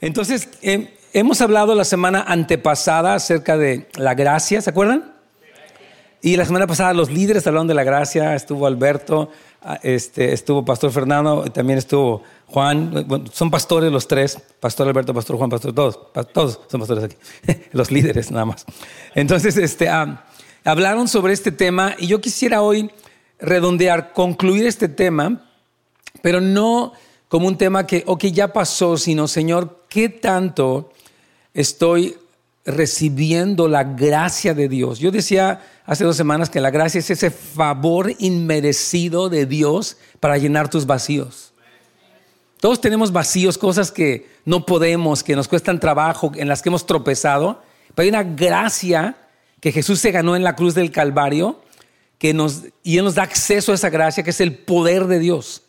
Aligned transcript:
Entonces, 0.00 0.48
eh, 0.62 0.94
hemos 1.12 1.40
hablado 1.40 1.74
la 1.74 1.84
semana 1.84 2.24
antepasada 2.26 3.14
acerca 3.14 3.56
de 3.56 3.88
la 3.96 4.14
gracia, 4.14 4.60
¿se 4.60 4.70
acuerdan? 4.70 5.12
Y 6.22 6.36
la 6.36 6.44
semana 6.44 6.66
pasada 6.66 6.92
los 6.92 7.10
líderes 7.10 7.46
hablaron 7.46 7.66
de 7.66 7.74
la 7.74 7.82
gracia, 7.82 8.34
estuvo 8.34 8.66
Alberto, 8.66 9.30
ah, 9.62 9.78
este, 9.82 10.34
estuvo 10.34 10.64
Pastor 10.64 10.90
Fernando, 10.92 11.44
también 11.44 11.78
estuvo 11.78 12.22
Juan, 12.46 13.06
son 13.32 13.50
pastores 13.50 13.90
los 13.90 14.06
tres, 14.06 14.38
Pastor 14.60 14.86
Alberto, 14.88 15.14
Pastor 15.14 15.38
Juan, 15.38 15.48
Pastor, 15.48 15.72
todos, 15.72 15.98
todos 16.32 16.60
son 16.70 16.80
pastores 16.80 17.04
aquí, 17.04 17.16
los 17.72 17.90
líderes 17.90 18.30
nada 18.30 18.44
más. 18.44 18.66
Entonces, 19.14 19.56
este, 19.56 19.88
ah, 19.88 20.26
hablaron 20.64 21.08
sobre 21.08 21.32
este 21.32 21.52
tema 21.52 21.94
y 21.98 22.06
yo 22.06 22.20
quisiera 22.20 22.60
hoy 22.60 22.90
redondear, 23.38 24.12
concluir 24.12 24.66
este 24.66 24.88
tema, 24.88 25.48
pero 26.20 26.42
no 26.42 26.92
como 27.28 27.48
un 27.48 27.56
tema 27.56 27.86
que, 27.86 28.04
ok, 28.06 28.24
ya 28.26 28.52
pasó, 28.52 28.98
sino, 28.98 29.26
Señor, 29.26 29.79
¿qué 29.90 30.08
tanto 30.08 30.90
estoy 31.52 32.16
recibiendo 32.64 33.68
la 33.68 33.84
gracia 33.84 34.54
de 34.54 34.68
Dios? 34.68 34.98
Yo 34.98 35.10
decía 35.10 35.60
hace 35.84 36.04
dos 36.04 36.16
semanas 36.16 36.48
que 36.48 36.60
la 36.60 36.70
gracia 36.70 37.00
es 37.00 37.10
ese 37.10 37.30
favor 37.30 38.12
inmerecido 38.18 39.28
de 39.28 39.44
Dios 39.44 39.98
para 40.20 40.38
llenar 40.38 40.70
tus 40.70 40.86
vacíos. 40.86 41.52
Todos 42.60 42.80
tenemos 42.80 43.12
vacíos, 43.12 43.58
cosas 43.58 43.90
que 43.90 44.28
no 44.44 44.64
podemos, 44.64 45.22
que 45.22 45.34
nos 45.34 45.48
cuestan 45.48 45.80
trabajo, 45.80 46.32
en 46.36 46.48
las 46.48 46.62
que 46.62 46.68
hemos 46.68 46.86
tropezado, 46.86 47.62
pero 47.94 48.04
hay 48.04 48.08
una 48.10 48.22
gracia 48.22 49.16
que 49.60 49.72
Jesús 49.72 49.98
se 49.98 50.12
ganó 50.12 50.36
en 50.36 50.44
la 50.44 50.56
cruz 50.56 50.74
del 50.74 50.90
Calvario 50.90 51.62
que 52.18 52.34
nos, 52.34 52.64
y 52.82 52.98
Él 52.98 53.04
nos 53.04 53.14
da 53.14 53.22
acceso 53.22 53.72
a 53.72 53.74
esa 53.74 53.88
gracia, 53.88 54.22
que 54.22 54.30
es 54.30 54.40
el 54.42 54.54
poder 54.54 55.06
de 55.06 55.18
Dios. 55.18 55.62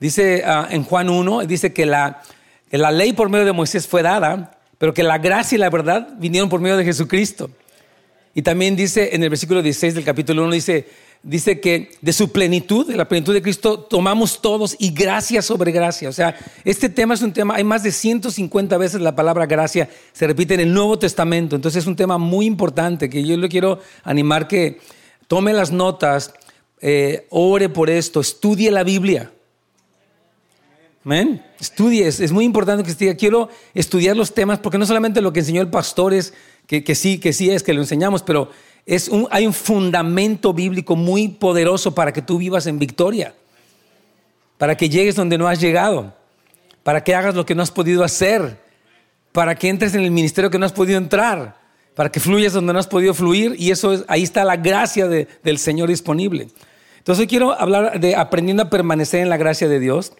Dice 0.00 0.42
ah, 0.44 0.66
en 0.68 0.82
Juan 0.82 1.08
1, 1.08 1.46
dice 1.46 1.72
que 1.72 1.86
la, 1.86 2.22
la 2.78 2.90
ley 2.90 3.12
por 3.12 3.28
medio 3.28 3.44
de 3.44 3.52
Moisés 3.52 3.86
fue 3.86 4.02
dada, 4.02 4.58
pero 4.78 4.94
que 4.94 5.02
la 5.02 5.18
gracia 5.18 5.56
y 5.56 5.58
la 5.58 5.70
verdad 5.70 6.08
vinieron 6.18 6.48
por 6.48 6.60
medio 6.60 6.76
de 6.76 6.84
Jesucristo. 6.84 7.50
Y 8.34 8.42
también 8.42 8.76
dice 8.76 9.10
en 9.12 9.22
el 9.22 9.30
versículo 9.30 9.62
16 9.62 9.94
del 9.94 10.04
capítulo 10.04 10.44
1, 10.44 10.52
dice, 10.52 10.86
dice 11.22 11.60
que 11.60 11.90
de 12.00 12.12
su 12.12 12.30
plenitud, 12.30 12.86
de 12.86 12.96
la 12.96 13.08
plenitud 13.08 13.34
de 13.34 13.42
Cristo, 13.42 13.80
tomamos 13.80 14.40
todos 14.40 14.76
y 14.78 14.92
gracia 14.92 15.42
sobre 15.42 15.72
gracia. 15.72 16.08
O 16.08 16.12
sea, 16.12 16.36
este 16.64 16.88
tema 16.88 17.14
es 17.14 17.22
un 17.22 17.32
tema, 17.32 17.56
hay 17.56 17.64
más 17.64 17.82
de 17.82 17.90
150 17.90 18.78
veces 18.78 19.00
la 19.00 19.16
palabra 19.16 19.46
gracia 19.46 19.90
se 20.12 20.26
repite 20.26 20.54
en 20.54 20.60
el 20.60 20.72
Nuevo 20.72 20.98
Testamento. 20.98 21.56
Entonces 21.56 21.82
es 21.82 21.86
un 21.88 21.96
tema 21.96 22.18
muy 22.18 22.46
importante 22.46 23.10
que 23.10 23.24
yo 23.24 23.36
le 23.36 23.48
quiero 23.48 23.80
animar 24.04 24.46
que 24.46 24.78
tome 25.26 25.52
las 25.52 25.72
notas, 25.72 26.32
eh, 26.80 27.26
ore 27.30 27.68
por 27.68 27.90
esto, 27.90 28.20
estudie 28.20 28.70
la 28.70 28.84
Biblia. 28.84 29.32
Amén. 31.04 31.42
Estudie, 31.58 32.06
es, 32.06 32.30
muy 32.30 32.44
importante 32.44 32.84
que 32.84 32.90
estudie. 32.90 33.16
Quiero 33.16 33.48
estudiar 33.72 34.16
los 34.16 34.34
temas 34.34 34.58
porque 34.58 34.76
no 34.76 34.84
solamente 34.84 35.22
lo 35.22 35.32
que 35.32 35.40
enseñó 35.40 35.62
el 35.62 35.70
pastor 35.70 36.12
es 36.12 36.34
que, 36.66 36.84
que 36.84 36.94
sí, 36.94 37.18
que 37.18 37.32
sí 37.32 37.50
es 37.50 37.62
que 37.62 37.72
lo 37.72 37.80
enseñamos, 37.80 38.22
pero 38.22 38.50
es 38.84 39.08
un, 39.08 39.26
hay 39.30 39.46
un 39.46 39.54
fundamento 39.54 40.52
bíblico 40.52 40.96
muy 40.96 41.28
poderoso 41.28 41.94
para 41.94 42.12
que 42.12 42.20
tú 42.20 42.36
vivas 42.36 42.66
en 42.66 42.78
victoria, 42.78 43.34
para 44.58 44.76
que 44.76 44.90
llegues 44.90 45.16
donde 45.16 45.38
no 45.38 45.48
has 45.48 45.58
llegado, 45.58 46.14
para 46.82 47.02
que 47.02 47.14
hagas 47.14 47.34
lo 47.34 47.46
que 47.46 47.54
no 47.54 47.62
has 47.62 47.70
podido 47.70 48.04
hacer, 48.04 48.58
para 49.32 49.54
que 49.54 49.68
entres 49.68 49.94
en 49.94 50.02
el 50.02 50.10
ministerio 50.10 50.50
que 50.50 50.58
no 50.58 50.66
has 50.66 50.72
podido 50.72 50.98
entrar, 50.98 51.58
para 51.94 52.10
que 52.10 52.20
fluyas 52.20 52.52
donde 52.52 52.74
no 52.74 52.78
has 52.78 52.86
podido 52.86 53.14
fluir 53.14 53.54
y 53.58 53.70
eso 53.70 53.94
es, 53.94 54.04
ahí 54.06 54.22
está 54.22 54.44
la 54.44 54.56
gracia 54.56 55.08
del 55.08 55.58
Señor 55.58 55.88
disponible. 55.88 56.48
Entonces 56.98 57.20
hoy 57.20 57.26
quiero 57.26 57.58
hablar 57.58 57.98
de 57.98 58.16
aprendiendo 58.16 58.64
a 58.64 58.70
permanecer 58.70 59.20
en 59.20 59.30
la 59.30 59.38
gracia 59.38 59.66
de 59.68 59.80
Dios. 59.80 60.12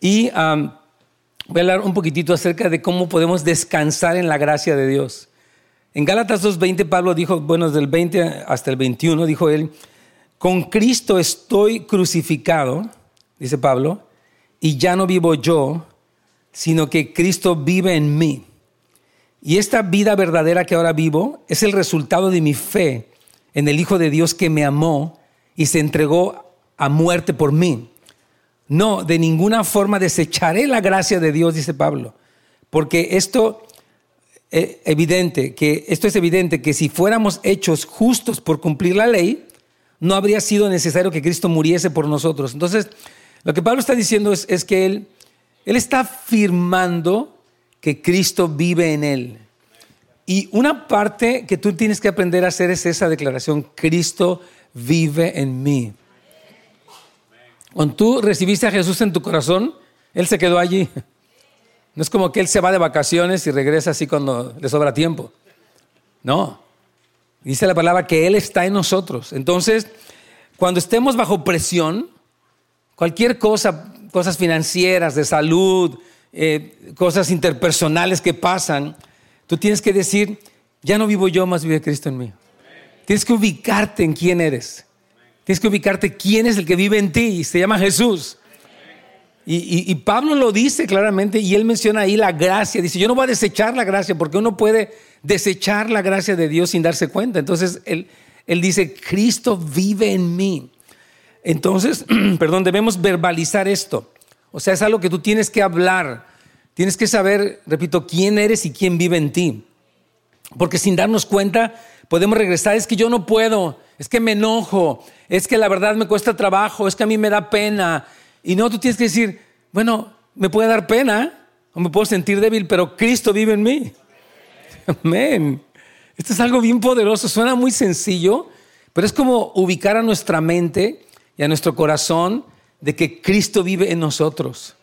Y 0.00 0.30
voy 0.30 0.34
a 0.34 1.60
hablar 1.60 1.80
un 1.80 1.94
poquitito 1.94 2.32
acerca 2.32 2.68
de 2.68 2.82
cómo 2.82 3.08
podemos 3.08 3.44
descansar 3.44 4.16
en 4.16 4.28
la 4.28 4.38
gracia 4.38 4.76
de 4.76 4.88
Dios. 4.88 5.28
En 5.94 6.04
Gálatas 6.04 6.44
2.20 6.44 6.88
Pablo 6.88 7.14
dijo, 7.14 7.40
bueno, 7.40 7.68
desde 7.68 7.80
el 7.80 7.86
20 7.86 8.22
hasta 8.46 8.70
el 8.70 8.76
21, 8.76 9.26
dijo 9.26 9.48
él, 9.48 9.70
con 10.38 10.64
Cristo 10.64 11.18
estoy 11.18 11.80
crucificado, 11.80 12.90
dice 13.38 13.58
Pablo, 13.58 14.02
y 14.60 14.76
ya 14.76 14.96
no 14.96 15.06
vivo 15.06 15.34
yo, 15.34 15.86
sino 16.52 16.90
que 16.90 17.12
Cristo 17.12 17.56
vive 17.56 17.94
en 17.94 18.18
mí. 18.18 18.44
Y 19.40 19.58
esta 19.58 19.82
vida 19.82 20.16
verdadera 20.16 20.64
que 20.64 20.74
ahora 20.74 20.92
vivo 20.92 21.44
es 21.48 21.62
el 21.62 21.72
resultado 21.72 22.30
de 22.30 22.40
mi 22.40 22.54
fe 22.54 23.10
en 23.52 23.68
el 23.68 23.78
Hijo 23.78 23.98
de 23.98 24.10
Dios 24.10 24.34
que 24.34 24.50
me 24.50 24.64
amó 24.64 25.20
y 25.54 25.66
se 25.66 25.78
entregó 25.78 26.56
a 26.76 26.88
muerte 26.88 27.34
por 27.34 27.52
mí. 27.52 27.90
No, 28.68 29.04
de 29.04 29.18
ninguna 29.18 29.64
forma 29.64 29.98
desecharé 29.98 30.66
la 30.66 30.80
gracia 30.80 31.20
de 31.20 31.32
Dios, 31.32 31.54
dice 31.54 31.74
Pablo, 31.74 32.14
porque 32.70 33.08
esto 33.12 33.62
es 34.50 34.64
eh, 34.64 34.80
evidente, 34.84 35.54
que 35.54 35.84
esto 35.88 36.06
es 36.06 36.16
evidente 36.16 36.62
que 36.62 36.72
si 36.72 36.88
fuéramos 36.88 37.40
hechos 37.42 37.84
justos 37.84 38.40
por 38.40 38.60
cumplir 38.60 38.96
la 38.96 39.06
ley, 39.06 39.46
no 40.00 40.14
habría 40.14 40.40
sido 40.40 40.68
necesario 40.68 41.10
que 41.10 41.22
Cristo 41.22 41.48
muriese 41.48 41.90
por 41.90 42.06
nosotros. 42.08 42.52
Entonces, 42.52 42.88
lo 43.42 43.52
que 43.52 43.62
Pablo 43.62 43.80
está 43.80 43.94
diciendo 43.94 44.32
es, 44.32 44.64
que 44.64 44.86
él, 44.86 45.06
él 45.64 45.76
está 45.76 46.00
afirmando 46.00 47.36
que 47.80 48.00
Cristo 48.00 48.48
vive 48.48 48.92
en 48.92 49.04
él. 49.04 49.38
Y 50.26 50.48
una 50.52 50.88
parte 50.88 51.44
que 51.46 51.58
tú 51.58 51.74
tienes 51.74 52.00
que 52.00 52.08
aprender 52.08 52.44
a 52.44 52.48
hacer 52.48 52.70
es 52.70 52.86
esa 52.86 53.08
declaración, 53.08 53.66
Cristo 53.74 54.40
vive 54.72 55.40
en 55.40 55.62
mí. 55.62 55.92
Cuando 57.74 57.94
tú 57.96 58.22
recibiste 58.22 58.68
a 58.68 58.70
Jesús 58.70 59.00
en 59.00 59.12
tu 59.12 59.20
corazón, 59.20 59.74
Él 60.14 60.28
se 60.28 60.38
quedó 60.38 60.58
allí. 60.58 60.88
No 61.96 62.02
es 62.02 62.10
como 62.10 62.32
que 62.32 62.40
Él 62.40 62.48
se 62.48 62.60
va 62.60 62.72
de 62.72 62.78
vacaciones 62.78 63.46
y 63.46 63.50
regresa 63.50 63.90
así 63.90 64.06
cuando 64.06 64.54
le 64.60 64.68
sobra 64.68 64.94
tiempo. 64.94 65.32
No. 66.22 66.60
Dice 67.42 67.66
la 67.66 67.74
palabra 67.74 68.06
que 68.06 68.26
Él 68.26 68.34
está 68.34 68.64
en 68.66 68.72
nosotros. 68.72 69.32
Entonces, 69.32 69.86
cuando 70.56 70.78
estemos 70.78 71.16
bajo 71.16 71.44
presión, 71.44 72.08
cualquier 72.94 73.38
cosa, 73.38 73.92
cosas 74.10 74.38
financieras, 74.38 75.14
de 75.14 75.24
salud, 75.24 75.98
eh, 76.32 76.94
cosas 76.96 77.30
interpersonales 77.30 78.20
que 78.20 78.34
pasan, 78.34 78.96
tú 79.46 79.56
tienes 79.56 79.82
que 79.82 79.92
decir, 79.92 80.40
ya 80.82 80.98
no 80.98 81.06
vivo 81.06 81.28
yo, 81.28 81.46
más 81.46 81.64
vive 81.64 81.80
Cristo 81.80 82.08
en 82.08 82.18
mí. 82.18 82.32
Tienes 83.04 83.24
que 83.24 83.32
ubicarte 83.32 84.02
en 84.04 84.14
quién 84.14 84.40
eres. 84.40 84.84
Tienes 85.44 85.60
que 85.60 85.68
ubicarte 85.68 86.16
quién 86.16 86.46
es 86.46 86.56
el 86.56 86.66
que 86.66 86.74
vive 86.74 86.98
en 86.98 87.12
ti 87.12 87.26
y 87.26 87.44
se 87.44 87.58
llama 87.58 87.78
Jesús. 87.78 88.38
Y, 89.46 89.94
Pablo 89.96 90.34
lo 90.34 90.52
dice 90.52 90.86
claramente 90.86 91.38
y 91.38 91.54
él 91.54 91.66
menciona 91.66 92.00
ahí 92.00 92.16
la 92.16 92.32
gracia. 92.32 92.80
Dice, 92.80 92.98
yo 92.98 93.06
no 93.08 93.14
voy 93.14 93.24
a 93.24 93.26
desechar 93.26 93.76
la 93.76 93.84
gracia 93.84 94.16
porque 94.16 94.38
uno 94.38 94.56
puede 94.56 94.94
desechar 95.22 95.90
la 95.90 96.00
gracia 96.00 96.34
de 96.34 96.48
Dios 96.48 96.70
sin 96.70 96.80
darse 96.80 97.08
cuenta. 97.08 97.40
Entonces 97.40 97.82
él, 97.84 98.08
él 98.46 98.62
dice, 98.62 98.94
Cristo 98.94 99.58
vive 99.58 100.12
en 100.12 100.34
mí. 100.34 100.70
Entonces, 101.42 102.06
perdón, 102.38 102.64
debemos 102.64 103.02
verbalizar 103.02 103.68
esto. 103.68 104.10
O 104.50 104.60
sea, 104.60 104.72
es 104.72 104.80
algo 104.80 104.98
que 104.98 105.10
tú 105.10 105.18
tienes 105.18 105.50
que 105.50 105.60
hablar. 105.60 106.26
Tienes 106.72 106.96
que 106.96 107.06
saber, 107.06 107.60
repito, 107.66 108.06
quién 108.06 108.38
eres 108.38 108.64
y 108.64 108.70
quién 108.70 108.96
vive 108.96 109.18
en 109.18 109.30
ti. 109.30 109.64
Porque 110.56 110.78
sin 110.78 110.96
darnos 110.96 111.26
cuenta, 111.26 111.74
podemos 112.08 112.38
regresar. 112.38 112.76
Es 112.76 112.86
que 112.86 112.96
yo 112.96 113.10
no 113.10 113.26
puedo 113.26 113.78
es 113.98 114.08
que 114.08 114.20
me 114.20 114.32
enojo, 114.32 115.04
es 115.28 115.46
que 115.46 115.58
la 115.58 115.68
verdad 115.68 115.94
me 115.94 116.06
cuesta 116.06 116.36
trabajo, 116.36 116.88
es 116.88 116.96
que 116.96 117.04
a 117.04 117.06
mí 117.06 117.18
me 117.18 117.30
da 117.30 117.48
pena. 117.48 118.06
Y 118.42 118.56
no, 118.56 118.68
tú 118.70 118.78
tienes 118.78 118.96
que 118.96 119.04
decir, 119.04 119.40
bueno, 119.72 120.12
me 120.34 120.50
puede 120.50 120.68
dar 120.68 120.86
pena 120.86 121.46
o 121.72 121.80
me 121.80 121.90
puedo 121.90 122.06
sentir 122.06 122.40
débil, 122.40 122.66
pero 122.66 122.96
Cristo 122.96 123.32
vive 123.32 123.52
en 123.52 123.62
mí. 123.62 123.92
Amén. 125.02 125.62
Esto 126.16 126.32
es 126.32 126.40
algo 126.40 126.60
bien 126.60 126.80
poderoso, 126.80 127.28
suena 127.28 127.54
muy 127.54 127.70
sencillo, 127.70 128.48
pero 128.92 129.06
es 129.06 129.12
como 129.12 129.52
ubicar 129.54 129.96
a 129.96 130.02
nuestra 130.02 130.40
mente 130.40 131.04
y 131.36 131.42
a 131.42 131.48
nuestro 131.48 131.74
corazón 131.74 132.44
de 132.80 132.94
que 132.94 133.20
Cristo 133.20 133.62
vive 133.62 133.90
en 133.90 133.98
nosotros. 134.00 134.76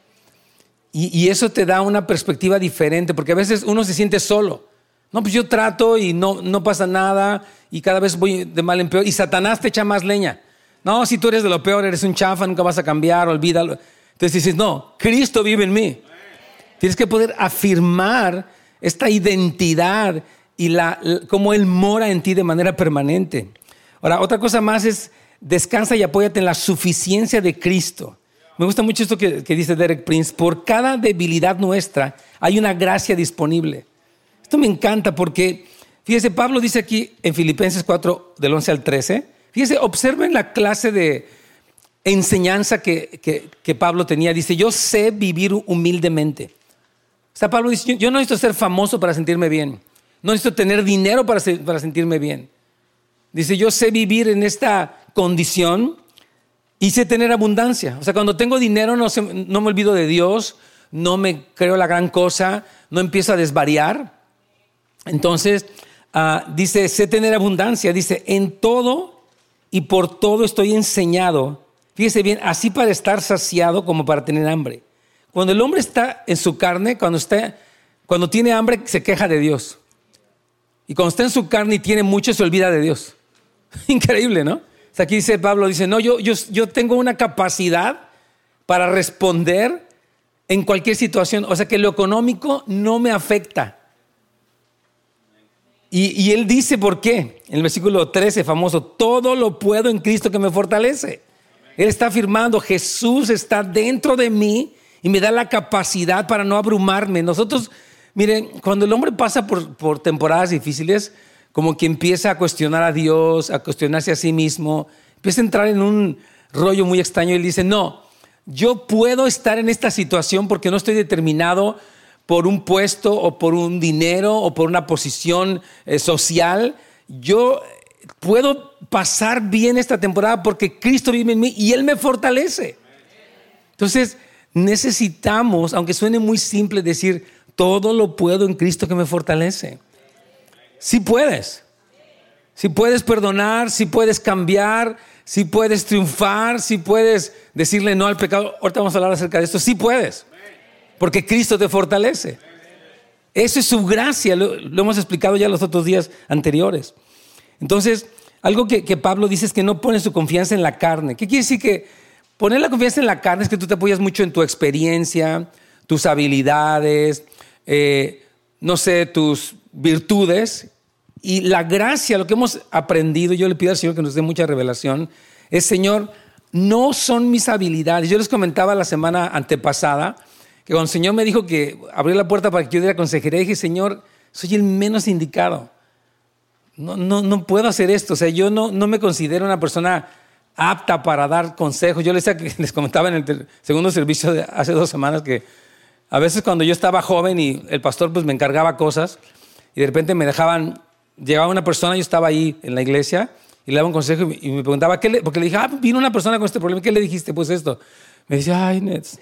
Y, 0.91 1.17
y, 1.17 1.29
eso 1.29 1.49
te 1.49 1.65
da 1.65 1.81
una 1.81 2.05
perspectiva 2.05 2.59
diferente, 2.59 3.13
porque 3.13 3.31
a 3.31 3.35
veces 3.35 3.63
uno 3.63 3.85
se 3.85 3.93
siente 3.93 4.19
solo. 4.19 4.67
No, 5.11 5.21
pues 5.21 5.33
yo 5.33 5.47
trato 5.47 5.97
y 5.97 6.13
no, 6.13 6.41
no 6.41 6.63
pasa 6.63 6.87
nada 6.87 7.43
y 7.69 7.81
cada 7.81 7.99
vez 7.99 8.17
voy 8.17 8.45
de 8.45 8.63
mal 8.63 8.79
en 8.79 8.89
peor. 8.89 9.05
Y 9.05 9.11
Satanás 9.11 9.59
te 9.59 9.67
echa 9.67 9.83
más 9.83 10.03
leña. 10.03 10.39
No, 10.83 11.05
si 11.05 11.17
tú 11.17 11.27
eres 11.27 11.43
de 11.43 11.49
lo 11.49 11.61
peor, 11.61 11.85
eres 11.85 12.03
un 12.03 12.15
chafa, 12.15 12.47
nunca 12.47 12.63
vas 12.63 12.77
a 12.77 12.83
cambiar, 12.83 13.27
olvídalo. 13.27 13.77
Entonces 14.13 14.33
dices, 14.33 14.55
no, 14.55 14.95
Cristo 14.97 15.43
vive 15.43 15.63
en 15.63 15.73
mí. 15.73 16.01
Tienes 16.79 16.95
que 16.95 17.07
poder 17.07 17.35
afirmar 17.37 18.47
esta 18.79 19.09
identidad 19.09 20.23
y 20.57 20.69
la, 20.69 20.99
cómo 21.27 21.53
Él 21.53 21.65
mora 21.65 22.09
en 22.09 22.21
ti 22.21 22.33
de 22.33 22.43
manera 22.43 22.75
permanente. 22.75 23.49
Ahora, 24.01 24.21
otra 24.21 24.39
cosa 24.39 24.61
más 24.61 24.85
es 24.85 25.11
descansa 25.39 25.95
y 25.95 26.03
apóyate 26.03 26.39
en 26.39 26.45
la 26.45 26.53
suficiencia 26.53 27.41
de 27.41 27.59
Cristo. 27.59 28.17
Me 28.57 28.65
gusta 28.65 28.81
mucho 28.81 29.03
esto 29.03 29.17
que, 29.17 29.43
que 29.43 29.55
dice 29.55 29.75
Derek 29.75 30.03
Prince. 30.03 30.33
Por 30.33 30.63
cada 30.63 30.97
debilidad 30.97 31.57
nuestra 31.57 32.15
hay 32.39 32.57
una 32.57 32.73
gracia 32.73 33.15
disponible. 33.15 33.85
Esto 34.51 34.59
me 34.59 34.67
encanta 34.67 35.15
porque, 35.15 35.63
fíjese, 36.03 36.29
Pablo 36.29 36.59
dice 36.59 36.79
aquí 36.79 37.13
en 37.23 37.33
Filipenses 37.33 37.85
4, 37.85 38.35
del 38.37 38.53
11 38.53 38.71
al 38.71 38.83
13, 38.83 39.25
fíjese, 39.53 39.77
observen 39.77 40.33
la 40.33 40.51
clase 40.51 40.91
de 40.91 41.29
enseñanza 42.03 42.81
que, 42.81 43.49
que, 43.63 43.75
Pablo 43.75 44.05
tenía. 44.05 44.33
Dice, 44.33 44.57
yo 44.57 44.69
sé 44.69 45.11
vivir 45.11 45.53
humildemente. 45.53 46.49
O 47.33 47.37
sea, 47.37 47.49
Pablo 47.49 47.69
dice, 47.69 47.95
yo 47.95 48.11
no 48.11 48.19
necesito 48.19 48.39
ser 48.39 48.53
famoso 48.53 48.99
para 48.99 49.13
sentirme 49.13 49.47
bien. 49.47 49.79
No 50.21 50.33
necesito 50.33 50.53
tener 50.53 50.83
dinero 50.83 51.25
para, 51.25 51.39
para 51.65 51.79
sentirme 51.79 52.19
bien. 52.19 52.49
Dice, 53.31 53.55
yo 53.55 53.71
sé 53.71 53.89
vivir 53.89 54.27
en 54.27 54.43
esta 54.43 55.01
condición 55.13 55.95
y 56.77 56.91
sé 56.91 57.05
tener 57.05 57.31
abundancia. 57.31 57.97
O 58.01 58.03
sea, 58.03 58.13
cuando 58.13 58.35
tengo 58.35 58.59
dinero 58.59 58.97
no, 58.97 59.07
no 59.47 59.61
me 59.61 59.67
olvido 59.67 59.93
de 59.93 60.07
Dios, 60.07 60.57
no 60.91 61.15
me 61.15 61.45
creo 61.55 61.77
la 61.77 61.87
gran 61.87 62.09
cosa, 62.09 62.65
no 62.89 62.99
empiezo 62.99 63.31
a 63.31 63.37
desvariar. 63.37 64.19
Entonces, 65.05 65.65
uh, 66.13 66.51
dice, 66.55 66.87
sé 66.89 67.07
tener 67.07 67.33
abundancia. 67.33 67.93
Dice, 67.93 68.23
en 68.27 68.51
todo 68.51 69.21
y 69.69 69.81
por 69.81 70.19
todo 70.19 70.43
estoy 70.43 70.73
enseñado. 70.73 71.63
Fíjese 71.95 72.23
bien, 72.23 72.39
así 72.43 72.69
para 72.69 72.91
estar 72.91 73.21
saciado 73.21 73.85
como 73.85 74.05
para 74.05 74.25
tener 74.25 74.47
hambre. 74.47 74.83
Cuando 75.31 75.53
el 75.53 75.61
hombre 75.61 75.79
está 75.79 76.23
en 76.27 76.37
su 76.37 76.57
carne, 76.57 76.97
cuando, 76.97 77.17
está, 77.17 77.57
cuando 78.05 78.29
tiene 78.29 78.51
hambre, 78.51 78.81
se 78.85 79.01
queja 79.01 79.27
de 79.27 79.39
Dios. 79.39 79.77
Y 80.87 80.93
cuando 80.93 81.09
está 81.09 81.23
en 81.23 81.29
su 81.29 81.47
carne 81.47 81.75
y 81.75 81.79
tiene 81.79 82.03
mucho, 82.03 82.33
se 82.33 82.43
olvida 82.43 82.69
de 82.69 82.81
Dios. 82.81 83.15
Increíble, 83.87 84.43
¿no? 84.43 84.61
aquí 84.97 85.15
dice 85.15 85.39
Pablo, 85.39 85.67
dice, 85.67 85.87
no, 85.87 85.99
yo, 85.99 86.19
yo, 86.19 86.33
yo 86.51 86.69
tengo 86.69 86.95
una 86.95 87.17
capacidad 87.17 88.09
para 88.67 88.91
responder 88.91 89.87
en 90.47 90.63
cualquier 90.63 90.95
situación. 90.95 91.45
O 91.47 91.55
sea 91.55 91.67
que 91.67 91.77
lo 91.77 91.89
económico 91.89 92.63
no 92.67 92.99
me 92.99 93.11
afecta. 93.11 93.79
Y, 95.93 96.31
él 96.31 96.47
dice 96.47 96.77
por 96.77 97.01
qué. 97.01 97.43
En 97.47 97.57
el 97.57 97.61
versículo 97.63 98.09
13, 98.09 98.45
famoso, 98.45 98.81
todo 98.81 99.35
lo 99.35 99.59
puedo 99.59 99.89
en 99.89 99.99
Cristo 99.99 100.31
que 100.31 100.39
me 100.39 100.49
fortalece. 100.49 101.21
Él 101.75 101.89
está 101.89 102.07
afirmando, 102.07 102.61
Jesús 102.61 103.29
está 103.29 103.61
dentro 103.61 104.15
de 104.15 104.29
mí 104.29 104.73
y 105.01 105.09
me 105.09 105.19
da 105.19 105.31
la 105.31 105.49
capacidad 105.49 106.27
para 106.27 106.45
no 106.45 106.55
abrumarme. 106.55 107.21
Nosotros, 107.21 107.69
miren, 108.13 108.47
cuando 108.61 108.85
el 108.85 108.93
hombre 108.93 109.11
pasa 109.11 109.45
por, 109.45 109.75
por 109.75 109.99
temporadas 109.99 110.51
difíciles, 110.51 111.11
como 111.51 111.75
que 111.75 111.87
empieza 111.87 112.31
a 112.31 112.37
cuestionar 112.37 112.83
a 112.83 112.93
Dios, 112.93 113.49
a 113.49 113.59
cuestionarse 113.59 114.13
a 114.13 114.15
sí 114.15 114.31
mismo, 114.31 114.87
empieza 115.17 115.41
a 115.41 115.43
entrar 115.43 115.67
en 115.67 115.81
un 115.81 116.19
rollo 116.53 116.85
muy 116.85 117.01
extraño 117.01 117.35
y 117.35 117.39
dice, 117.39 117.65
no, 117.65 118.03
yo 118.45 118.87
puedo 118.87 119.27
estar 119.27 119.59
en 119.59 119.67
esta 119.67 119.91
situación 119.91 120.47
porque 120.47 120.71
no 120.71 120.77
estoy 120.77 120.95
determinado 120.95 121.79
por 122.31 122.47
un 122.47 122.63
puesto 122.63 123.13
o 123.13 123.37
por 123.37 123.53
un 123.53 123.81
dinero 123.81 124.37
o 124.37 124.53
por 124.53 124.69
una 124.69 124.87
posición 124.87 125.61
eh, 125.85 125.99
social. 125.99 126.77
Yo 127.09 127.61
puedo 128.21 128.71
pasar 128.87 129.41
bien 129.49 129.77
esta 129.77 129.99
temporada 129.99 130.41
porque 130.41 130.79
Cristo 130.79 131.11
vive 131.11 131.33
en 131.33 131.41
mí 131.41 131.53
y 131.57 131.73
Él 131.73 131.83
me 131.83 131.97
fortalece. 131.97 132.77
Entonces, 133.71 134.15
necesitamos, 134.53 135.73
aunque 135.73 135.93
suene 135.93 136.19
muy 136.19 136.37
simple, 136.37 136.81
decir, 136.81 137.27
todo 137.53 137.91
lo 137.91 138.15
puedo 138.15 138.45
en 138.45 138.53
Cristo 138.53 138.87
que 138.87 138.95
me 138.95 139.05
fortalece. 139.05 139.79
Si 140.79 141.01
puedes. 141.01 141.65
Si 142.55 142.69
puedes 142.69 143.03
perdonar, 143.03 143.69
si 143.71 143.87
puedes 143.87 144.21
cambiar, 144.21 144.95
si 145.25 145.43
puedes 145.43 145.83
triunfar, 145.83 146.61
si 146.61 146.77
puedes 146.77 147.33
decirle 147.53 147.93
no 147.93 148.07
al 148.07 148.15
pecado. 148.15 148.55
Ahorita 148.61 148.79
vamos 148.79 148.95
a 148.95 148.99
hablar 148.99 149.11
acerca 149.11 149.37
de 149.39 149.43
esto. 149.43 149.59
Si 149.59 149.75
puedes. 149.75 150.25
Porque 151.01 151.25
Cristo 151.25 151.57
te 151.57 151.67
fortalece. 151.67 152.37
Eso 153.33 153.59
es 153.59 153.65
su 153.65 153.83
gracia. 153.87 154.35
Lo, 154.35 154.53
hemos 154.53 154.97
explicado 154.97 155.35
ya 155.35 155.49
los 155.49 155.63
otros 155.63 155.83
días 155.83 156.11
anteriores. 156.27 156.93
Entonces, 157.59 158.05
algo 158.43 158.67
que, 158.67 158.83
Pablo 158.97 159.27
dice 159.27 159.47
es 159.47 159.51
que 159.51 159.63
no 159.63 159.81
pone 159.81 159.99
su 159.99 160.13
confianza 160.13 160.53
en 160.53 160.61
la 160.61 160.77
carne. 160.77 161.15
¿Qué 161.15 161.25
quiere 161.27 161.41
decir 161.41 161.59
que 161.59 161.87
poner 162.37 162.61
la 162.61 162.69
confianza 162.69 162.99
en 162.99 163.07
la 163.07 163.19
carne 163.19 163.41
es 163.41 163.49
que 163.49 163.57
tú 163.57 163.65
te 163.65 163.73
apoyas 163.73 163.99
mucho 163.99 164.21
en 164.21 164.31
tu 164.31 164.43
experiencia, 164.43 165.49
tus 165.87 166.05
habilidades, 166.05 167.23
eh, 167.65 168.23
no 168.59 168.77
sé, 168.77 169.07
tus 169.07 169.55
virtudes 169.71 170.69
y 171.19 171.41
la 171.41 171.63
gracia, 171.63 172.19
lo 172.19 172.27
que 172.27 172.35
hemos 172.35 172.61
aprendido, 172.69 173.33
yo 173.33 173.49
le 173.49 173.55
pido 173.55 173.71
al 173.71 173.77
Señor 173.77 173.95
que 173.95 174.03
nos 174.03 174.13
dé 174.13 174.21
mucha 174.21 174.45
revelación, 174.45 175.09
es, 175.49 175.65
Señor, 175.65 176.11
no 176.51 176.93
son 176.93 177.31
mis 177.31 177.49
habilidades. 177.49 178.07
Yo 178.07 178.19
les 178.19 178.29
comentaba 178.29 178.75
la 178.75 178.85
semana 178.85 179.25
antepasada 179.25 180.15
que 180.65 180.73
cuando 180.73 180.83
el 180.83 180.89
Señor 180.89 181.13
me 181.13 181.23
dijo 181.23 181.45
que 181.45 181.79
abrió 181.93 182.15
la 182.15 182.27
puerta 182.27 182.51
para 182.51 182.67
que 182.67 182.75
yo 182.75 182.81
diera 182.81 182.95
consejería, 182.95 183.39
dije, 183.39 183.55
Señor, 183.55 184.03
soy 184.31 184.55
el 184.55 184.63
menos 184.63 185.07
indicado. 185.07 185.69
No, 186.77 186.97
no, 186.97 187.21
no 187.21 187.45
puedo 187.45 187.67
hacer 187.67 187.91
esto. 187.91 188.13
O 188.13 188.15
sea, 188.15 188.29
yo 188.29 188.49
no, 188.49 188.71
no 188.71 188.87
me 188.87 188.99
considero 188.99 189.45
una 189.45 189.59
persona 189.59 190.07
apta 190.55 191.03
para 191.03 191.27
dar 191.27 191.55
consejos. 191.55 192.03
Yo 192.03 192.13
les, 192.13 192.25
les 192.59 192.73
comentaba 192.73 193.09
en 193.09 193.15
el 193.15 193.47
segundo 193.61 193.91
servicio 193.91 194.33
de 194.33 194.43
hace 194.43 194.73
dos 194.73 194.89
semanas 194.89 195.21
que 195.21 195.43
a 196.09 196.19
veces 196.19 196.41
cuando 196.41 196.63
yo 196.63 196.73
estaba 196.73 197.01
joven 197.01 197.39
y 197.39 197.63
el 197.69 197.81
pastor 197.81 198.11
pues 198.11 198.25
me 198.25 198.33
encargaba 198.33 198.77
cosas 198.77 199.17
y 199.75 199.79
de 199.79 199.87
repente 199.87 200.13
me 200.13 200.25
dejaban, 200.25 200.81
llegaba 201.17 201.47
una 201.47 201.63
persona, 201.63 201.95
yo 201.95 202.01
estaba 202.01 202.27
ahí 202.27 202.57
en 202.63 202.75
la 202.75 202.81
iglesia 202.81 203.29
y 203.65 203.71
le 203.71 203.77
daba 203.77 203.87
un 203.87 203.93
consejo 203.93 204.23
y 204.23 204.51
me 204.51 204.61
preguntaba, 204.61 204.99
¿qué 204.99 205.09
le? 205.09 205.21
porque 205.21 205.39
le 205.39 205.45
dije, 205.45 205.57
ah, 205.57 205.69
vino 205.81 205.97
una 205.97 206.11
persona 206.11 206.37
con 206.37 206.45
este 206.45 206.59
problema, 206.59 206.81
¿qué 206.81 206.91
le 206.91 206.99
dijiste? 206.99 207.33
Pues 207.33 207.49
esto. 207.49 207.79
Me 208.27 208.37
decía, 208.37 208.67
ay, 208.67 208.81
Nets, 208.81 209.19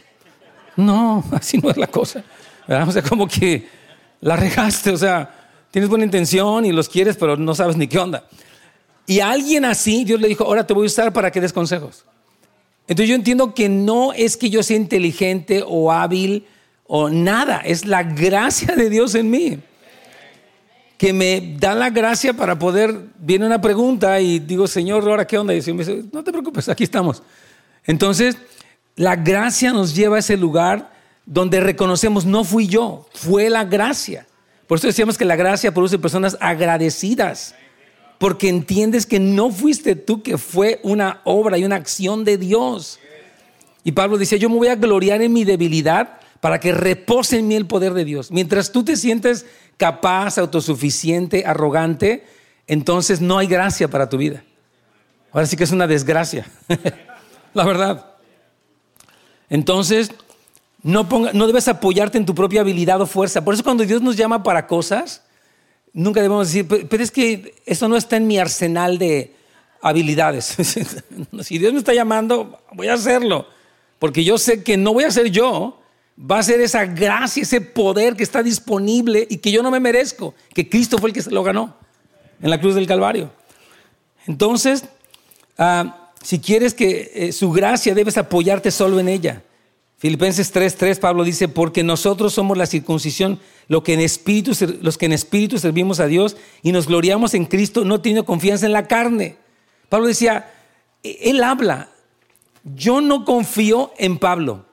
no, 0.79 1.23
así 1.31 1.57
no 1.57 1.69
es 1.69 1.77
la 1.77 1.87
cosa. 1.87 2.23
O 2.67 2.91
sea, 2.91 3.01
como 3.01 3.27
que 3.27 3.67
la 4.21 4.35
regaste, 4.35 4.91
o 4.91 4.97
sea, 4.97 5.29
tienes 5.71 5.89
buena 5.89 6.05
intención 6.05 6.65
y 6.65 6.71
los 6.71 6.87
quieres, 6.87 7.17
pero 7.17 7.35
no 7.35 7.55
sabes 7.55 7.77
ni 7.77 7.87
qué 7.87 7.97
onda. 7.97 8.25
Y 9.07 9.21
a 9.21 9.31
alguien 9.31 9.65
así, 9.65 10.03
Dios 10.03 10.21
le 10.21 10.27
dijo, 10.27 10.43
ahora 10.43 10.67
te 10.67 10.73
voy 10.73 10.83
a 10.83 10.87
usar 10.87 11.11
para 11.11 11.31
que 11.31 11.41
des 11.41 11.51
consejos. 11.51 12.05
Entonces 12.87 13.09
yo 13.09 13.15
entiendo 13.15 13.53
que 13.53 13.69
no 13.69 14.13
es 14.13 14.37
que 14.37 14.49
yo 14.49 14.61
sea 14.61 14.77
inteligente 14.77 15.63
o 15.65 15.91
hábil 15.91 16.45
o 16.85 17.09
nada, 17.09 17.57
es 17.57 17.85
la 17.85 18.03
gracia 18.03 18.75
de 18.75 18.89
Dios 18.89 19.15
en 19.15 19.29
mí. 19.29 19.59
Que 20.97 21.13
me 21.13 21.55
da 21.59 21.75
la 21.75 21.89
gracia 21.89 22.33
para 22.33 22.59
poder, 22.59 22.95
viene 23.19 23.45
una 23.45 23.61
pregunta 23.61 24.19
y 24.19 24.39
digo, 24.39 24.67
Señor, 24.67 25.07
ahora 25.07 25.25
qué 25.25 25.37
onda? 25.37 25.53
Y 25.53 25.61
me 25.73 25.85
dice, 25.85 26.03
no 26.11 26.23
te 26.23 26.31
preocupes, 26.31 26.67
aquí 26.67 26.83
estamos. 26.83 27.23
Entonces, 27.85 28.37
la 28.99 29.15
gracia 29.15 29.71
nos 29.71 29.95
lleva 29.95 30.17
a 30.17 30.19
ese 30.19 30.35
lugar 30.35 30.91
donde 31.25 31.61
reconocemos, 31.61 32.25
no 32.25 32.43
fui 32.43 32.67
yo, 32.67 33.07
fue 33.13 33.49
la 33.49 33.63
gracia. 33.63 34.27
Por 34.67 34.77
eso 34.77 34.87
decíamos 34.87 35.17
que 35.17 35.23
la 35.23 35.37
gracia 35.37 35.73
produce 35.73 35.97
personas 35.97 36.35
agradecidas, 36.41 37.55
porque 38.17 38.49
entiendes 38.49 39.05
que 39.05 39.17
no 39.21 39.51
fuiste 39.51 39.95
tú, 39.95 40.21
que 40.21 40.37
fue 40.37 40.81
una 40.83 41.21
obra 41.23 41.57
y 41.57 41.63
una 41.63 41.77
acción 41.77 42.25
de 42.25 42.37
Dios. 42.37 42.99
Y 43.85 43.93
Pablo 43.93 44.17
decía, 44.17 44.37
yo 44.37 44.49
me 44.49 44.57
voy 44.57 44.67
a 44.67 44.75
gloriar 44.75 45.21
en 45.21 45.31
mi 45.31 45.45
debilidad 45.45 46.19
para 46.41 46.59
que 46.59 46.73
repose 46.73 47.39
en 47.39 47.47
mí 47.47 47.55
el 47.55 47.67
poder 47.67 47.93
de 47.93 48.03
Dios. 48.03 48.31
Mientras 48.31 48.73
tú 48.73 48.83
te 48.83 48.97
sientes 48.97 49.45
capaz, 49.77 50.37
autosuficiente, 50.37 51.45
arrogante, 51.45 52.25
entonces 52.67 53.21
no 53.21 53.37
hay 53.37 53.47
gracia 53.47 53.87
para 53.87 54.09
tu 54.09 54.17
vida. 54.17 54.43
Ahora 55.31 55.47
sí 55.47 55.55
que 55.55 55.63
es 55.63 55.71
una 55.71 55.87
desgracia, 55.87 56.45
la 57.53 57.63
verdad. 57.63 58.18
Entonces, 59.49 60.11
no, 60.83 61.07
no 61.33 61.47
debes 61.47 61.67
apoyarte 61.67 62.17
en 62.17 62.25
tu 62.25 62.35
propia 62.35 62.61
habilidad 62.61 63.01
o 63.01 63.05
fuerza. 63.05 63.43
Por 63.43 63.53
eso 63.53 63.63
cuando 63.63 63.85
Dios 63.85 64.01
nos 64.01 64.15
llama 64.15 64.43
para 64.43 64.67
cosas, 64.67 65.23
nunca 65.93 66.21
debemos 66.21 66.47
decir, 66.47 66.87
pero 66.87 67.03
es 67.03 67.11
que 67.11 67.55
eso 67.65 67.87
no 67.87 67.97
está 67.97 68.17
en 68.17 68.27
mi 68.27 68.37
arsenal 68.37 68.97
de 68.97 69.35
habilidades. 69.81 70.45
si 71.41 71.57
Dios 71.57 71.73
me 71.73 71.79
está 71.79 71.93
llamando, 71.93 72.59
voy 72.73 72.87
a 72.87 72.93
hacerlo. 72.93 73.47
Porque 73.97 74.23
yo 74.23 74.37
sé 74.37 74.63
que 74.63 74.77
no 74.77 74.93
voy 74.93 75.03
a 75.03 75.11
ser 75.11 75.29
yo, 75.29 75.81
va 76.19 76.39
a 76.39 76.43
ser 76.43 76.61
esa 76.61 76.85
gracia, 76.85 77.43
ese 77.43 77.61
poder 77.61 78.15
que 78.15 78.23
está 78.23 78.43
disponible 78.43 79.27
y 79.29 79.37
que 79.37 79.51
yo 79.51 79.61
no 79.61 79.71
me 79.71 79.79
merezco, 79.79 80.33
que 80.53 80.69
Cristo 80.69 80.97
fue 80.97 81.09
el 81.09 81.13
que 81.13 81.21
se 81.21 81.31
lo 81.31 81.43
ganó 81.43 81.75
en 82.41 82.49
la 82.49 82.59
cruz 82.59 82.75
del 82.75 82.87
Calvario. 82.87 83.31
Entonces, 84.25 84.85
ah, 85.57 86.08
si 86.21 86.39
quieres 86.39 86.73
que 86.73 87.11
eh, 87.13 87.31
su 87.31 87.51
gracia, 87.51 87.95
debes 87.95 88.17
apoyarte 88.17 88.71
solo 88.71 88.99
en 88.99 89.09
ella. 89.09 89.43
Filipenses 89.97 90.53
3:3, 90.53 90.99
Pablo 90.99 91.23
dice, 91.23 91.47
porque 91.47 91.83
nosotros 91.83 92.33
somos 92.33 92.57
la 92.57 92.65
circuncisión, 92.65 93.39
lo 93.67 93.83
que 93.83 93.93
en 93.93 93.99
espíritu, 93.99 94.51
los 94.81 94.97
que 94.97 95.05
en 95.05 95.13
espíritu 95.13 95.59
servimos 95.59 95.99
a 95.99 96.07
Dios 96.07 96.37
y 96.63 96.71
nos 96.71 96.87
gloriamos 96.87 97.33
en 97.33 97.45
Cristo, 97.45 97.83
no 97.83 98.01
teniendo 98.01 98.25
confianza 98.25 98.65
en 98.65 98.73
la 98.73 98.87
carne. 98.87 99.37
Pablo 99.89 100.07
decía, 100.07 100.51
e-, 101.03 101.17
él 101.23 101.43
habla, 101.43 101.89
yo 102.63 103.01
no 103.01 103.25
confío 103.25 103.91
en 103.97 104.17
Pablo 104.17 104.65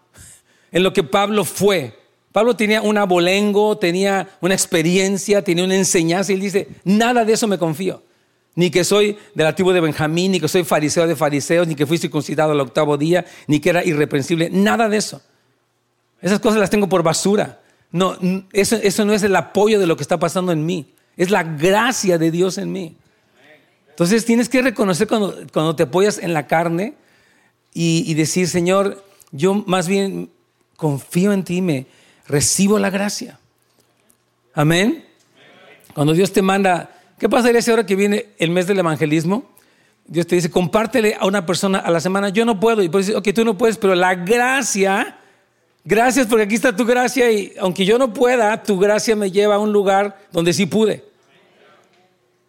en 0.76 0.82
lo 0.82 0.92
que 0.92 1.02
Pablo 1.02 1.44
fue. 1.44 1.98
Pablo 2.32 2.54
tenía 2.54 2.82
un 2.82 2.98
abolengo, 2.98 3.78
tenía 3.78 4.28
una 4.42 4.52
experiencia, 4.54 5.42
tenía 5.42 5.64
una 5.64 5.74
enseñanza 5.74 6.32
y 6.32 6.34
él 6.34 6.40
dice, 6.42 6.68
nada 6.84 7.24
de 7.24 7.32
eso 7.32 7.48
me 7.48 7.56
confío. 7.56 8.02
Ni 8.56 8.70
que 8.70 8.82
soy 8.82 9.16
del 9.34 9.46
activo 9.46 9.72
de 9.72 9.80
Benjamín, 9.80 10.32
ni 10.32 10.40
que 10.40 10.48
soy 10.48 10.64
fariseo 10.64 11.06
de 11.06 11.14
fariseos, 11.14 11.68
ni 11.68 11.76
que 11.76 11.86
fui 11.86 11.98
circuncidado 11.98 12.52
al 12.52 12.60
octavo 12.60 12.96
día, 12.96 13.24
ni 13.46 13.60
que 13.60 13.68
era 13.68 13.84
irreprensible, 13.84 14.50
nada 14.50 14.88
de 14.88 14.96
eso. 14.96 15.22
Esas 16.20 16.40
cosas 16.40 16.58
las 16.58 16.70
tengo 16.70 16.88
por 16.88 17.02
basura. 17.02 17.60
No, 17.92 18.16
eso, 18.52 18.76
eso 18.76 19.04
no 19.04 19.12
es 19.12 19.22
el 19.22 19.36
apoyo 19.36 19.78
de 19.78 19.86
lo 19.86 19.96
que 19.96 20.02
está 20.02 20.18
pasando 20.18 20.52
en 20.52 20.66
mí, 20.66 20.92
es 21.16 21.30
la 21.30 21.44
gracia 21.44 22.18
de 22.18 22.30
Dios 22.30 22.58
en 22.58 22.72
mí. 22.72 22.96
Entonces 23.90 24.24
tienes 24.24 24.48
que 24.48 24.60
reconocer 24.60 25.06
cuando, 25.06 25.34
cuando 25.52 25.76
te 25.76 25.84
apoyas 25.84 26.18
en 26.18 26.34
la 26.34 26.46
carne 26.46 26.94
y, 27.72 28.04
y 28.10 28.14
decir, 28.14 28.48
Señor, 28.48 29.04
yo 29.32 29.54
más 29.66 29.86
bien 29.86 30.30
confío 30.76 31.32
en 31.32 31.44
ti, 31.44 31.62
me 31.62 31.86
recibo 32.26 32.78
la 32.78 32.90
gracia. 32.90 33.38
Amén. 34.54 35.04
Cuando 35.94 36.12
Dios 36.12 36.32
te 36.32 36.42
manda, 36.42 36.95
¿qué 37.18 37.28
pasaría 37.28 37.62
si 37.62 37.70
ahora 37.70 37.86
que 37.86 37.96
viene 37.96 38.26
el 38.38 38.50
mes 38.50 38.66
del 38.66 38.78
evangelismo? 38.78 39.56
Dios 40.06 40.26
te 40.26 40.36
dice, 40.36 40.50
compártele 40.50 41.16
a 41.18 41.26
una 41.26 41.44
persona 41.46 41.78
a 41.78 41.90
la 41.90 42.00
semana. 42.00 42.28
Yo 42.28 42.44
no 42.44 42.60
puedo. 42.60 42.82
Y 42.82 42.88
pues 42.88 43.10
ok, 43.10 43.28
tú 43.34 43.44
no 43.44 43.58
puedes, 43.58 43.76
pero 43.76 43.94
la 43.94 44.14
gracia, 44.14 45.18
gracias 45.84 46.26
porque 46.26 46.44
aquí 46.44 46.54
está 46.54 46.74
tu 46.74 46.84
gracia 46.84 47.30
y 47.30 47.52
aunque 47.58 47.84
yo 47.84 47.98
no 47.98 48.12
pueda, 48.12 48.62
tu 48.62 48.78
gracia 48.78 49.16
me 49.16 49.30
lleva 49.30 49.56
a 49.56 49.58
un 49.58 49.72
lugar 49.72 50.16
donde 50.30 50.52
sí 50.52 50.66
pude. 50.66 51.04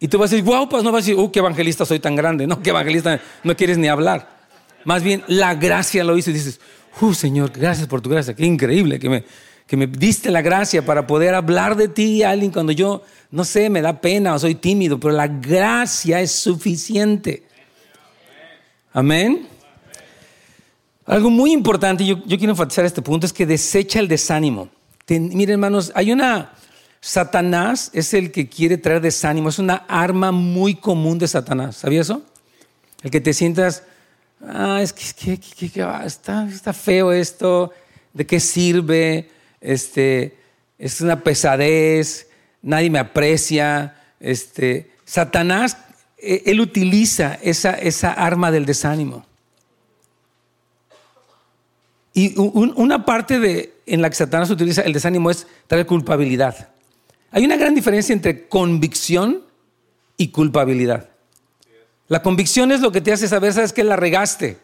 Y 0.00 0.06
tú 0.06 0.18
vas 0.18 0.30
a 0.32 0.36
decir, 0.36 0.48
wow, 0.48 0.68
pues 0.68 0.84
no 0.84 0.92
vas 0.92 1.02
a 1.02 1.06
decir, 1.06 1.16
uh, 1.16 1.30
qué 1.32 1.40
evangelista 1.40 1.84
soy 1.84 1.98
tan 1.98 2.14
grande. 2.14 2.46
No, 2.48 2.62
qué 2.62 2.70
evangelista 2.70 3.20
no 3.42 3.56
quieres 3.56 3.78
ni 3.78 3.88
hablar. 3.88 4.38
Más 4.84 5.02
bien, 5.02 5.24
la 5.26 5.54
gracia 5.54 6.04
lo 6.04 6.16
hizo 6.16 6.30
y 6.30 6.34
dices, 6.34 6.60
uh, 7.00 7.12
Señor, 7.12 7.50
gracias 7.50 7.88
por 7.88 8.00
tu 8.00 8.08
gracia. 8.08 8.34
Qué 8.34 8.46
increíble 8.46 9.00
que 9.00 9.08
me, 9.08 9.24
que 9.68 9.76
me 9.76 9.86
diste 9.86 10.30
la 10.30 10.40
gracia 10.40 10.84
para 10.84 11.06
poder 11.06 11.34
hablar 11.34 11.76
de 11.76 11.88
ti 11.88 12.22
a 12.22 12.30
alguien 12.30 12.50
cuando 12.50 12.72
yo, 12.72 13.02
no 13.30 13.44
sé, 13.44 13.68
me 13.68 13.82
da 13.82 14.00
pena 14.00 14.34
o 14.34 14.38
soy 14.38 14.54
tímido, 14.54 14.98
pero 14.98 15.12
la 15.12 15.28
gracia 15.28 16.22
es 16.22 16.32
suficiente. 16.32 17.42
Amén. 18.94 19.46
Algo 21.04 21.28
muy 21.28 21.52
importante, 21.52 22.04
yo, 22.04 22.22
quiero 22.24 22.50
enfatizar 22.50 22.86
este 22.86 23.02
punto, 23.02 23.26
es 23.26 23.32
que 23.34 23.44
desecha 23.44 24.00
el 24.00 24.08
desánimo. 24.08 24.70
miren, 25.06 25.50
hermanos, 25.50 25.92
hay 25.94 26.12
una. 26.12 26.54
Satanás 27.00 27.90
es 27.92 28.12
el 28.14 28.32
que 28.32 28.48
quiere 28.48 28.78
traer 28.78 29.02
desánimo, 29.02 29.50
es 29.50 29.58
una 29.58 29.84
arma 29.86 30.32
muy 30.32 30.76
común 30.76 31.18
de 31.18 31.28
Satanás. 31.28 31.76
¿Sabía 31.76 32.00
eso? 32.00 32.22
El 33.02 33.10
que 33.10 33.20
te 33.20 33.34
sientas, 33.34 33.84
ah, 34.42 34.80
es 34.82 34.94
que, 34.94 35.38
está, 36.04 36.48
está, 36.48 36.72
feo 36.72 37.12
esto, 37.12 37.70
¿de 38.14 38.26
qué 38.26 38.40
sirve? 38.40 39.30
Este, 39.60 40.36
es 40.78 41.00
una 41.00 41.22
pesadez, 41.22 42.28
nadie 42.62 42.90
me 42.90 42.98
aprecia. 42.98 43.96
Este, 44.20 44.90
Satanás 45.04 45.76
eh, 46.18 46.42
él 46.46 46.60
utiliza 46.60 47.38
esa, 47.42 47.72
esa 47.72 48.12
arma 48.12 48.50
del 48.50 48.66
desánimo. 48.66 49.24
Y 52.14 52.34
una 52.36 53.04
parte 53.04 53.38
de, 53.38 53.74
en 53.86 54.02
la 54.02 54.10
que 54.10 54.16
Satanás 54.16 54.50
utiliza 54.50 54.82
el 54.82 54.92
desánimo 54.92 55.30
es 55.30 55.46
traer 55.68 55.86
culpabilidad. 55.86 56.70
Hay 57.30 57.44
una 57.44 57.56
gran 57.56 57.76
diferencia 57.76 58.12
entre 58.12 58.48
convicción 58.48 59.44
y 60.16 60.28
culpabilidad. 60.28 61.10
La 62.08 62.20
convicción 62.22 62.72
es 62.72 62.80
lo 62.80 62.90
que 62.90 63.00
te 63.00 63.12
hace 63.12 63.28
saber, 63.28 63.52
sabes 63.52 63.72
que 63.72 63.84
la 63.84 63.94
regaste. 63.94 64.58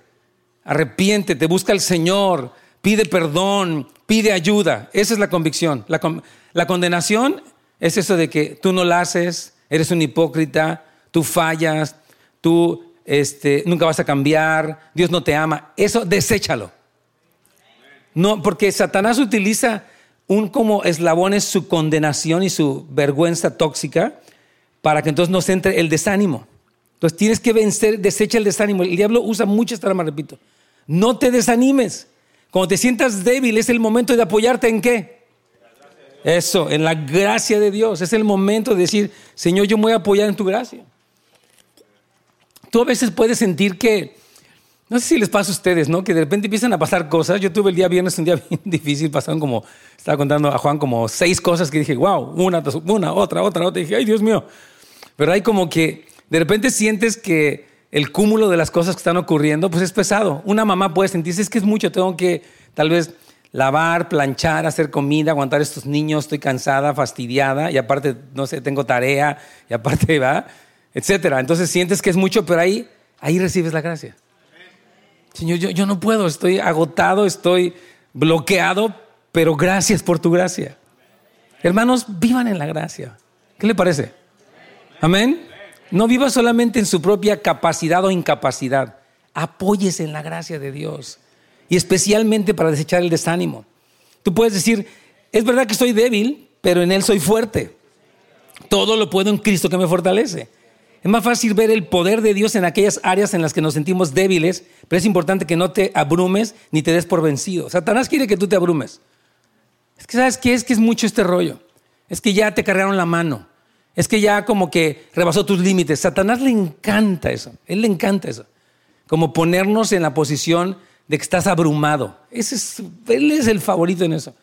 Arrepiente, 0.65 1.37
te 1.37 1.47
busca 1.47 1.73
el 1.73 1.81
Señor, 1.81 2.53
pide 2.85 3.07
perdón, 3.07 3.89
pide 4.05 4.31
ayuda. 4.31 4.91
Esa 4.93 5.15
es 5.15 5.19
la 5.19 5.31
convicción. 5.31 5.87
La, 5.89 6.67
condenación 6.67 7.43
es 7.81 7.97
eso 7.97 8.19
de 8.19 8.29
que 8.29 8.59
tú 8.61 8.75
no 8.75 8.85
la 8.85 9.01
haces, 9.01 9.55
eres 9.71 9.91
un 9.91 10.03
hipócrita, 10.03 10.85
tú 11.11 11.23
fallas, 11.23 11.97
tú 12.43 12.85
este, 13.07 13.63
nunca 13.65 13.87
vas 13.87 14.01
a 14.01 14.05
cambiar, 14.05 14.91
Dios 14.93 15.11
no 15.11 15.23
te 15.23 15.35
ama. 15.35 15.73
Eso 15.79 16.05
deséchalo. 16.05 16.71
No, 18.13 18.43
porque 18.43 18.71
Satanás 18.71 19.19
utiliza 19.19 19.85
un 20.27 20.49
como 20.49 20.85
eslabones 20.85 21.45
su 21.45 21.69
condenación 21.69 22.43
y 22.43 22.51
su 22.51 22.87
vergüenza 22.91 23.57
tóxica 23.57 24.21
para 24.83 25.01
que 25.01 25.09
entonces 25.09 25.33
nos 25.33 25.49
entre 25.49 25.81
el 25.81 25.89
desánimo. 25.89 26.47
Entonces 26.93 27.17
tienes 27.17 27.41
que 27.41 27.55
vencer, 27.55 27.99
desecha 27.99 28.37
el 28.37 28.45
desánimo. 28.45 28.83
El 28.83 28.95
diablo 28.95 29.23
usa 29.23 29.47
mucho 29.47 29.75
esta 29.75 29.91
repito. 29.91 30.39
No 30.87 31.17
te 31.17 31.31
desanimes. 31.31 32.09
Cuando 32.55 32.69
te 32.69 32.77
sientas 32.77 33.25
débil 33.25 33.59
es 33.59 33.69
el 33.69 33.81
momento 33.81 34.15
de 34.15 34.23
apoyarte 34.23 34.69
en 34.69 34.81
qué? 34.81 35.25
Eso, 36.23 36.71
en 36.71 36.85
la 36.85 36.95
gracia 36.95 37.59
de 37.59 37.73
Dios. 37.73 38.01
Es 38.01 38.13
el 38.13 38.23
momento 38.23 38.71
de 38.71 38.83
decir, 38.83 39.11
Señor, 39.35 39.67
yo 39.67 39.77
me 39.77 39.83
voy 39.83 39.93
a 39.93 39.97
apoyar 39.97 40.29
en 40.29 40.37
tu 40.37 40.45
gracia 40.45 40.85
tú 42.75 42.83
a 42.83 42.85
veces 42.85 43.13
puedes 43.13 43.39
sentir 43.39 43.79
que, 43.79 44.17
no 44.89 44.99
sé 44.99 45.07
si 45.07 45.17
les 45.17 45.29
pasa 45.29 45.53
a 45.53 45.55
ustedes, 45.55 45.89
¿no? 45.89 46.03
Que 46.03 46.13
de 46.13 46.23
repente 46.23 46.49
empiezan 46.49 46.73
a 46.73 46.79
pasar 46.79 47.09
cosas. 47.09 47.41
Yo 47.41 47.53
tuve 47.53 47.71
el 47.71 47.77
día 47.77 47.87
viernes 47.87 48.19
un 48.19 48.25
día 48.25 48.35
bien 48.51 48.61
difícil, 48.65 49.13
pasaron 49.13 49.39
como, 49.39 49.63
estaba 49.97 50.17
contando 50.17 50.49
a 50.49 50.59
Juan 50.59 50.79
como 50.79 51.07
seis 51.07 51.41
cosas 51.41 51.71
que 51.71 51.79
dije, 51.79 51.95
wow, 51.95 52.33
una, 52.35 52.59
otra, 52.59 53.45
otra, 53.45 53.63
otra. 53.63 53.81
Y 53.81 53.85
dije, 53.85 53.95
ay 53.95 54.05
Dios 54.05 54.21
mío. 54.21 54.45
Pero 55.15 55.31
hay 55.31 55.41
como 55.41 55.71
que 55.71 56.07
de 56.29 56.39
repente 56.41 56.69
sientes 56.73 57.17
que 57.17 57.69
el 57.95 58.11
cúmulo 58.11 58.49
de 58.49 58.57
las 58.57 58.73
cosas 58.73 58.97
que 58.97 58.99
están 58.99 59.17
ocurriendo, 59.17 59.71
pues 59.71 59.85
es 59.85 59.93
pesado. 59.93 60.43
Una 60.47 60.65
mamá 60.65 60.93
puede 60.93 61.09
sentirse, 61.09 61.41
es 61.41 61.49
que 61.49 61.59
es 61.59 61.65
mucho, 61.65 61.93
tengo 61.93 62.17
que 62.17 62.43
tal 62.75 62.91
vez 62.91 63.15
lavar, 63.53 64.09
planchar, 64.09 64.67
hacer 64.67 64.91
comida, 64.91 65.31
aguantar 65.31 65.61
a 65.61 65.63
estos 65.63 65.87
niños, 65.87 66.25
estoy 66.25 66.41
cansada, 66.41 66.93
fastidiada, 66.93 67.71
y 67.71 67.79
aparte, 67.79 68.17
no 68.35 68.49
sé, 68.49 68.61
tengo 68.61 68.85
tarea, 68.85 69.39
y 69.71 69.75
aparte, 69.75 70.19
va 70.19 70.45
etcétera. 70.93 71.39
Entonces 71.39 71.71
sientes 71.71 72.03
que 72.03 72.11
es 72.11 72.17
mucho, 72.17 72.45
pero 72.45 72.61
ahí, 72.61 72.89
ahí 73.21 73.39
recibes 73.39 73.73
la 73.73 73.81
gracia. 73.81 74.17
Señor, 75.33 75.59
yo, 75.59 75.71
yo 75.71 75.87
no 75.87 76.01
puedo, 76.01 76.27
estoy 76.27 76.59
agotado, 76.59 77.27
estoy 77.27 77.75
bloqueado, 78.13 78.93
pero 79.31 79.55
gracias 79.55 80.03
por 80.03 80.19
tu 80.19 80.33
gracia. 80.33 80.77
Hermanos, 81.63 82.07
vivan 82.09 82.49
en 82.49 82.59
la 82.59 82.67
gracia. 82.67 83.17
¿Qué 83.57 83.69
le 83.69 83.77
parece? 83.77 84.11
Amén. 85.01 85.54
No 85.95 86.09
viva 86.09 86.29
solamente 86.29 86.81
en 86.81 86.87
su 86.87 87.01
propia 87.01 87.41
capacidad 87.41 88.05
o 88.05 88.11
incapacidad. 88.11 88.97
Apóyese 89.33 90.03
en 90.03 90.13
la 90.13 90.23
gracia 90.23 90.59
de 90.59 90.73
Dios. 90.73 91.21
Y 91.69 91.77
especialmente 91.77 92.53
para 92.53 92.73
desechar 92.73 93.01
el 93.01 93.11
desánimo. 93.11 93.65
Tú 94.25 94.35
puedes 94.35 94.55
decir, 94.55 94.89
es 95.31 95.45
verdad 95.45 95.69
que 95.69 95.75
soy 95.75 95.93
débil, 95.93 96.49
pero 96.63 96.83
en 96.83 96.91
Él 96.91 97.05
soy 97.05 97.21
fuerte. 97.21 97.77
Todo 98.69 98.97
lo 98.97 99.09
puedo 99.09 99.31
en 99.31 99.39
Cristo 99.39 99.69
que 99.69 99.79
me 99.79 99.87
fortalece. 99.87 100.49
Es 101.01 101.09
más 101.09 101.23
fácil 101.23 101.55
ver 101.55 101.71
el 101.71 101.87
poder 101.87 102.23
de 102.23 102.35
Dios 102.35 102.57
en 102.57 102.65
aquellas 102.65 102.99
áreas 103.05 103.33
en 103.33 103.41
las 103.41 103.53
que 103.53 103.61
nos 103.61 103.75
sentimos 103.75 104.15
débiles, 104.15 104.65
pero 104.89 104.99
es 104.99 105.07
importante 105.07 105.47
que 105.47 105.55
no 105.55 105.71
te 105.71 105.93
abrumes 105.95 106.57
ni 106.73 106.83
te 106.83 106.93
des 106.93 107.07
por 107.07 107.23
vencido. 107.23 107.71
Satanás 107.71 108.09
quiere 108.09 108.27
que 108.27 108.37
tú 108.37 108.49
te 108.49 108.57
abrumes. 108.57 109.01
Es 109.97 110.09
que, 110.09 110.17
¿sabes 110.17 110.39
qué? 110.39 110.55
Es 110.55 110.65
que 110.65 110.73
es 110.73 110.81
mucho 110.81 111.07
este 111.07 111.23
rollo. 111.23 111.61
Es 112.09 112.21
que 112.21 112.35
ya 112.35 112.53
te 112.53 112.65
cargaron 112.65 112.97
la 112.97 113.07
mano. 113.07 113.54
Es 113.97 114.09
que 114.09 114.21
ya 114.21 114.45
como 114.45 114.71
que 114.71 115.07
rebasó 115.15 115.47
tus 115.47 115.59
límites. 115.61 116.01
Satanás 116.01 116.41
le 116.41 116.51
encanta 116.51 117.31
eso. 117.31 117.53
Él 117.67 117.83
le 117.83 117.87
encanta 117.87 118.29
eso. 118.29 118.47
Como 119.07 119.33
ponernos 119.33 119.93
en 119.93 120.03
la 120.03 120.15
posición 120.15 120.79
de 121.07 121.19
que 121.19 121.23
estás 121.23 121.47
abrumado. 121.47 122.19
Ese 122.31 122.55
es, 122.55 122.83
él 123.09 123.31
es 123.31 123.47
el 123.47 123.61
favorito 123.61 124.05
en 124.05 124.15
eso. 124.15 124.35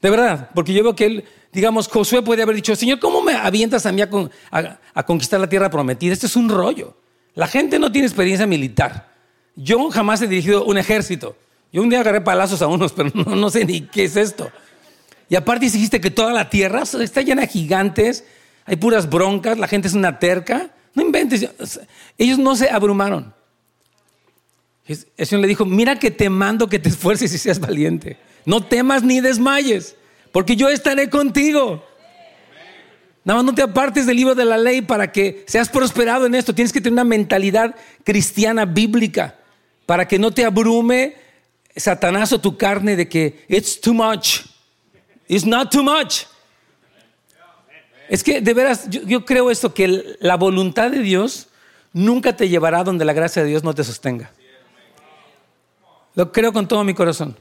De 0.00 0.10
verdad, 0.10 0.50
porque 0.54 0.72
yo 0.72 0.82
veo 0.82 0.94
que 0.94 1.06
él, 1.06 1.24
digamos, 1.52 1.88
Josué 1.88 2.22
puede 2.22 2.42
haber 2.42 2.54
dicho, 2.54 2.76
Señor, 2.76 3.00
¿cómo 3.00 3.20
me 3.22 3.32
avientas 3.32 3.84
a 3.86 3.92
mí 3.92 4.00
a, 4.02 5.04
conquistar 5.04 5.40
la 5.40 5.48
tierra 5.48 5.70
prometida? 5.70 6.12
Este 6.12 6.26
es 6.26 6.36
un 6.36 6.48
rollo. 6.48 6.94
La 7.34 7.48
gente 7.48 7.78
no 7.78 7.90
tiene 7.90 8.06
experiencia 8.06 8.46
militar. 8.46 9.08
Yo 9.56 9.90
jamás 9.90 10.22
he 10.22 10.28
dirigido 10.28 10.64
un 10.64 10.78
ejército. 10.78 11.36
Yo 11.72 11.82
un 11.82 11.90
día 11.90 12.00
agarré 12.00 12.20
palazos 12.20 12.62
a 12.62 12.68
unos, 12.68 12.92
pero 12.96 13.10
no, 13.14 13.50
sé 13.50 13.64
ni 13.64 13.82
qué 13.82 14.04
es 14.04 14.16
esto. 14.16 14.50
Y 15.28 15.34
aparte 15.34 15.66
dijiste 15.66 16.00
que 16.00 16.10
toda 16.10 16.32
la 16.32 16.48
tierra 16.48 16.82
está 16.82 17.22
llena 17.22 17.42
de 17.42 17.48
gigantes, 17.48 18.24
hay 18.68 18.76
puras 18.76 19.08
broncas, 19.08 19.58
la 19.58 19.66
gente 19.66 19.88
es 19.88 19.94
una 19.94 20.18
terca. 20.18 20.70
No 20.94 21.02
inventes. 21.02 21.48
Ellos 22.18 22.38
no 22.38 22.54
se 22.54 22.68
abrumaron. 22.68 23.34
El 24.86 25.26
Señor 25.26 25.42
le 25.42 25.48
dijo, 25.48 25.64
mira 25.64 25.98
que 25.98 26.10
te 26.10 26.28
mando 26.28 26.68
que 26.68 26.78
te 26.78 26.90
esfuerces 26.90 27.32
y 27.32 27.38
seas 27.38 27.58
valiente. 27.58 28.18
No 28.44 28.62
temas 28.64 29.02
ni 29.02 29.20
desmayes, 29.20 29.96
porque 30.32 30.54
yo 30.54 30.68
estaré 30.68 31.08
contigo. 31.08 31.84
Nada 33.24 33.38
más 33.38 33.44
no 33.44 33.54
te 33.54 33.62
apartes 33.62 34.06
del 34.06 34.16
libro 34.16 34.34
de 34.34 34.44
la 34.44 34.58
ley 34.58 34.82
para 34.82 35.12
que 35.12 35.44
seas 35.46 35.68
prosperado 35.68 36.26
en 36.26 36.34
esto. 36.34 36.54
Tienes 36.54 36.72
que 36.72 36.80
tener 36.80 36.92
una 36.92 37.04
mentalidad 37.04 37.74
cristiana 38.04 38.66
bíblica 38.66 39.38
para 39.86 40.06
que 40.06 40.18
no 40.18 40.30
te 40.30 40.44
abrume 40.44 41.16
Satanás 41.74 42.32
o 42.32 42.40
tu 42.40 42.56
carne 42.56 42.96
de 42.96 43.08
que 43.08 43.44
it's 43.48 43.80
too 43.80 43.94
much. 43.94 44.40
It's 45.26 45.46
not 45.46 45.70
too 45.70 45.82
much. 45.82 46.24
Es 48.08 48.24
que 48.24 48.40
de 48.40 48.54
veras, 48.54 48.88
yo, 48.88 49.24
creo 49.24 49.50
esto, 49.50 49.74
que 49.74 50.16
la 50.20 50.36
voluntad 50.36 50.90
de 50.90 51.00
Dios 51.00 51.48
nunca 51.92 52.36
te 52.36 52.48
llevará 52.48 52.84
donde 52.84 53.04
la 53.04 53.12
gracia 53.12 53.42
de 53.42 53.48
Dios 53.48 53.64
no 53.64 53.74
te 53.74 53.84
sostenga. 53.84 54.30
Lo 56.14 56.32
creo 56.32 56.52
con 56.52 56.66
todo 56.66 56.82
mi 56.84 56.94
corazón. 56.94 57.36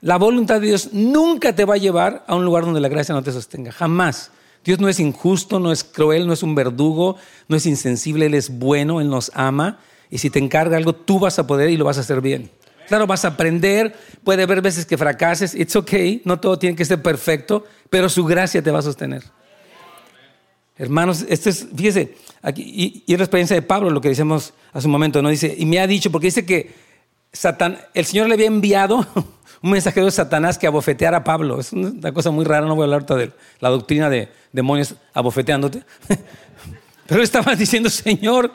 La 0.00 0.16
voluntad 0.16 0.60
de 0.60 0.68
Dios 0.68 0.90
nunca 0.92 1.54
te 1.54 1.64
va 1.64 1.74
a 1.74 1.78
llevar 1.78 2.24
a 2.28 2.36
un 2.36 2.44
lugar 2.44 2.64
donde 2.64 2.80
la 2.80 2.88
gracia 2.88 3.14
no 3.14 3.22
te 3.22 3.32
sostenga, 3.32 3.72
jamás. 3.72 4.30
Dios 4.64 4.78
no 4.78 4.88
es 4.88 5.00
injusto, 5.00 5.58
no 5.58 5.72
es 5.72 5.82
cruel, 5.82 6.26
no 6.26 6.32
es 6.32 6.42
un 6.42 6.54
verdugo, 6.54 7.16
no 7.48 7.56
es 7.56 7.66
insensible, 7.66 8.26
Él 8.26 8.34
es 8.34 8.58
bueno, 8.58 9.00
Él 9.00 9.08
nos 9.08 9.32
ama. 9.34 9.78
Y 10.10 10.18
si 10.18 10.30
te 10.30 10.38
encarga 10.38 10.76
algo, 10.76 10.92
tú 10.92 11.18
vas 11.18 11.38
a 11.38 11.46
poder 11.46 11.70
y 11.70 11.76
lo 11.76 11.84
vas 11.84 11.96
a 11.96 12.02
hacer 12.02 12.20
bien. 12.20 12.50
Claro, 12.86 13.06
vas 13.06 13.24
a 13.24 13.28
aprender, 13.28 13.94
puede 14.24 14.44
haber 14.44 14.62
veces 14.62 14.86
que 14.86 14.96
fracases, 14.96 15.54
it's 15.54 15.76
okay, 15.76 16.22
no 16.24 16.40
todo 16.40 16.58
tiene 16.58 16.76
que 16.76 16.84
ser 16.84 17.02
perfecto, 17.02 17.64
pero 17.90 18.08
su 18.08 18.24
gracia 18.24 18.62
te 18.62 18.70
va 18.70 18.78
a 18.78 18.82
sostener. 18.82 19.24
Hermanos, 20.78 21.26
esto 21.28 21.50
es, 21.50 21.66
fíjese, 21.74 22.14
aquí, 22.40 22.62
y, 23.06 23.12
es 23.12 23.18
la 23.18 23.24
experiencia 23.24 23.56
de 23.56 23.62
Pablo, 23.62 23.90
lo 23.90 24.00
que 24.00 24.10
decíamos 24.10 24.54
hace 24.72 24.86
un 24.86 24.92
momento, 24.92 25.20
¿no? 25.20 25.28
Dice, 25.28 25.52
y 25.58 25.66
me 25.66 25.80
ha 25.80 25.88
dicho, 25.88 26.12
porque 26.12 26.28
dice 26.28 26.46
que 26.46 26.72
Satán, 27.32 27.78
el 27.94 28.04
Señor 28.04 28.28
le 28.28 28.34
había 28.34 28.46
enviado 28.46 29.04
un 29.62 29.70
mensajero 29.70 30.06
de 30.06 30.12
Satanás 30.12 30.56
que 30.56 30.68
abofeteara 30.68 31.18
a 31.18 31.24
Pablo. 31.24 31.58
Es 31.58 31.72
una 31.72 32.12
cosa 32.12 32.30
muy 32.30 32.44
rara, 32.44 32.66
no 32.66 32.76
voy 32.76 32.84
a 32.84 32.94
hablar 32.94 33.06
de 33.06 33.32
la 33.58 33.70
doctrina 33.70 34.08
de 34.08 34.28
demonios 34.52 34.94
abofeteándote. 35.12 35.82
Pero 37.08 37.22
estaba 37.22 37.56
diciendo, 37.56 37.90
Señor, 37.90 38.52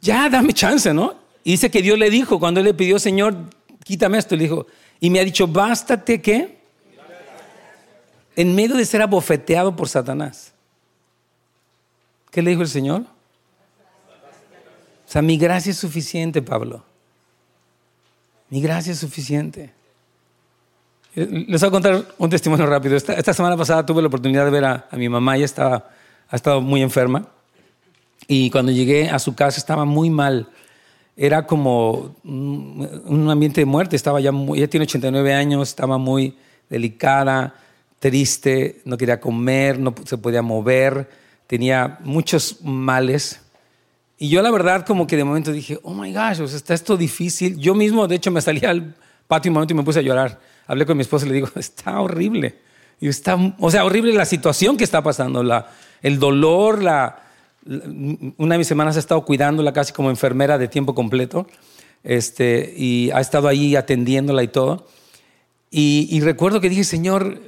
ya 0.00 0.28
dame 0.28 0.52
chance, 0.52 0.92
¿no? 0.92 1.14
Y 1.44 1.52
dice 1.52 1.70
que 1.70 1.80
Dios 1.80 1.96
le 1.96 2.10
dijo, 2.10 2.40
cuando 2.40 2.58
él 2.58 2.66
le 2.66 2.74
pidió, 2.74 2.98
Señor, 2.98 3.36
quítame 3.84 4.18
esto, 4.18 4.34
le 4.34 4.44
dijo, 4.44 4.66
y 4.98 5.10
me 5.10 5.20
ha 5.20 5.24
dicho, 5.24 5.46
bástate 5.46 6.20
qué? 6.20 6.58
En 8.34 8.54
medio 8.54 8.76
de 8.76 8.84
ser 8.84 9.00
abofeteado 9.00 9.76
por 9.76 9.88
Satanás. 9.88 10.53
¿Qué 12.34 12.42
le 12.42 12.50
dijo 12.50 12.62
el 12.62 12.68
Señor? 12.68 13.02
O 13.02 13.06
sea, 15.06 15.22
mi 15.22 15.38
gracia 15.38 15.70
es 15.70 15.76
suficiente, 15.76 16.42
Pablo. 16.42 16.82
Mi 18.50 18.60
gracia 18.60 18.92
es 18.92 18.98
suficiente. 18.98 19.72
Les 21.14 21.60
voy 21.60 21.68
a 21.68 21.70
contar 21.70 22.04
un 22.18 22.28
testimonio 22.28 22.66
rápido. 22.66 22.96
Esta, 22.96 23.32
semana 23.32 23.56
pasada 23.56 23.86
tuve 23.86 24.02
la 24.02 24.08
oportunidad 24.08 24.44
de 24.46 24.50
ver 24.50 24.64
a, 24.64 24.88
mi 24.96 25.08
mamá, 25.08 25.36
ella 25.36 25.44
estaba, 25.44 25.88
ha 26.28 26.34
estado 26.34 26.60
muy 26.60 26.82
enferma. 26.82 27.28
Y 28.26 28.50
cuando 28.50 28.72
llegué 28.72 29.10
a 29.10 29.20
su 29.20 29.36
casa 29.36 29.60
estaba 29.60 29.84
muy 29.84 30.10
mal. 30.10 30.48
Era 31.16 31.46
como 31.46 32.16
un 32.24 33.28
ambiente 33.30 33.60
de 33.60 33.66
muerte. 33.66 33.94
Estaba 33.94 34.20
ya 34.20 34.32
ella 34.56 34.68
tiene 34.68 34.86
89 34.86 35.32
años, 35.34 35.68
estaba 35.68 35.98
muy 35.98 36.36
delicada, 36.68 37.54
triste, 38.00 38.82
no 38.84 38.96
quería 38.96 39.20
comer, 39.20 39.78
no 39.78 39.94
se 40.04 40.18
podía 40.18 40.42
mover, 40.42 41.22
tenía 41.54 41.98
muchos 42.02 42.62
males. 42.62 43.40
Y 44.18 44.28
yo 44.28 44.42
la 44.42 44.50
verdad 44.50 44.84
como 44.84 45.06
que 45.06 45.16
de 45.16 45.22
momento 45.22 45.52
dije, 45.52 45.78
oh 45.84 45.94
my 45.94 46.12
gosh, 46.12 46.40
está 46.40 46.74
esto 46.74 46.96
difícil. 46.96 47.56
Yo 47.60 47.76
mismo, 47.76 48.08
de 48.08 48.16
hecho, 48.16 48.32
me 48.32 48.40
salí 48.40 48.66
al 48.66 48.96
patio 49.28 49.50
un 49.50 49.54
momento 49.54 49.72
y 49.72 49.76
me 49.76 49.84
puse 49.84 50.00
a 50.00 50.02
llorar. 50.02 50.40
Hablé 50.66 50.84
con 50.84 50.96
mi 50.96 51.02
esposa 51.02 51.26
y 51.26 51.28
le 51.28 51.36
digo, 51.36 51.48
está 51.54 52.00
horrible. 52.00 52.58
Y 53.00 53.06
está, 53.06 53.36
o 53.60 53.70
sea, 53.70 53.84
horrible 53.84 54.12
la 54.14 54.24
situación 54.24 54.76
que 54.76 54.82
está 54.82 55.00
pasando, 55.04 55.44
la, 55.44 55.68
el 56.02 56.18
dolor, 56.18 56.82
la, 56.82 57.22
una 58.36 58.54
de 58.56 58.58
mis 58.58 58.66
semanas 58.66 58.96
ha 58.96 58.98
estado 58.98 59.24
cuidándola 59.24 59.72
casi 59.72 59.92
como 59.92 60.10
enfermera 60.10 60.58
de 60.58 60.66
tiempo 60.66 60.92
completo. 60.92 61.46
Este, 62.02 62.74
y 62.76 63.12
ha 63.12 63.20
estado 63.20 63.46
ahí 63.46 63.76
atendiéndola 63.76 64.42
y 64.42 64.48
todo. 64.48 64.88
Y, 65.70 66.08
y 66.10 66.20
recuerdo 66.20 66.60
que 66.60 66.68
dije, 66.68 66.82
Señor, 66.82 67.38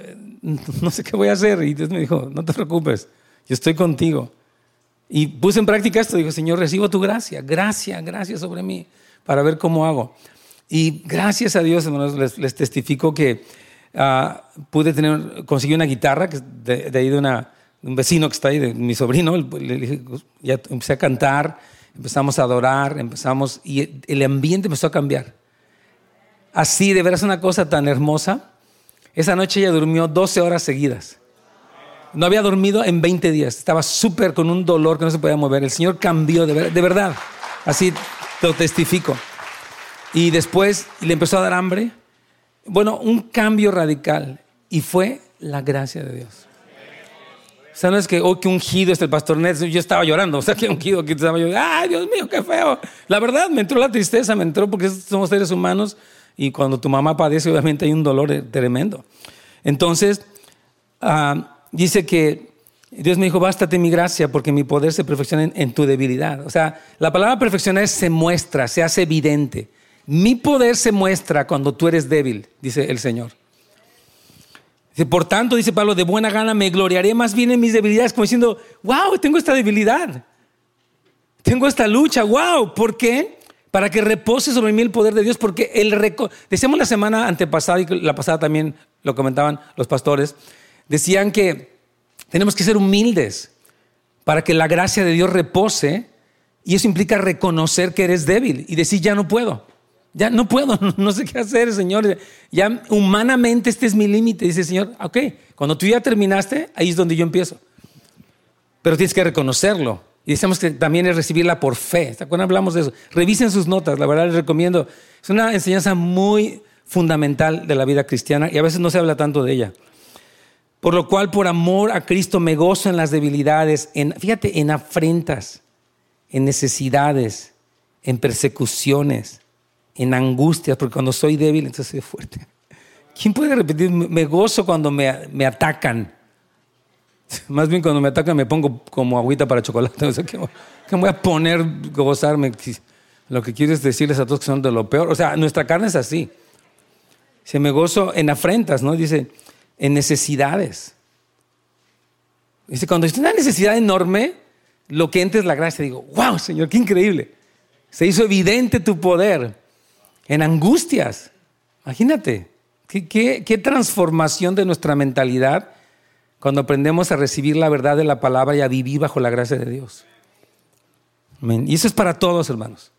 no 0.81 0.93
sé 0.93 1.03
qué 1.03 1.17
voy 1.17 1.27
a 1.27 1.33
hacer. 1.33 1.61
Y 1.65 1.75
Dios 1.75 1.91
me 1.91 1.99
dijo, 1.99 2.31
no 2.33 2.45
te 2.45 2.53
preocupes, 2.53 3.09
yo 3.47 3.55
estoy 3.55 3.75
contigo. 3.75 4.33
Y 5.09 5.27
puse 5.29 5.61
en 5.61 5.67
práctica 5.67 6.01
esto, 6.01 6.17
dijo, 6.17 6.33
Señor, 6.33 6.59
recibo 6.59 6.91
tu 6.91 7.01
gracia, 7.01 7.41
gracia, 7.41 8.01
gracia 8.01 8.39
sobre 8.39 8.63
mí, 8.63 8.87
para 9.25 9.43
ver 9.43 9.59
cómo 9.59 9.87
hago. 9.87 10.15
Y 10.69 11.03
gracias 11.05 11.55
a 11.55 11.63
Dios, 11.63 11.87
hermanos, 11.87 12.39
les, 12.39 12.55
testifico 12.55 13.15
que 13.15 13.45
uh, 13.95 14.65
pude 14.71 14.93
tener, 14.93 15.45
conseguí 15.45 15.75
una 15.75 15.85
guitarra 15.85 16.29
que 16.29 16.41
de, 16.41 16.91
ahí 16.93 17.09
de 17.09 17.19
una, 17.19 17.53
un 17.83 17.95
vecino 17.95 18.29
que 18.29 18.33
está 18.33 18.49
ahí, 18.49 18.59
de 18.59 18.75
mi 18.75 18.97
sobrino, 18.97 19.37
le 19.37 19.77
dije, 19.77 20.01
ya 20.43 20.61
empecé 20.69 20.95
a 20.95 20.99
cantar, 20.99 21.59
empezamos 21.95 22.41
a 22.41 22.43
adorar, 22.43 22.99
empezamos, 22.99 23.61
y 23.63 24.01
el 24.09 24.23
ambiente 24.23 24.67
empezó 24.67 24.89
a 24.89 24.91
cambiar. 24.91 25.35
Así, 26.53 26.95
de 26.95 27.03
veras 27.03 27.23
una 27.23 27.41
cosa 27.41 27.69
tan 27.69 27.87
hermosa. 27.87 28.51
Esa 29.15 29.37
noche 29.37 29.61
ella 29.61 29.71
durmió 29.71 30.09
12 30.09 30.41
horas 30.41 30.63
seguidas. 30.63 31.19
No 32.17 32.25
había 32.25 32.41
dormido 32.41 32.83
en 32.83 33.03
20 33.03 33.31
días. 33.31 33.59
Estaba 33.59 33.83
súper 33.83 34.33
con 34.33 34.49
un 34.49 34.65
dolor 34.65 34.99
que 34.99 35.05
no 35.05 35.11
se 35.11 35.19
podía 35.19 35.37
mover. 35.37 35.63
El 35.63 35.71
Señor 35.71 35.99
cambió, 35.99 36.47
de, 36.47 36.81
verdad. 36.81 37.15
Así 37.67 37.93
lo 38.41 38.55
testifico. 38.55 39.15
Y 40.15 40.31
después 40.31 40.87
le 41.03 41.13
empezó 41.13 41.37
a 41.37 41.43
dar 41.43 41.53
hambre. 41.53 41.91
Bueno, 42.65 42.97
un 42.97 43.21
cambio 43.21 43.71
radical. 43.71 44.41
Y 44.71 44.81
fue 44.81 45.21
la 45.41 45.61
gracia 45.61 46.03
de 46.05 46.17
Dios. 46.17 46.47
O 47.71 47.79
sea, 47.79 47.91
no 47.91 47.99
es 47.99 48.09
que, 48.09 48.23
oh, 48.23 48.41
qué 48.41 48.49
ungido 48.49 48.95
el 48.99 49.11
pastor 49.11 49.37
Ned. 49.37 49.65
Yo 49.65 49.79
estaba 49.79 50.03
llorando. 50.03 50.39
O 50.39 50.43
sea, 50.43 50.55
qué 50.55 50.71
ungido 50.71 51.05
que 51.05 51.13
estaba 51.13 51.39
yo. 51.39 51.49
Ay, 51.55 51.91
Dios 51.91 52.09
mío, 52.11 52.27
qué 52.31 52.43
feo. 52.43 52.81
La 53.09 53.21
verdad, 53.21 53.51
me 53.51 53.61
entró 53.61 53.79
la 53.79 53.93
tristeza, 53.93 54.35
me 54.35 54.43
entró 54.43 54.71
porque 54.71 54.89
somos 54.89 55.29
seres 55.29 55.51
humanos 55.51 55.99
y 56.35 56.51
cuando 56.51 56.81
tu 56.81 56.89
mamá 56.89 57.15
padece, 57.15 57.51
obviamente 57.51 57.85
hay 57.85 57.93
un 57.93 58.03
dolor 58.03 58.33
tremendo. 58.51 59.05
Entonces, 59.63 60.25
uh, 61.03 61.43
dice 61.77 62.07
que 62.07 62.51
Dios 62.91 63.19
me 63.19 63.27
dijo, 63.27 63.39
bástate 63.39 63.79
mi 63.79 63.91
gracia 63.91 64.31
porque 64.33 64.53
mi 64.53 64.65
poder 64.65 64.93
se 64.93 65.05
perfecciona 65.05 65.51
en, 65.55 65.73
tu 65.73 65.87
debilidad. 65.87 66.47
O 66.47 66.51
sea, 66.51 66.81
la 66.99 67.13
palabra 67.13 67.39
perfeccionar 67.39 67.85
es 67.85 67.91
se 67.91 68.09
muestra, 68.11 68.69
se 68.69 68.83
hace 68.83 69.03
evidente. 69.03 69.69
Mi 70.07 70.35
poder 70.35 70.77
se 70.77 70.93
muestra 70.93 71.47
cuando 71.47 71.75
tú 71.75 71.89
eres 71.89 72.09
débil, 72.09 72.47
dice 72.61 72.91
el 72.91 72.99
Señor. 72.99 73.33
Por 75.11 75.27
tanto, 75.27 75.57
dice 75.57 75.75
Pablo, 75.75 75.95
de 75.95 76.05
buena 76.05 76.31
gana 76.31 76.55
me 76.55 76.71
gloriaré 76.71 77.13
más 77.13 77.35
bien 77.35 77.51
en 77.51 77.61
mis 77.61 77.75
debilidades, 77.75 78.15
como 78.15 78.23
diciendo, 78.23 78.57
wow, 78.83 79.19
tengo 79.21 79.37
esta 79.37 79.53
debilidad, 79.53 80.25
tengo 81.43 81.67
esta 81.67 81.87
lucha, 81.87 82.23
wow, 82.23 82.73
¿por 82.73 82.97
qué? 82.97 83.39
Para 83.71 83.91
que 83.91 84.01
repose 84.01 84.53
sobre 84.53 84.73
mí 84.73 84.81
el 84.81 84.91
poder 84.91 85.13
de 85.13 85.23
Dios, 85.23 85.37
porque 85.37 85.71
el 85.75 86.15
decíamos 86.49 86.79
la 86.79 86.87
semana 86.87 87.29
antepasada 87.29 87.81
y 87.81 87.87
la 88.01 88.15
pasada 88.15 88.39
también 88.39 88.75
lo 89.03 89.15
comentaban 89.15 89.61
los 89.77 89.87
pastores, 89.87 90.35
decían 90.89 91.33
que 91.33 91.77
tenemos 92.29 92.55
que 92.55 92.65
ser 92.65 92.77
humildes 92.77 93.51
para 94.25 94.43
que 94.43 94.55
la 94.55 94.67
gracia 94.67 95.05
de 95.05 95.13
Dios 95.13 95.31
repose 95.31 96.07
y 96.65 96.75
eso 96.75 96.89
implica 96.89 97.19
reconocer 97.19 97.95
que 97.95 98.05
eres 98.05 98.27
débil 98.27 98.65
y 98.69 98.75
decir, 98.75 99.01
ya 99.01 99.15
no 99.15 99.29
puedo, 99.29 99.67
ya 100.13 100.31
no 100.31 100.49
puedo, 100.49 100.79
no 100.97 101.13
sé 101.13 101.25
qué 101.25 101.39
hacer, 101.39 101.73
Señor, 101.73 102.19
ya 102.51 102.83
humanamente 102.89 103.71
este 103.71 103.87
es 103.87 103.95
mi 103.95 104.09
límite. 104.09 104.47
Dice, 104.47 104.65
Señor, 104.65 104.93
ok, 105.01 105.19
cuando 105.55 105.79
tú 105.79 105.87
ya 105.87 106.01
terminaste, 106.01 106.71
ahí 106.75 106.91
es 106.91 106.97
donde 106.97 107.15
yo 107.15 107.23
empiezo. 107.23 107.59
Pero 108.83 108.97
tienes 108.97 109.15
que 109.15 109.23
reconocerlo. 109.23 110.03
Y 110.25 110.33
decimos 110.33 110.59
que 110.59 110.73
también 110.73 111.07
es 111.07 111.15
recibirla 111.15 111.61
por 111.61 111.77
fe. 111.77 112.17
Cuando 112.29 112.43
hablamos 112.43 112.75
de 112.75 112.81
eso, 112.81 112.93
revisen 113.13 113.53
sus 113.53 113.69
notas, 113.69 113.99
la 114.01 114.07
verdad 114.07 114.27
les 114.27 114.35
recomiendo. 114.35 114.89
Es 115.23 115.31
una 115.31 115.55
enseñanza 115.55 115.95
muy 115.95 116.63
fundamental 116.85 117.69
de 117.69 117.75
la 117.77 117.85
vida 117.85 118.05
cristiana 118.05 118.49
y 118.51 118.59
a 118.59 118.63
veces 118.63 118.81
no 118.81 118.91
se 118.91 118.99
habla 118.99 119.17
tanto 119.17 119.45
de 119.45 119.53
ella. 119.53 119.73
Por 120.87 120.95
lo 120.95 121.09
cual, 121.09 121.33
por 121.33 121.49
amor 121.49 121.91
a 121.91 122.03
Cristo, 122.03 122.39
me 122.39 122.55
gozo 122.55 122.89
en 122.89 122.97
las 122.97 123.11
debilidades, 123.11 123.91
en, 123.93 124.13
fíjate, 124.13 124.61
en 124.61 124.71
afrentas, 124.71 125.61
en 126.31 126.45
necesidades, 126.45 127.55
en 128.05 128.19
persecuciones, 128.19 129.41
en 129.97 130.15
angustias, 130.15 130.77
porque 130.77 130.93
cuando 130.93 131.13
soy 131.13 131.37
débil, 131.37 131.67
entonces 131.67 131.89
soy 131.89 132.01
fuerte. 132.03 132.47
¿Quién 133.21 133.35
puede 133.35 133.57
repetir? 133.57 133.91
Me 133.91 134.27
gozo 134.27 134.65
cuando 134.65 134.93
me, 134.93 135.27
me 135.33 135.45
atacan. 135.45 136.15
Más 137.49 137.69
bien 137.69 137.83
cuando 137.83 138.01
me 138.01 138.07
atacan 138.07 138.37
me 138.37 138.47
pongo 138.47 138.85
como 138.89 139.19
agüita 139.19 139.45
para 139.45 139.63
chocolate. 139.63 140.07
O 140.07 140.13
sea, 140.13 140.25
¿qué, 140.25 140.39
me 140.39 141.01
voy 141.01 141.09
a 141.09 141.21
poner 141.21 141.67
gozarme? 141.91 142.53
Lo 143.29 143.43
que 143.43 143.53
quiero 143.53 143.73
es 143.73 143.83
decirles 143.83 144.21
a 144.21 144.25
todos 144.25 144.39
que 144.39 144.47
son 144.47 144.63
de 144.63 144.71
lo 144.71 144.89
peor. 144.89 145.11
O 145.11 145.17
sea, 145.17 145.37
nuestra 145.37 145.67
carne 145.67 145.89
es 145.89 145.97
así. 145.97 146.31
Se 147.43 147.59
me 147.59 147.73
gozo 147.73 148.15
en 148.15 148.31
afrentas, 148.31 148.85
¿no? 148.85 148.93
Dice, 148.93 149.27
en 149.79 149.95
necesidades. 149.95 150.95
Dice, 152.67 152.87
cuando 152.87 153.07
hay 153.07 153.13
una 153.19 153.33
necesidad 153.33 153.77
enorme, 153.77 154.35
lo 154.89 155.11
que 155.11 155.23
entra 155.23 155.41
es 155.41 155.47
la 155.47 155.55
gracia. 155.55 155.85
Digo, 155.85 156.03
wow, 156.15 156.39
Señor, 156.39 156.69
qué 156.69 156.79
increíble. 156.79 157.35
Se 157.91 158.07
hizo 158.07 158.25
evidente 158.25 158.81
tu 158.81 159.01
poder 159.01 159.55
en 160.27 160.43
angustias. 160.43 161.31
Imagínate, 161.85 162.49
qué, 162.89 163.61
transformación 163.63 164.55
de 164.55 164.65
nuestra 164.65 164.97
mentalidad 164.97 165.71
cuando 166.41 166.61
aprendemos 166.63 167.13
a 167.13 167.17
recibir 167.17 167.57
la 167.57 167.69
verdad 167.69 167.97
de 167.97 168.05
la 168.05 168.21
palabra 168.21 168.57
y 168.57 168.61
a 168.61 168.69
vivir 168.69 169.01
bajo 169.01 169.21
la 169.21 169.31
gracia 169.31 169.57
de 169.57 169.71
Dios. 169.71 170.05
Y 171.43 171.75
eso 171.75 171.87
es 171.87 171.93
para 171.93 172.19
todos, 172.19 172.51
hermanos. 172.51 172.93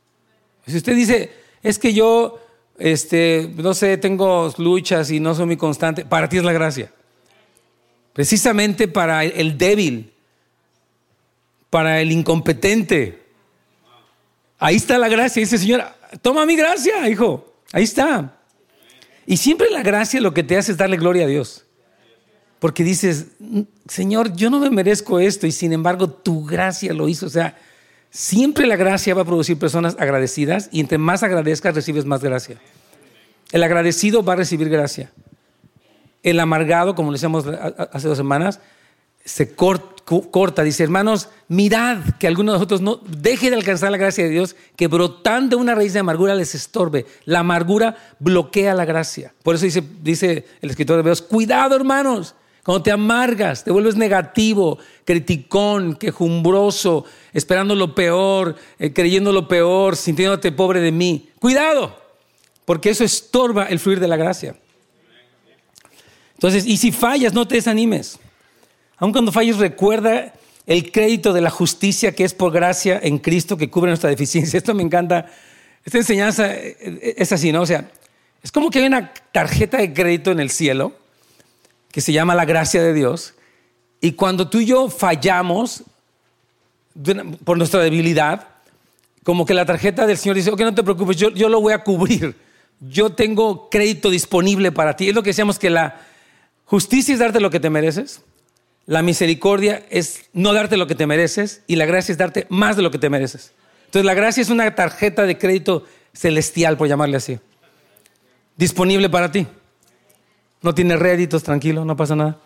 Si 0.66 0.78
usted 0.78 0.96
dice, 0.96 1.32
es 1.64 1.80
que 1.80 1.94
yo 1.94 2.40
este, 2.78 3.52
no 3.56 3.74
sé, 3.74 3.98
tengo 3.98 4.54
luchas 4.58 5.10
y 5.12 5.20
no 5.20 5.34
soy 5.34 5.46
muy 5.46 5.58
constante, 5.58 6.06
para 6.06 6.30
ti 6.30 6.38
es 6.38 6.44
la 6.44 6.54
gracia. 6.54 6.92
Precisamente 8.14 8.88
para 8.88 9.24
el 9.24 9.58
débil, 9.58 10.12
para 11.70 12.02
el 12.02 12.12
incompetente. 12.12 13.24
Ahí 14.58 14.76
está 14.76 14.98
la 14.98 15.08
gracia. 15.08 15.40
Dice, 15.40 15.58
Señor, 15.58 15.84
toma 16.22 16.46
mi 16.46 16.56
gracia, 16.56 17.08
hijo. 17.08 17.54
Ahí 17.72 17.84
está. 17.84 18.40
Y 19.26 19.38
siempre 19.38 19.70
la 19.70 19.84
gracia 19.84 20.22
lo 20.22 20.34
que 20.34 20.44
te 20.44 20.58
hace 20.58 20.72
es 20.72 20.78
darle 20.78 20.98
gloria 20.98 21.26
a 21.26 21.28
Dios. 21.28 21.66
Porque 22.60 22.84
dices, 22.84 23.28
Señor, 23.88 24.36
yo 24.36 24.50
no 24.50 24.60
me 24.60 24.72
merezco 24.72 25.20
esto 25.20 25.46
y 25.46 25.52
sin 25.52 25.74
embargo 25.74 26.10
tu 26.10 26.44
gracia 26.44 26.94
lo 26.94 27.08
hizo. 27.08 27.28
O 27.28 27.30
sea, 27.30 27.56
Siempre 28.18 28.66
la 28.66 28.78
gracia 28.78 29.14
va 29.14 29.22
a 29.22 29.26
producir 29.26 29.60
personas 29.60 29.96
agradecidas 30.00 30.70
y 30.72 30.80
entre 30.80 30.98
más 30.98 31.22
agradezcas 31.22 31.76
recibes 31.76 32.06
más 32.06 32.24
gracia. 32.24 32.58
El 33.52 33.62
agradecido 33.62 34.24
va 34.24 34.34
a 34.34 34.38
recibir 34.38 34.70
gracia. 34.70 35.12
El 36.24 36.40
amargado, 36.40 36.96
como 36.96 37.12
le 37.12 37.18
decíamos 37.18 37.46
hace 37.46 38.08
dos 38.08 38.18
semanas, 38.18 38.60
se 39.24 39.54
corta. 39.54 40.64
Dice, 40.64 40.82
hermanos, 40.82 41.30
mirad 41.48 42.00
que 42.18 42.26
alguno 42.26 42.54
de 42.54 42.56
nosotros 42.56 42.82
no 42.82 42.96
deje 43.08 43.52
de 43.52 43.56
alcanzar 43.56 43.92
la 43.92 43.98
gracia 43.98 44.24
de 44.24 44.32
Dios, 44.32 44.56
que 44.76 44.88
brotando 44.88 45.60
una 45.60 45.76
raíz 45.76 45.94
de 45.94 46.00
amargura 46.00 46.34
les 46.34 46.56
estorbe. 46.56 47.06
La 47.26 47.42
amargura 47.42 47.98
bloquea 48.18 48.74
la 48.74 48.86
gracia. 48.86 49.36
Por 49.44 49.54
eso 49.54 49.66
dice, 49.66 49.84
dice 50.02 50.44
el 50.64 50.72
escritor 50.72 50.96
de 50.96 51.02
Hebreos, 51.02 51.22
cuidado 51.22 51.76
hermanos, 51.76 52.34
cuando 52.68 52.84
te 52.84 52.92
amargas, 52.92 53.64
te 53.64 53.72
vuelves 53.72 53.96
negativo, 53.96 54.78
criticón, 55.06 55.96
quejumbroso, 55.96 57.06
esperando 57.32 57.76
lo 57.76 57.96
peor, 57.96 58.58
eh, 58.78 58.92
creyendo 58.92 59.32
lo 59.32 59.48
peor, 59.48 59.96
sintiéndote 59.96 60.52
pobre 60.52 60.82
de 60.82 60.92
mí. 60.92 61.30
Cuidado, 61.40 61.98
porque 62.66 62.90
eso 62.90 63.06
estorba 63.06 63.68
el 63.68 63.80
fluir 63.80 64.02
de 64.02 64.10
la 64.10 64.18
gracia. 64.18 64.58
Entonces, 66.34 66.66
y 66.66 66.76
si 66.76 66.92
fallas, 66.92 67.34
no 67.34 67.48
te 67.48 67.56
desanimes. 67.56 68.20
Aun 68.98 69.14
cuando 69.14 69.32
falles, 69.32 69.60
recuerda 69.60 70.34
el 70.66 70.92
crédito 70.92 71.32
de 71.32 71.40
la 71.40 71.50
justicia 71.50 72.14
que 72.14 72.26
es 72.26 72.34
por 72.34 72.52
gracia 72.52 73.00
en 73.02 73.20
Cristo 73.20 73.56
que 73.56 73.70
cubre 73.70 73.92
nuestra 73.92 74.10
deficiencia. 74.10 74.58
Esto 74.58 74.74
me 74.74 74.84
encanta. 74.84 75.28
Esta 75.86 76.00
enseñanza 76.00 76.54
es 76.54 77.32
así, 77.32 77.54
¿no? 77.54 77.62
O 77.62 77.66
sea, 77.66 77.90
es 78.44 78.52
como 78.52 78.70
que 78.70 78.80
hay 78.80 78.88
una 78.88 79.14
tarjeta 79.32 79.78
de 79.78 79.94
crédito 79.94 80.32
en 80.32 80.42
el 80.42 80.50
cielo 80.50 81.07
que 81.92 82.02
se 82.02 82.14
llama 82.14 82.36
la 82.36 82.46
gracia 82.46 82.82
de 82.82 82.94
Dios. 82.94 83.34
Y 84.02 84.14
cuando 84.14 84.50
tú 84.50 84.60
y 84.60 84.66
yo 84.66 84.90
fallamos 84.90 85.84
por 87.44 87.58
nuestra 87.58 87.82
debilidad, 87.82 88.48
como 89.24 89.46
que 89.46 89.54
la 89.54 89.66
tarjeta 89.66 90.06
del 90.06 90.18
Señor 90.18 90.36
dice, 90.36 90.52
ok, 90.52 90.62
no 90.62 90.76
te 90.76 90.84
preocupes, 90.84 91.18
yo, 91.18 91.32
yo 91.32 91.50
lo 91.50 91.62
voy 91.62 91.74
a 91.74 91.84
cubrir. 91.84 92.36
Yo 92.80 93.12
tengo 93.12 93.70
crédito 93.70 94.10
disponible 94.10 94.72
para 94.72 94.96
ti. 94.96 95.10
Es 95.10 95.16
lo 95.16 95.24
que 95.24 95.32
decíamos 95.32 95.58
que 95.58 95.70
la 95.70 96.02
justicia 96.66 97.14
es 97.14 97.20
darte 97.20 97.40
lo 97.40 97.50
que 97.50 97.60
te 97.60 97.70
mereces 97.70 98.22
la 98.88 99.02
misericordia 99.02 99.86
es 99.90 100.24
no 100.34 100.54
darte 100.54 100.78
lo 100.78 100.88
que 100.88 100.96
te 100.96 101.06
mereces 101.06 101.62
y 101.68 101.76
la 101.76 101.86
gracia 101.86 102.14
es 102.14 102.18
darte 102.18 102.48
más 102.50 102.78
de 102.78 102.82
lo 102.82 102.90
que 102.90 102.98
te 102.98 103.10
mereces. 103.10 103.52
Entonces 103.86 104.06
la 104.06 104.14
gracia 104.14 104.42
es 104.42 104.50
una 104.50 104.74
tarjeta 104.74 105.24
de 105.24 105.38
crédito 105.38 105.86
celestial, 106.14 106.78
por 106.78 106.88
llamarle 106.88 107.18
así. 107.18 107.38
Disponible 108.56 109.10
para 109.10 109.30
ti. 109.30 109.46
No 110.62 110.74
tiene 110.74 110.98
réditos, 110.98 111.44
tranquilo, 111.44 111.86
no 111.86 111.96
pasa 111.96 112.16
nada. 112.16 112.38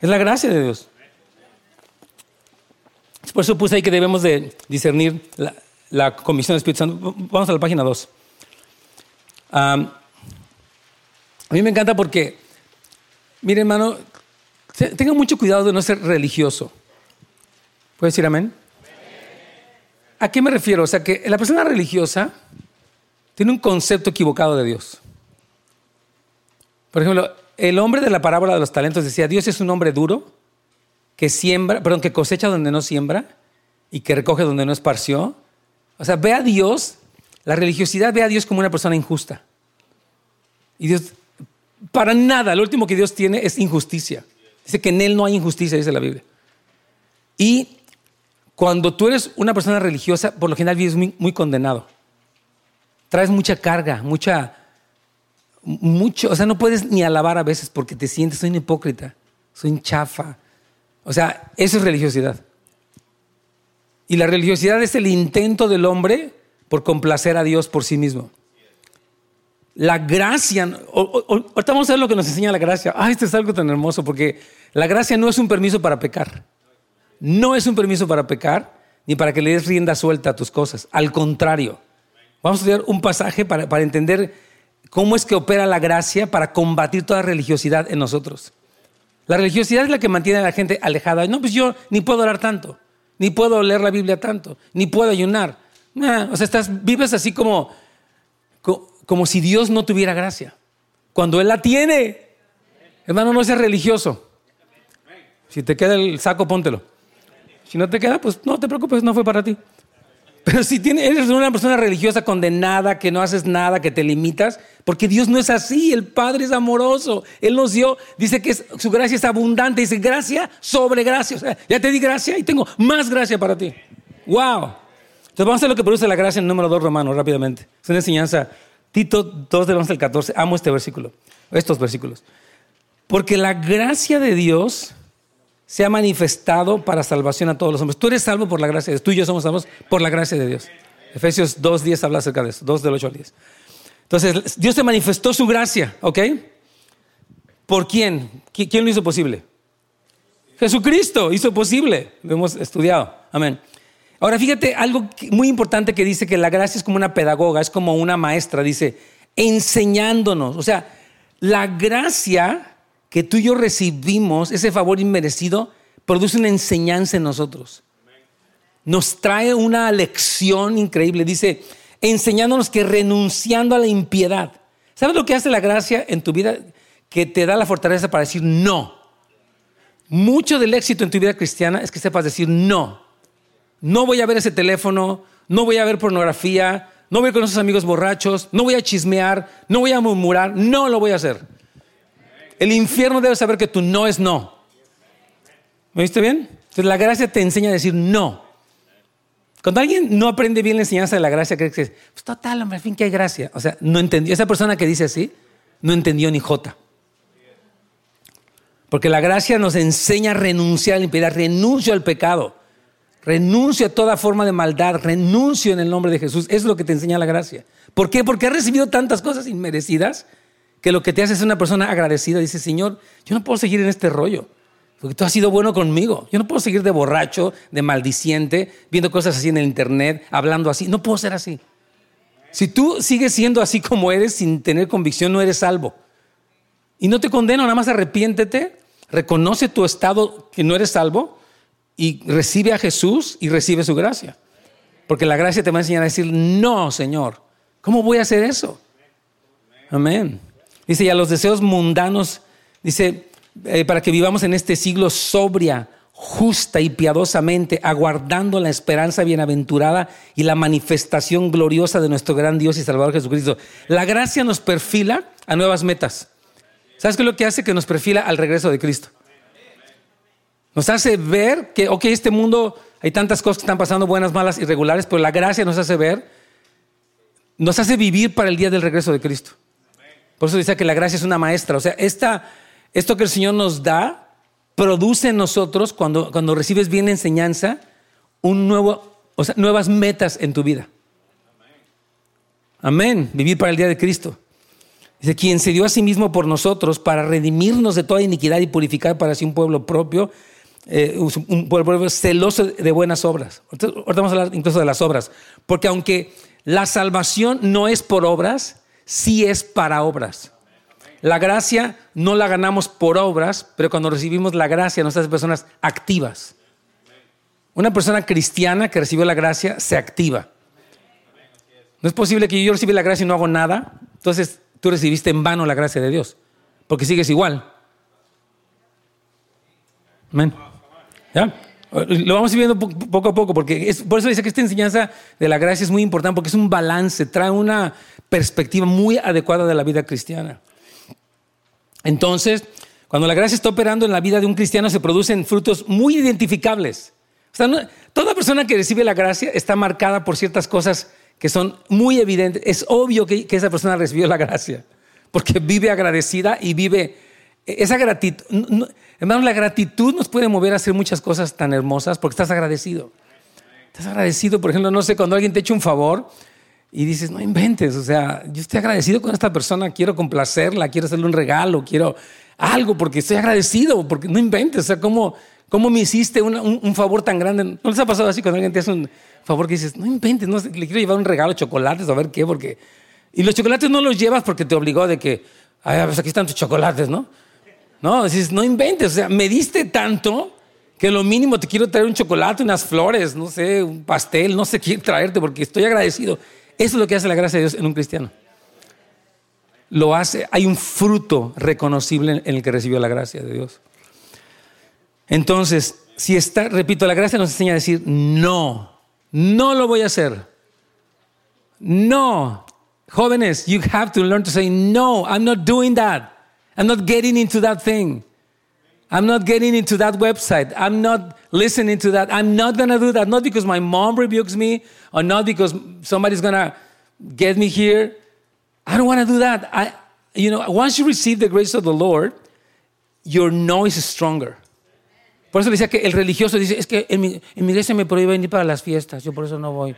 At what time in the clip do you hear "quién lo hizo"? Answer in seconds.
148.52-149.02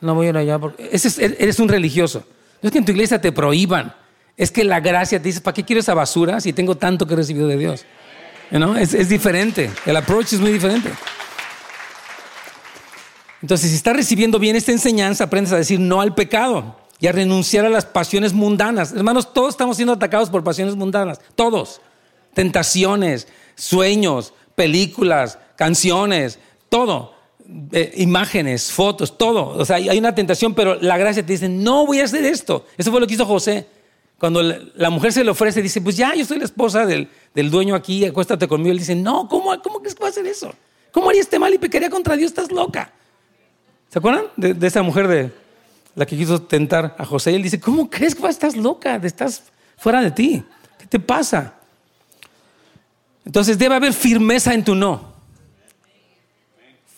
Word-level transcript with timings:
No 0.00 0.16
voy 0.16 0.26
a 0.26 0.30
ir 0.30 0.36
allá. 0.36 0.58
Porque 0.58 0.88
ese 0.90 1.06
es, 1.06 1.18
eres 1.18 1.60
un 1.60 1.68
religioso. 1.68 2.24
No 2.60 2.66
es 2.66 2.72
que 2.72 2.78
en 2.78 2.84
tu 2.84 2.90
iglesia 2.90 3.20
te 3.20 3.30
prohíban, 3.30 3.94
es 4.38 4.52
que 4.52 4.62
la 4.62 4.78
gracia 4.78 5.18
te 5.20 5.28
dice, 5.28 5.40
¿para 5.40 5.52
qué 5.52 5.64
quiero 5.64 5.80
esa 5.80 5.94
basura 5.94 6.40
si 6.40 6.52
tengo 6.52 6.76
tanto 6.76 7.06
que 7.06 7.14
he 7.14 7.16
recibido 7.16 7.48
de 7.48 7.58
Dios? 7.58 7.84
Es, 8.78 9.08
diferente, 9.08 9.68
el 9.84 9.96
approach 9.96 10.32
es 10.32 10.40
muy 10.40 10.52
diferente. 10.52 10.90
Entonces, 13.42 13.70
si 13.70 13.76
estás 13.76 13.96
recibiendo 13.96 14.38
bien 14.38 14.54
esta 14.54 14.70
enseñanza, 14.70 15.24
aprendes 15.24 15.52
a 15.52 15.56
decir 15.56 15.80
no 15.80 16.00
al 16.00 16.14
pecado 16.14 16.76
y 17.00 17.08
a 17.08 17.12
renunciar 17.12 17.66
a 17.66 17.68
las 17.68 17.84
pasiones 17.84 18.32
mundanas. 18.32 18.92
Hermanos, 18.92 19.34
todos 19.34 19.50
estamos 19.50 19.76
siendo 19.76 19.92
atacados 19.92 20.30
por 20.30 20.44
pasiones 20.44 20.76
mundanas, 20.76 21.20
todos. 21.34 21.80
Tentaciones, 22.32 23.26
sueños, 23.56 24.34
películas, 24.54 25.38
canciones, 25.56 26.38
todo. 26.68 27.14
Eh, 27.72 27.92
imágenes, 27.96 28.70
fotos, 28.70 29.18
todo. 29.18 29.48
O 29.48 29.64
sea, 29.64 29.76
hay 29.76 29.98
una 29.98 30.14
tentación, 30.14 30.54
pero 30.54 30.76
la 30.76 30.96
gracia 30.96 31.26
te 31.26 31.32
dice, 31.32 31.48
no 31.48 31.86
voy 31.86 32.00
a 32.00 32.04
hacer 32.04 32.24
esto. 32.24 32.66
Eso 32.76 32.92
fue 32.92 33.00
lo 33.00 33.06
que 33.06 33.14
hizo 33.14 33.26
José. 33.26 33.77
Cuando 34.18 34.42
la 34.42 34.90
mujer 34.90 35.12
se 35.12 35.22
le 35.22 35.30
ofrece, 35.30 35.62
dice, 35.62 35.80
pues 35.80 35.96
ya, 35.96 36.12
yo 36.14 36.24
soy 36.24 36.38
la 36.38 36.44
esposa 36.44 36.84
del, 36.84 37.08
dueño 37.34 37.76
aquí, 37.76 38.04
acuéstate 38.04 38.48
conmigo. 38.48 38.72
Él 38.72 38.78
dice, 38.78 38.96
no, 38.96 39.28
¿cómo, 39.28 39.60
cómo 39.62 39.78
crees 39.78 39.94
que 39.94 40.00
va 40.00 40.08
a 40.08 40.10
hacer 40.10 40.26
eso? 40.26 40.52
¿Cómo 40.90 41.08
haría 41.08 41.20
este 41.20 41.38
mal 41.38 41.54
y 41.54 41.58
pecaría 41.58 41.88
contra 41.88 42.16
Dios? 42.16 42.30
Estás 42.30 42.50
loca. 42.50 42.92
¿Se 43.88 44.00
acuerdan 44.00 44.24
de, 44.36 44.66
esa 44.66 44.82
mujer 44.82 45.06
de 45.06 45.32
la 45.94 46.04
que 46.04 46.16
quiso 46.16 46.42
tentar 46.42 46.96
a 46.98 47.04
José? 47.04 47.34
Él 47.34 47.44
dice, 47.44 47.60
¿cómo 47.60 47.88
crees 47.88 48.16
que 48.16 48.26
estás 48.26 48.56
loca? 48.56 48.96
Estás 48.96 49.44
fuera 49.76 50.00
de 50.00 50.10
ti. 50.10 50.42
¿Qué 50.78 50.86
te 50.86 50.98
pasa? 50.98 51.54
Entonces 53.24 53.56
debe 53.56 53.76
haber 53.76 53.92
firmeza 53.92 54.52
en 54.52 54.64
tu 54.64 54.74
no. 54.74 55.12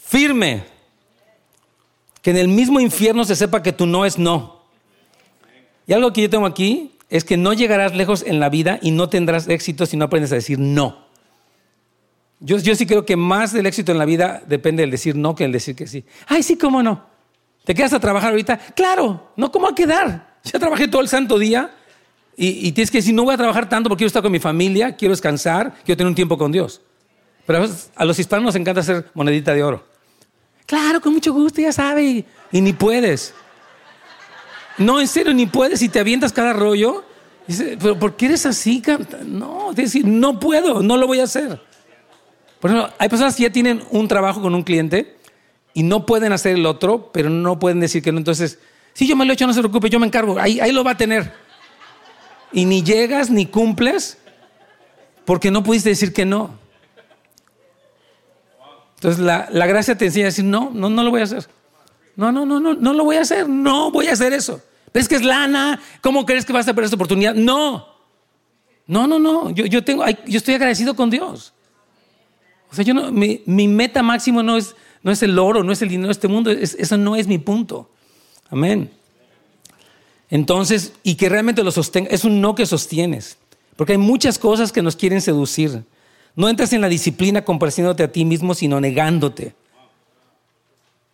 Firme. 0.06 0.64
Que 2.22 2.30
en 2.30 2.38
el 2.38 2.48
mismo 2.48 2.80
infierno 2.80 3.24
se 3.24 3.37
sepa 3.37 3.62
que 3.62 3.72
tu 3.72 3.85
no 3.85 4.06
es 4.06 4.18
no. 4.18 4.62
Y 5.87 5.92
algo 5.92 6.12
que 6.14 6.22
yo 6.22 6.30
tengo 6.30 6.46
aquí 6.46 6.96
es 7.11 7.25
que 7.25 7.37
no 7.37 7.53
llegarás 7.53 7.94
lejos 7.94 8.25
en 8.27 8.40
la 8.40 8.49
vida 8.49 8.79
y 8.81 8.92
no 8.92 9.09
tendrás 9.09 9.49
éxito 9.49 9.85
si 9.85 9.96
no 9.96 10.07
aprendes 10.07 10.33
a 10.33 10.37
decir 10.37 10.59
no. 10.59 11.11
Yo, 12.38 12.59
sí 12.59 12.87
creo 12.87 13.05
que 13.05 13.16
más 13.16 13.53
del 13.53 13.66
éxito 13.66 13.92
en 13.92 13.99
la 13.99 14.07
vida 14.07 14.42
depende 14.46 14.83
del 14.83 14.90
decir 14.90 15.14
no 15.14 15.35
que 15.35 15.44
el 15.44 15.53
decir 15.53 15.77
que 15.77 15.87
sí. 15.87 16.05
Ay, 16.27 16.42
sí, 16.42 16.57
cómo 16.57 16.83
no. 16.83 17.05
¿Te 17.64 17.75
quedas 17.75 17.92
a 17.92 18.01
trabajar 18.01 18.31
ahorita? 18.31 18.57
Claro, 18.75 19.33
no, 19.37 19.53
¿cómo 19.53 19.66
va 19.66 19.73
a 19.73 19.75
quedar? 19.75 20.38
Ya 20.44 20.59
trabajé 20.59 20.88
todo 20.88 21.03
el 21.03 21.09
santo 21.09 21.38
día 21.38 21.70
y, 22.37 22.73
tienes 22.73 22.90
que 22.90 22.99
decir, 22.99 23.12
no 23.12 23.25
voy 23.25 23.35
a 23.35 23.37
trabajar 23.37 23.68
tanto 23.68 23.90
porque 23.90 24.01
quiero 24.01 24.07
estar 24.07 24.23
con 24.23 24.33
mi 24.33 24.38
familia, 24.38 24.96
quiero 24.96 25.12
descansar, 25.12 25.75
quiero 25.85 25.99
tener 25.99 26.09
un 26.09 26.14
tiempo 26.14 26.38
con 26.38 26.51
Dios. 26.51 26.81
Pero 27.44 27.68
a 27.96 28.05
los 28.07 28.18
hispanos 28.18 28.46
nos 28.46 28.55
encanta 28.55 28.81
hacer 28.81 29.11
monedita 29.12 29.53
de 29.53 29.62
oro. 29.62 29.85
Claro, 30.64 31.03
con 31.03 31.12
mucho 31.12 31.35
gusto, 31.35 31.61
ya 31.61 31.73
sabe. 31.73 32.25
Y 32.51 32.61
ni 32.62 32.73
puedes. 32.73 33.35
No, 34.78 35.00
en 35.00 35.09
serio, 35.09 35.35
ni 35.35 35.46
puedes 35.46 35.83
y 35.83 35.88
te 35.88 36.00
avientas 36.00 36.33
cada 36.33 36.52
rollo. 36.52 37.04
Dice, 37.46 37.76
pero 37.80 37.98
¿por 37.98 38.16
qué 38.16 38.26
eres 38.26 38.46
así? 38.46 38.83
No, 39.26 39.72
decir, 39.74 40.06
no 40.06 40.38
puedo, 40.38 40.83
no 40.83 40.96
lo 40.96 41.06
voy 41.06 41.20
a 41.20 41.24
hacer. 41.24 41.61
Por 42.61 42.70
ejemplo, 42.70 42.92
hay 42.98 43.09
personas 43.09 43.35
que 43.35 43.44
ya 43.44 43.50
tienen 43.50 43.83
un 43.90 44.06
trabajo 44.06 44.40
con 44.40 44.54
un 44.54 44.62
cliente 44.62 45.16
y 45.74 45.83
no 45.83 46.06
pueden 46.06 46.33
hacer 46.33 46.56
el 46.56 46.66
otro, 46.66 47.11
pero 47.12 47.30
no 47.30 47.59
pueden 47.59 47.80
decir 47.80 48.02
que 48.02 48.12
no. 48.12 48.18
Entonces, 48.18 48.59
si 48.92 49.06
yo 49.06 49.16
me 49.16 49.24
lo 49.24 49.33
he 49.33 49.35
hecho, 49.35 49.46
no 49.46 49.52
se 49.52 49.61
preocupe, 49.61 49.88
yo 49.88 49.98
me 49.98 50.06
encargo, 50.06 50.38
ahí, 50.38 50.61
ahí 50.61 50.72
lo 50.72 50.85
va 50.85 50.92
a 50.92 50.96
tener. 50.96 51.33
Y 52.52 52.64
ni 52.64 52.83
llegas 52.83 53.30
ni 53.30 53.46
cumples 53.46 54.18
porque 55.24 55.50
no 55.50 55.62
pudiste 55.62 55.88
decir 55.88 56.12
que 56.12 56.24
no. 56.24 56.59
Entonces 58.96 59.20
la, 59.20 59.48
la, 59.50 59.66
gracia 59.66 59.96
te 59.96 60.06
enseña 60.06 60.26
a 60.26 60.28
decir, 60.28 60.44
no, 60.44 60.70
no, 60.74 60.90
no 60.90 61.02
lo 61.02 61.11
voy 61.11 61.22
a 61.22 61.24
hacer. 61.24 61.46
No, 62.16 62.33
no, 62.33 62.44
no, 62.44 62.61
no, 62.61 62.75
no 62.75 62.92
lo 62.92 63.05
voy 63.05 63.16
a 63.16 63.23
hacer. 63.23 63.49
No 63.49 63.90
voy 63.90 64.09
a 64.09 64.12
hacer 64.12 64.33
eso. 64.33 64.61
¿Ves 64.92 65.09
que 65.09 65.16
es 65.16 65.23
lana? 65.23 65.81
¿Cómo 66.01 66.27
crees 66.27 66.44
que 66.44 66.53
vas 66.53 66.66
a 66.66 66.75
perder 66.75 66.87
esta 66.87 66.96
oportunidad? 66.96 67.35
No. 67.35 67.87
No, 68.87 69.07
no, 69.07 69.18
no. 69.18 69.51
Yo, 69.51 69.66
yo, 69.66 69.85
tengo, 69.85 70.05
yo 70.27 70.37
estoy 70.38 70.55
agradecido 70.55 70.94
con 70.94 71.11
Dios. 71.11 71.53
O 72.70 72.75
sea, 72.75 72.85
yo 72.85 72.94
no, 72.94 73.11
mi, 73.11 73.42
mi, 73.46 73.68
meta 73.68 74.03
máximo 74.03 74.42
no 74.42 74.57
es, 74.57 74.75
no 75.03 75.11
es 75.11 75.23
el 75.23 75.38
oro, 75.38 75.62
no 75.62 75.73
es 75.73 75.83
el 75.83 75.88
dinero 75.88 76.09
de 76.09 76.12
este 76.12 76.29
mundo. 76.29 76.51
eso 76.51 76.96
no 76.96 77.16
es 77.16 77.27
mi 77.27 77.38
punto. 77.38 77.90
Amén. 78.49 78.90
Entonces, 80.29 80.92
y 81.03 81.16
que 81.16 81.29
realmente 81.29 81.64
lo 81.64 81.70
sostenga, 81.73 82.11
es 82.11 82.25
un 82.25 82.40
no 82.40 82.55
que 82.55 82.66
sostienes. 82.66 83.38
Porque 83.77 83.92
hay 83.92 83.99
muchas 83.99 84.38
cosas 84.38 84.73
que 84.73 84.83
nos 84.83 84.96
quieren 84.96 85.20
seducir. 85.20 85.85
No 86.37 86.49
entras 86.49 86.73
en 86.73 86.81
la 86.81 86.88
disciplina 86.88 87.44
compareciéndote 87.44 88.03
a 88.03 88.12
ti 88.12 88.25
mismo, 88.25 88.55
sino 88.55 88.81
negándote. 88.81 89.55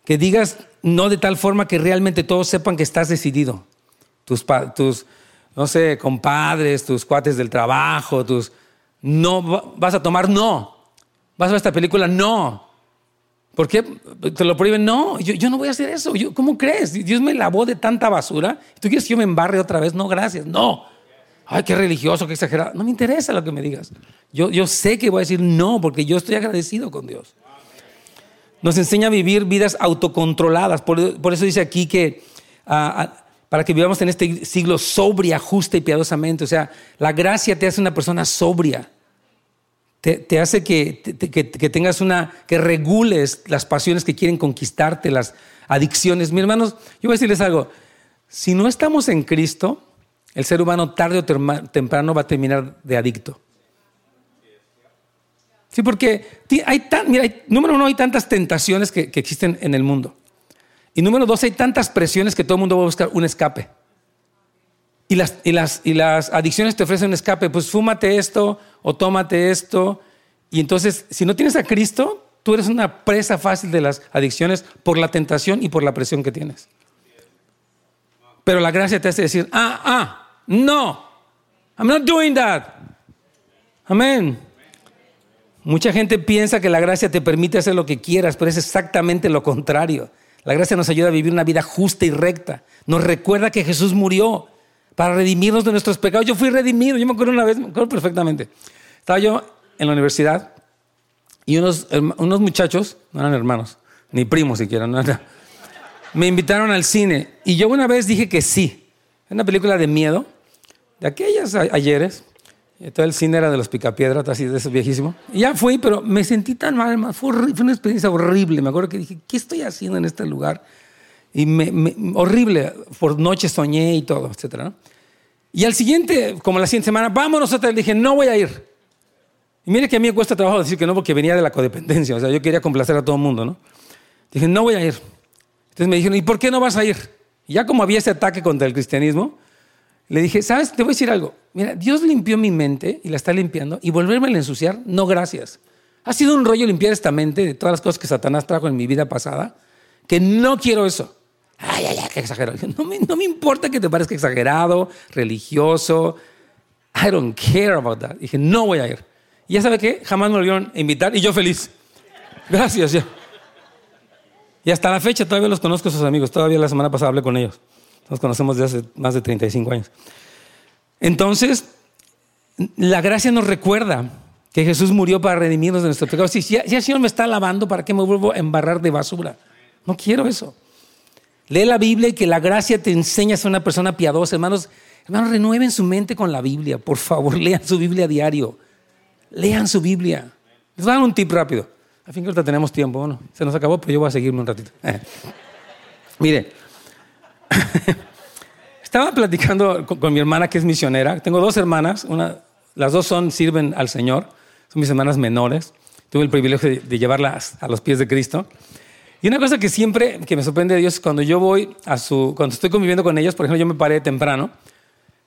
Que 0.07 0.17
digas 0.17 0.55
no 0.81 1.09
de 1.09 1.17
tal 1.17 1.35
forma 1.35 1.67
que 1.67 1.77
realmente 1.77 2.23
todos 2.23 2.47
sepan 2.47 2.77
que 2.77 2.83
estás 2.83 3.09
decidido. 3.09 3.65
Tus, 4.23 4.45
tus 4.73 5.05
no 5.53 5.67
sé, 5.67 5.97
compadres, 5.97 6.85
tus 6.85 7.03
cuates 7.03 7.35
del 7.35 7.49
trabajo, 7.49 8.25
tus... 8.25 8.53
No, 9.01 9.73
vas 9.75 9.93
a 9.93 10.01
tomar, 10.01 10.29
no. 10.29 10.75
Vas 11.37 11.49
a 11.49 11.51
ver 11.51 11.57
esta 11.57 11.73
película, 11.73 12.07
no. 12.07 12.67
¿Por 13.53 13.67
qué 13.67 13.83
te 13.83 14.45
lo 14.45 14.55
prohíben? 14.55 14.85
No, 14.85 15.19
yo, 15.19 15.49
no 15.49 15.57
voy 15.57 15.67
a 15.67 15.71
hacer 15.71 15.89
eso. 15.89 16.13
¿Cómo 16.33 16.57
crees? 16.57 16.93
Dios 16.93 17.19
me 17.19 17.33
lavó 17.33 17.65
de 17.65 17.75
tanta 17.75 18.07
basura. 18.07 18.59
¿Tú 18.79 18.87
quieres 18.87 19.03
que 19.03 19.11
yo 19.11 19.17
me 19.17 19.23
embarre 19.23 19.59
otra 19.59 19.81
vez? 19.81 19.93
No, 19.93 20.07
gracias. 20.07 20.45
No 20.45 20.85
ay, 21.47 21.63
qué 21.63 21.75
religioso, 21.75 22.27
qué 22.27 22.33
exagerado. 22.33 22.71
No 22.73 22.83
me 22.83 22.89
interesa 22.89 23.33
lo 23.33 23.43
que 23.43 23.51
me 23.51 23.61
digas. 23.61 23.91
Yo, 24.31 24.49
yo 24.51 24.67
sé 24.67 24.99
que 24.99 25.09
voy 25.09 25.19
a 25.19 25.21
decir 25.21 25.41
no, 25.41 25.81
porque 25.81 26.05
yo 26.05 26.17
estoy 26.17 26.35
agradecido 26.35 26.91
con 26.91 27.07
Dios. 27.07 27.35
Nos 28.61 28.77
enseña 28.77 29.07
a 29.07 29.11
vivir 29.11 29.45
vidas 29.45 29.77
autocontroladas. 29.79 30.81
Por, 30.81 30.99
eso 30.99 31.45
dice 31.45 31.61
aquí 31.61 31.85
que 31.85 32.23
ah, 32.65 32.93
ah, 32.97 33.23
para 33.49 33.63
que 33.63 33.73
vivamos 33.73 34.01
en 34.01 34.09
este 34.09 34.45
siglo 34.45 34.77
sobria, 34.77 35.39
justa 35.39 35.77
y 35.77 35.81
piadosamente. 35.81 36.43
O 36.43 36.47
sea, 36.47 36.71
la 36.97 37.13
gracia 37.13 37.57
te 37.57 37.67
hace 37.67 37.79
una 37.79 37.93
persona 37.93 38.25
sobria. 38.25 38.89
Te, 40.01 40.39
hace 40.39 40.63
que, 40.63 41.01
que, 41.01 41.69
tengas 41.69 41.99
una, 41.99 42.31
que 42.47 42.57
regules 42.57 43.43
las 43.47 43.65
pasiones 43.65 44.05
que 44.05 44.15
quieren 44.15 44.37
conquistarte, 44.37 45.11
las 45.11 45.33
adicciones. 45.67 46.31
Mis 46.31 46.41
hermanos, 46.41 46.75
yo 47.01 47.09
voy 47.09 47.11
a 47.11 47.15
decirles 47.15 47.41
algo. 47.41 47.69
Si 48.29 48.53
no 48.53 48.69
estamos 48.69 49.09
en 49.09 49.23
Cristo, 49.23 49.83
el 50.33 50.45
ser 50.45 50.61
humano 50.61 50.93
tarde 50.93 51.17
o 51.17 51.25
temprano 51.25 52.13
va 52.13 52.21
a 52.21 52.27
terminar 52.27 52.77
de 52.83 52.95
adicto. 52.95 53.41
Sí, 55.69 55.83
porque 55.83 56.41
hay 56.65 56.79
tan, 56.81 57.11
mira, 57.11 57.23
número 57.47 57.75
uno, 57.75 57.85
hay 57.85 57.95
tantas 57.95 58.27
tentaciones 58.29 58.91
que, 58.91 59.11
existen 59.13 59.57
en 59.61 59.75
el 59.75 59.83
mundo. 59.83 60.15
Y 60.93 61.01
número 61.01 61.25
dos, 61.25 61.43
hay 61.43 61.51
tantas 61.51 61.89
presiones 61.89 62.33
que 62.33 62.43
todo 62.43 62.55
el 62.55 62.61
mundo 62.61 62.77
va 62.77 62.83
a 62.83 62.85
buscar 62.85 63.09
un 63.13 63.23
escape. 63.23 63.69
Y 65.07 65.15
las, 65.15 65.35
y 65.43 65.51
las, 65.51 65.81
y 65.83 65.93
las 65.93 66.31
adicciones 66.33 66.75
te 66.75 66.83
ofrecen 66.83 67.09
un 67.09 67.13
escape, 67.13 67.49
pues 67.49 67.69
fúmate 67.69 68.17
esto 68.17 68.59
o 68.81 68.95
tómate 68.95 69.51
esto. 69.51 70.01
Y 70.49 70.59
entonces, 70.59 71.05
si 71.09 71.25
no 71.25 71.35
tienes 71.35 71.55
a 71.55 71.63
Cristo, 71.63 72.25
tú 72.43 72.53
eres 72.53 72.67
una 72.67 73.03
presa 73.05 73.37
fácil 73.37 73.71
de 73.71 73.81
las 73.81 74.01
adicciones 74.11 74.63
por 74.83 74.97
la 74.97 75.09
tentación 75.09 75.61
y 75.61 75.69
por 75.69 75.83
la 75.83 75.93
presión 75.93 76.23
que 76.23 76.31
tienes. 76.31 76.67
Pero 78.43 78.61
la 78.61 78.71
gracia 78.71 79.01
te 79.01 79.09
hace 79.09 79.23
decir, 79.23 79.49
ah, 79.51 79.81
ah, 79.83 80.41
no, 80.47 81.03
I'm 81.77 81.87
not 81.87 82.03
doing 82.03 82.33
that. 82.33 82.63
Amén. 83.85 84.46
Mucha 85.67 85.91
gente 85.91 86.17
piensa 86.17 86.61
que 86.61 86.69
la 86.69 86.79
gracia 86.79 87.11
te 87.11 87.19
permite 87.19 87.57
hacer 87.57 87.75
lo 87.75 87.85
que 87.85 87.99
quieras, 87.99 88.37
pero 88.37 88.47
es 88.47 88.55
exactamente 88.55 89.27
lo 89.27 89.43
contrario. 89.43 90.09
La 90.45 90.53
gracia 90.53 90.77
nos 90.77 90.87
ayuda 90.87 91.09
a 91.09 91.11
vivir 91.11 91.33
una 91.33 91.43
vida 91.43 91.61
justa 91.61 92.05
y 92.05 92.09
recta. 92.09 92.63
Nos 92.85 93.03
recuerda 93.03 93.51
que 93.51 93.65
Jesús 93.65 93.93
murió 93.93 94.47
para 94.95 95.15
redimirnos 95.15 95.65
de 95.65 95.71
nuestros 95.71 95.97
pecados. 95.97 96.25
Yo 96.25 96.35
fui 96.35 96.51
redimido, 96.51 96.97
yo 96.97 97.05
me 97.05 97.11
acuerdo 97.11 97.33
una 97.33 97.43
vez, 97.43 97.57
me 97.59 97.67
acuerdo 97.67 97.89
perfectamente. 97.89 98.47
Estaba 98.97 99.19
yo 99.19 99.43
en 99.77 99.87
la 99.87 99.91
universidad 99.91 100.53
y 101.45 101.57
unos, 101.57 101.89
unos 101.91 102.39
muchachos, 102.39 102.95
no 103.11 103.19
eran 103.19 103.33
hermanos, 103.33 103.77
ni 104.13 104.23
primos 104.23 104.59
siquiera, 104.59 104.87
no, 104.87 105.03
me 106.13 106.27
invitaron 106.27 106.71
al 106.71 106.85
cine 106.85 107.27
y 107.43 107.57
yo 107.57 107.67
una 107.67 107.87
vez 107.87 108.07
dije 108.07 108.29
que 108.29 108.41
sí. 108.41 108.87
Una 109.29 109.43
película 109.43 109.77
de 109.77 109.87
miedo 109.87 110.25
de 111.01 111.07
aquellas 111.09 111.55
ayeres. 111.55 112.23
Todo 112.93 113.05
el 113.05 113.13
cine 113.13 113.37
era 113.37 113.49
de 113.49 113.57
los 113.57 113.69
picapiedras, 113.69 114.27
así 114.29 114.45
de 114.45 114.57
eso 114.57 114.69
viejísimo. 114.69 115.15
Y 115.33 115.39
ya 115.39 115.55
fui, 115.55 115.79
pero 115.79 116.01
me 116.01 116.23
sentí 116.23 116.53
tan 116.53 116.77
mal, 116.77 117.13
fue, 117.13 117.31
una 117.31 117.71
experiencia 117.71 118.09
horrible. 118.11 118.61
Me 118.61 118.69
acuerdo 118.69 118.89
que 118.89 118.99
dije, 118.99 119.17
¿qué 119.27 119.37
estoy 119.37 119.63
haciendo 119.63 119.97
en 119.97 120.05
este 120.05 120.25
lugar? 120.27 120.63
Y 121.33 121.47
me, 121.47 121.95
horrible, 122.13 122.73
por 122.99 123.19
noche 123.19 123.49
soñé 123.49 123.95
y 123.95 124.03
todo, 124.03 124.29
etc. 124.31 124.71
Y 125.51 125.65
al 125.65 125.73
siguiente, 125.73 126.37
como 126.43 126.59
la 126.59 126.67
siguiente 126.67 126.85
semana, 126.85 127.09
vámonos 127.09 127.51
a 127.51 127.57
Le 127.57 127.73
Dije, 127.73 127.95
no 127.95 128.15
voy 128.15 128.27
a 128.27 128.37
ir. 128.37 128.67
Y 129.65 129.71
mire 129.71 129.89
que 129.89 129.95
a 129.95 129.99
mí 129.99 130.07
me 130.07 130.13
cuesta 130.13 130.35
trabajo 130.35 130.59
decir 130.59 130.77
que 130.77 130.85
no 130.85 130.93
porque 130.93 131.15
venía 131.15 131.35
de 131.35 131.41
la 131.41 131.51
codependencia. 131.51 132.15
O 132.15 132.19
sea, 132.19 132.29
yo 132.29 132.41
quería 132.41 132.61
complacer 132.61 132.95
a 132.95 133.03
todo 133.03 133.15
el 133.15 133.21
mundo, 133.21 133.43
¿no? 133.43 133.57
Dije, 134.31 134.47
no 134.47 134.61
voy 134.61 134.75
a 134.75 134.85
ir. 134.85 134.93
Entonces 135.69 135.87
me 135.87 135.95
dijeron, 135.95 136.15
¿y 136.15 136.21
por 136.21 136.37
qué 136.37 136.51
no 136.51 136.59
vas 136.59 136.77
a 136.77 136.85
ir? 136.85 136.95
Y 137.47 137.53
ya 137.53 137.65
como 137.65 137.81
había 137.81 137.97
ese 137.97 138.11
ataque 138.11 138.43
contra 138.43 138.67
el 138.67 138.73
cristianismo, 138.73 139.37
le 140.09 140.21
dije, 140.21 140.41
¿sabes? 140.41 140.71
Te 140.71 140.83
voy 140.83 140.91
a 140.91 140.93
decir 140.93 141.09
algo. 141.09 141.35
Mira, 141.53 141.75
Dios 141.75 142.01
limpió 142.01 142.37
mi 142.37 142.51
mente 142.51 143.01
y 143.03 143.09
la 143.09 143.17
está 143.17 143.33
limpiando 143.33 143.79
y 143.81 143.91
volverme 143.91 144.27
a 144.27 144.31
ensuciar, 144.31 144.79
no 144.85 145.05
gracias. 145.05 145.59
Ha 146.03 146.13
sido 146.13 146.35
un 146.35 146.45
rollo 146.45 146.65
limpiar 146.65 146.93
esta 146.93 147.11
mente 147.11 147.45
de 147.45 147.53
todas 147.53 147.73
las 147.73 147.81
cosas 147.81 147.99
que 147.99 148.07
Satanás 148.07 148.47
trajo 148.47 148.67
en 148.67 148.77
mi 148.77 148.87
vida 148.87 149.09
pasada, 149.09 149.57
que 150.07 150.19
no 150.19 150.57
quiero 150.57 150.85
eso. 150.85 151.15
Ay, 151.57 151.85
ay, 151.85 151.97
ay, 152.01 152.09
qué 152.13 152.19
exagerado. 152.21 152.57
No 152.77 152.85
me, 152.85 152.99
no 152.99 153.15
me 153.17 153.25
importa 153.25 153.69
que 153.69 153.79
te 153.79 153.89
parezca 153.89 154.15
exagerado, 154.15 154.89
religioso. 155.11 156.15
I 156.95 157.11
don't 157.11 157.37
care 157.37 157.73
about 157.73 157.99
that. 157.99 158.15
Dije, 158.15 158.37
no 158.37 158.65
voy 158.65 158.79
a 158.79 158.87
ir. 158.87 159.03
Y 159.47 159.55
ya 159.55 159.61
sabe 159.61 159.77
qué, 159.77 160.01
jamás 160.05 160.29
me 160.29 160.37
volvieron 160.37 160.71
a 160.73 160.79
invitar 160.79 161.15
y 161.15 161.21
yo 161.21 161.33
feliz. 161.33 161.69
Gracias, 162.49 162.93
ya. 162.93 163.05
Y 164.63 164.71
hasta 164.71 164.89
la 164.89 164.99
fecha 164.99 165.25
todavía 165.25 165.49
los 165.49 165.59
conozco 165.59 165.89
a 165.89 165.91
sus 165.91 166.01
amigos. 166.03 166.31
Todavía 166.31 166.59
la 166.59 166.69
semana 166.69 166.91
pasada 166.91 167.09
hablé 167.09 167.21
con 167.21 167.35
ellos. 167.37 167.59
Nos 168.09 168.19
conocemos 168.19 168.57
desde 168.57 168.79
hace 168.79 168.89
más 168.95 169.13
de 169.13 169.21
35 169.21 169.71
años. 169.71 169.91
Entonces, 170.99 171.65
la 172.75 173.01
gracia 173.01 173.31
nos 173.31 173.45
recuerda 173.45 174.09
que 174.51 174.65
Jesús 174.65 174.91
murió 174.91 175.21
para 175.21 175.39
redimirnos 175.39 175.83
de 175.83 175.89
nuestros 175.89 176.09
pecados. 176.09 176.31
Si 176.31 176.41
ya, 176.41 176.61
el 176.61 176.81
Señor 176.81 176.99
me 176.99 177.07
está 177.07 177.27
lavando, 177.27 177.67
¿para 177.67 177.85
qué 177.85 177.93
me 177.93 178.03
vuelvo 178.03 178.33
a 178.33 178.37
embarrar 178.37 178.81
de 178.81 178.89
basura? 178.89 179.37
No 179.85 179.95
quiero 179.95 180.25
eso. 180.25 180.55
Lee 181.49 181.65
la 181.65 181.77
Biblia 181.77 182.09
y 182.09 182.13
que 182.13 182.27
la 182.27 182.39
gracia 182.39 182.81
te 182.81 182.91
enseña 182.91 183.35
a 183.35 183.37
ser 183.37 183.49
una 183.49 183.63
persona 183.63 183.95
piadosa. 183.95 184.35
Hermanos, 184.35 184.69
hermanos, 185.05 185.29
renueven 185.29 185.71
su 185.71 185.83
mente 185.83 186.15
con 186.15 186.31
la 186.31 186.41
Biblia. 186.41 186.77
Por 186.77 186.97
favor, 186.97 187.37
lean 187.39 187.63
su 187.63 187.77
Biblia 187.77 188.05
a 188.05 188.07
diario. 188.07 188.57
Lean 189.29 189.67
su 189.67 189.79
Biblia. 189.79 190.31
Les 190.75 190.85
voy 190.85 190.91
a 190.91 190.95
dar 190.95 191.03
un 191.03 191.13
tip 191.13 191.31
rápido. 191.31 191.67
A 192.05 192.13
fin 192.13 192.23
que 192.23 192.29
ahorita 192.29 192.43
tenemos 192.43 192.71
tiempo. 192.71 192.99
Bueno, 192.99 193.19
se 193.33 193.45
nos 193.45 193.53
acabó, 193.53 193.79
pero 193.79 193.93
yo 193.93 193.99
voy 193.99 194.07
a 194.07 194.11
seguirme 194.11 194.39
un 194.39 194.47
ratito. 194.47 194.71
Mire, 196.19 196.51
Estaba 198.83 199.11
platicando 199.11 199.85
con, 199.85 200.13
mi 200.13 200.19
hermana 200.19 200.49
que 200.49 200.57
es 200.57 200.65
misionera. 200.65 201.19
Tengo 201.19 201.41
dos 201.41 201.57
hermanas, 201.57 202.05
una, 202.05 202.37
las 202.75 202.93
dos 202.93 203.05
son, 203.05 203.31
sirven 203.31 203.73
al 203.75 203.89
Señor, 203.89 204.29
son 204.69 204.79
mis 204.79 204.89
hermanas 204.89 205.17
menores. 205.17 205.73
Tuve 206.09 206.23
el 206.23 206.29
privilegio 206.29 206.69
de, 206.81 206.99
llevarlas 206.99 207.57
a 207.61 207.67
los 207.67 207.81
pies 207.81 207.99
de 207.99 208.07
Cristo. 208.07 208.47
Y 209.21 209.27
una 209.27 209.39
cosa 209.39 209.57
que 209.57 209.67
siempre 209.67 210.19
que 210.19 210.35
me 210.35 210.43
sorprende 210.43 210.75
de 210.75 210.81
Dios 210.81 210.95
es 210.95 210.99
cuando 210.99 211.21
yo 211.21 211.39
voy 211.39 211.75
a 211.85 211.97
su, 211.97 212.33
cuando 212.37 212.53
estoy 212.53 212.69
conviviendo 212.69 213.03
con 213.03 213.17
ellos, 213.17 213.35
por 213.35 213.45
ejemplo, 213.45 213.59
yo 213.59 213.65
me 213.65 213.73
paré 213.73 213.99
temprano 213.99 214.51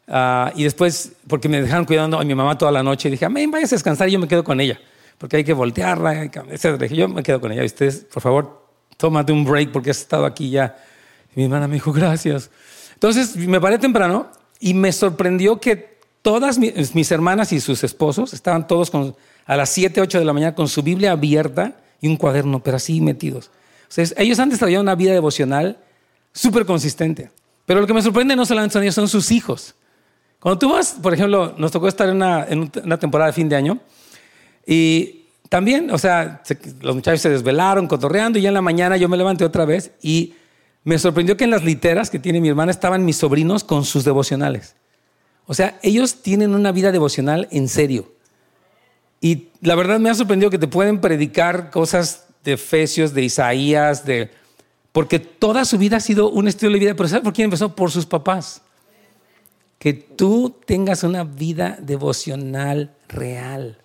ah, 0.09 0.53
y 0.55 0.65
después, 0.65 1.13
porque 1.29 1.49
me 1.49 1.61
dejaron 1.61 1.85
cuidando 1.85 2.19
a 2.19 2.25
mi 2.25 2.35
mamá 2.35 2.57
toda 2.57 2.73
la 2.73 2.83
noche, 2.83 3.11
dije, 3.11 3.25
amén, 3.27 3.51
vayas 3.51 3.73
a 3.73 3.77
descansar 3.77 4.09
y 4.09 4.13
yo 4.13 4.19
me 4.21 4.29
quedo 4.29 4.45
con 4.45 4.61
ella, 4.61 4.81
porque 5.19 5.39
hay 5.39 5.45
que 5.45 5.53
voltearla, 5.53 6.23
etc. 6.23 6.85
Yo 6.93 7.09
me 7.09 7.23
quedo 7.23 7.41
con 7.41 7.53
ella. 7.53 7.65
Ustedes, 7.65 8.07
por 8.11 8.23
favor, 8.23 8.65
tómate 8.97 9.33
un 9.33 9.45
break 9.45 9.71
porque 9.71 9.91
has 9.91 9.99
estado 9.99 10.25
aquí 10.25 10.51
ya 10.51 10.77
mi 11.35 11.45
hermana 11.45 11.69
me 11.69 11.75
dijo, 11.75 11.93
gracias. 11.93 12.51
Entonces 12.95 13.37
me 13.37 13.61
paré 13.61 13.79
temprano 13.79 14.29
y 14.59 14.75
me 14.75 14.93
sorprendió 14.93 15.61
que 15.61 15.99
todas 16.23 16.59
mis, 16.59 17.11
hermanas 17.11 17.53
y 17.53 17.61
sus 17.61 17.83
esposos 17.85 18.33
estaban 18.33 18.67
todos 18.67 18.93
a 19.47 19.57
las 19.57 19.71
7, 19.71 20.01
8 20.01 20.19
de 20.19 20.25
la 20.25 20.33
mañana 20.33 20.55
con 20.55 20.69
su 20.69 20.83
Biblia 20.83 21.13
abierta 21.13 21.77
y 22.01 22.09
un 22.09 22.17
cuaderno, 22.17 22.63
pero 22.63 22.77
así 22.77 23.01
metidos. 23.01 23.51
ellos 24.17 24.39
han 24.39 24.51
desarrollado 24.51 24.83
una 24.83 24.95
vida 24.95 25.13
devocional 25.13 25.79
súper 26.33 26.67
consistente. 26.67 27.31
Pero 27.67 27.81
lo 27.81 27.87
que 27.87 27.95
me 27.95 28.03
sorprende 28.03 28.37
no 28.37 28.45
solamente 28.45 28.73
son 28.73 28.83
ellos, 28.83 28.95
son 28.95 29.09
sus 29.09 29.31
hijos. 29.31 29.75
Cuando 30.41 30.59
tú 30.59 30.73
vas, 30.73 30.97
por 31.01 31.15
ejemplo, 31.15 31.55
nos 31.57 31.71
tocó 31.71 31.89
estar 31.89 32.09
en 32.09 32.17
una, 32.17 32.45
en 32.49 32.71
una 32.85 32.99
temporada 32.99 33.31
de 33.31 33.35
fin 33.35 33.49
de 33.49 33.57
año 33.57 33.79
y 34.67 35.27
también, 35.49 35.91
o 35.91 35.99
sea, 35.99 36.43
los 36.81 36.95
muchachos 36.95 37.21
se 37.21 37.31
desvelaron 37.31 37.87
cotorreando 37.87 38.39
y 38.39 38.43
ya 38.43 38.49
en 38.49 38.55
la 38.55 38.63
mañana 38.63 38.97
yo 38.97 39.09
me 39.09 39.17
levanté 39.17 39.45
otra 39.45 39.65
vez 39.65 39.93
y 40.01 40.35
me 40.85 40.99
sorprendió 40.99 41.37
que 41.37 41.45
en 41.45 41.51
las 41.51 41.65
literas 41.65 42.11
que 42.11 42.19
tiene 42.19 42.41
mi 42.41 42.49
hermana 42.49 42.71
estaban 42.71 43.05
mis 43.05 43.17
sobrinos 43.17 43.65
con 43.65 43.85
sus 43.85 44.05
devocionales. 44.05 44.77
O 45.47 45.55
sea, 45.55 45.79
ellos 45.83 46.23
tienen 46.23 46.55
una 46.55 46.73
vida 46.73 46.93
devocional 46.93 47.49
en 47.51 47.69
serio. 47.69 48.13
Y 49.21 49.49
la 49.61 49.75
verdad 49.75 50.01
me 50.01 50.09
ha 50.09 50.15
sorprendido 50.15 50.51
que 50.51 50.59
te 50.59 50.69
pueden 50.69 51.01
predicar 51.01 51.71
cosas 51.71 52.27
de 52.45 52.53
Efesios, 52.53 53.13
de 53.13 53.23
Isaías, 53.23 54.07
de... 54.07 54.31
Porque 54.93 55.19
toda 55.19 55.65
su 55.65 55.77
vida 55.77 55.99
ha 55.99 56.01
sido 56.01 56.31
un 56.31 56.49
estilo 56.49 56.73
de 56.73 56.79
vida. 56.79 56.95
Pero 56.95 57.09
¿sabes 57.09 57.25
por 57.25 57.33
quién 57.33 57.45
empezó? 57.47 57.75
Por 57.75 57.91
sus 57.91 58.07
papás. 58.07 58.63
Que 59.79 59.93
tú 59.93 60.57
tengas 60.65 61.03
una 61.03 61.25
vida 61.25 61.79
devocional 61.81 62.95
real. 63.09 63.79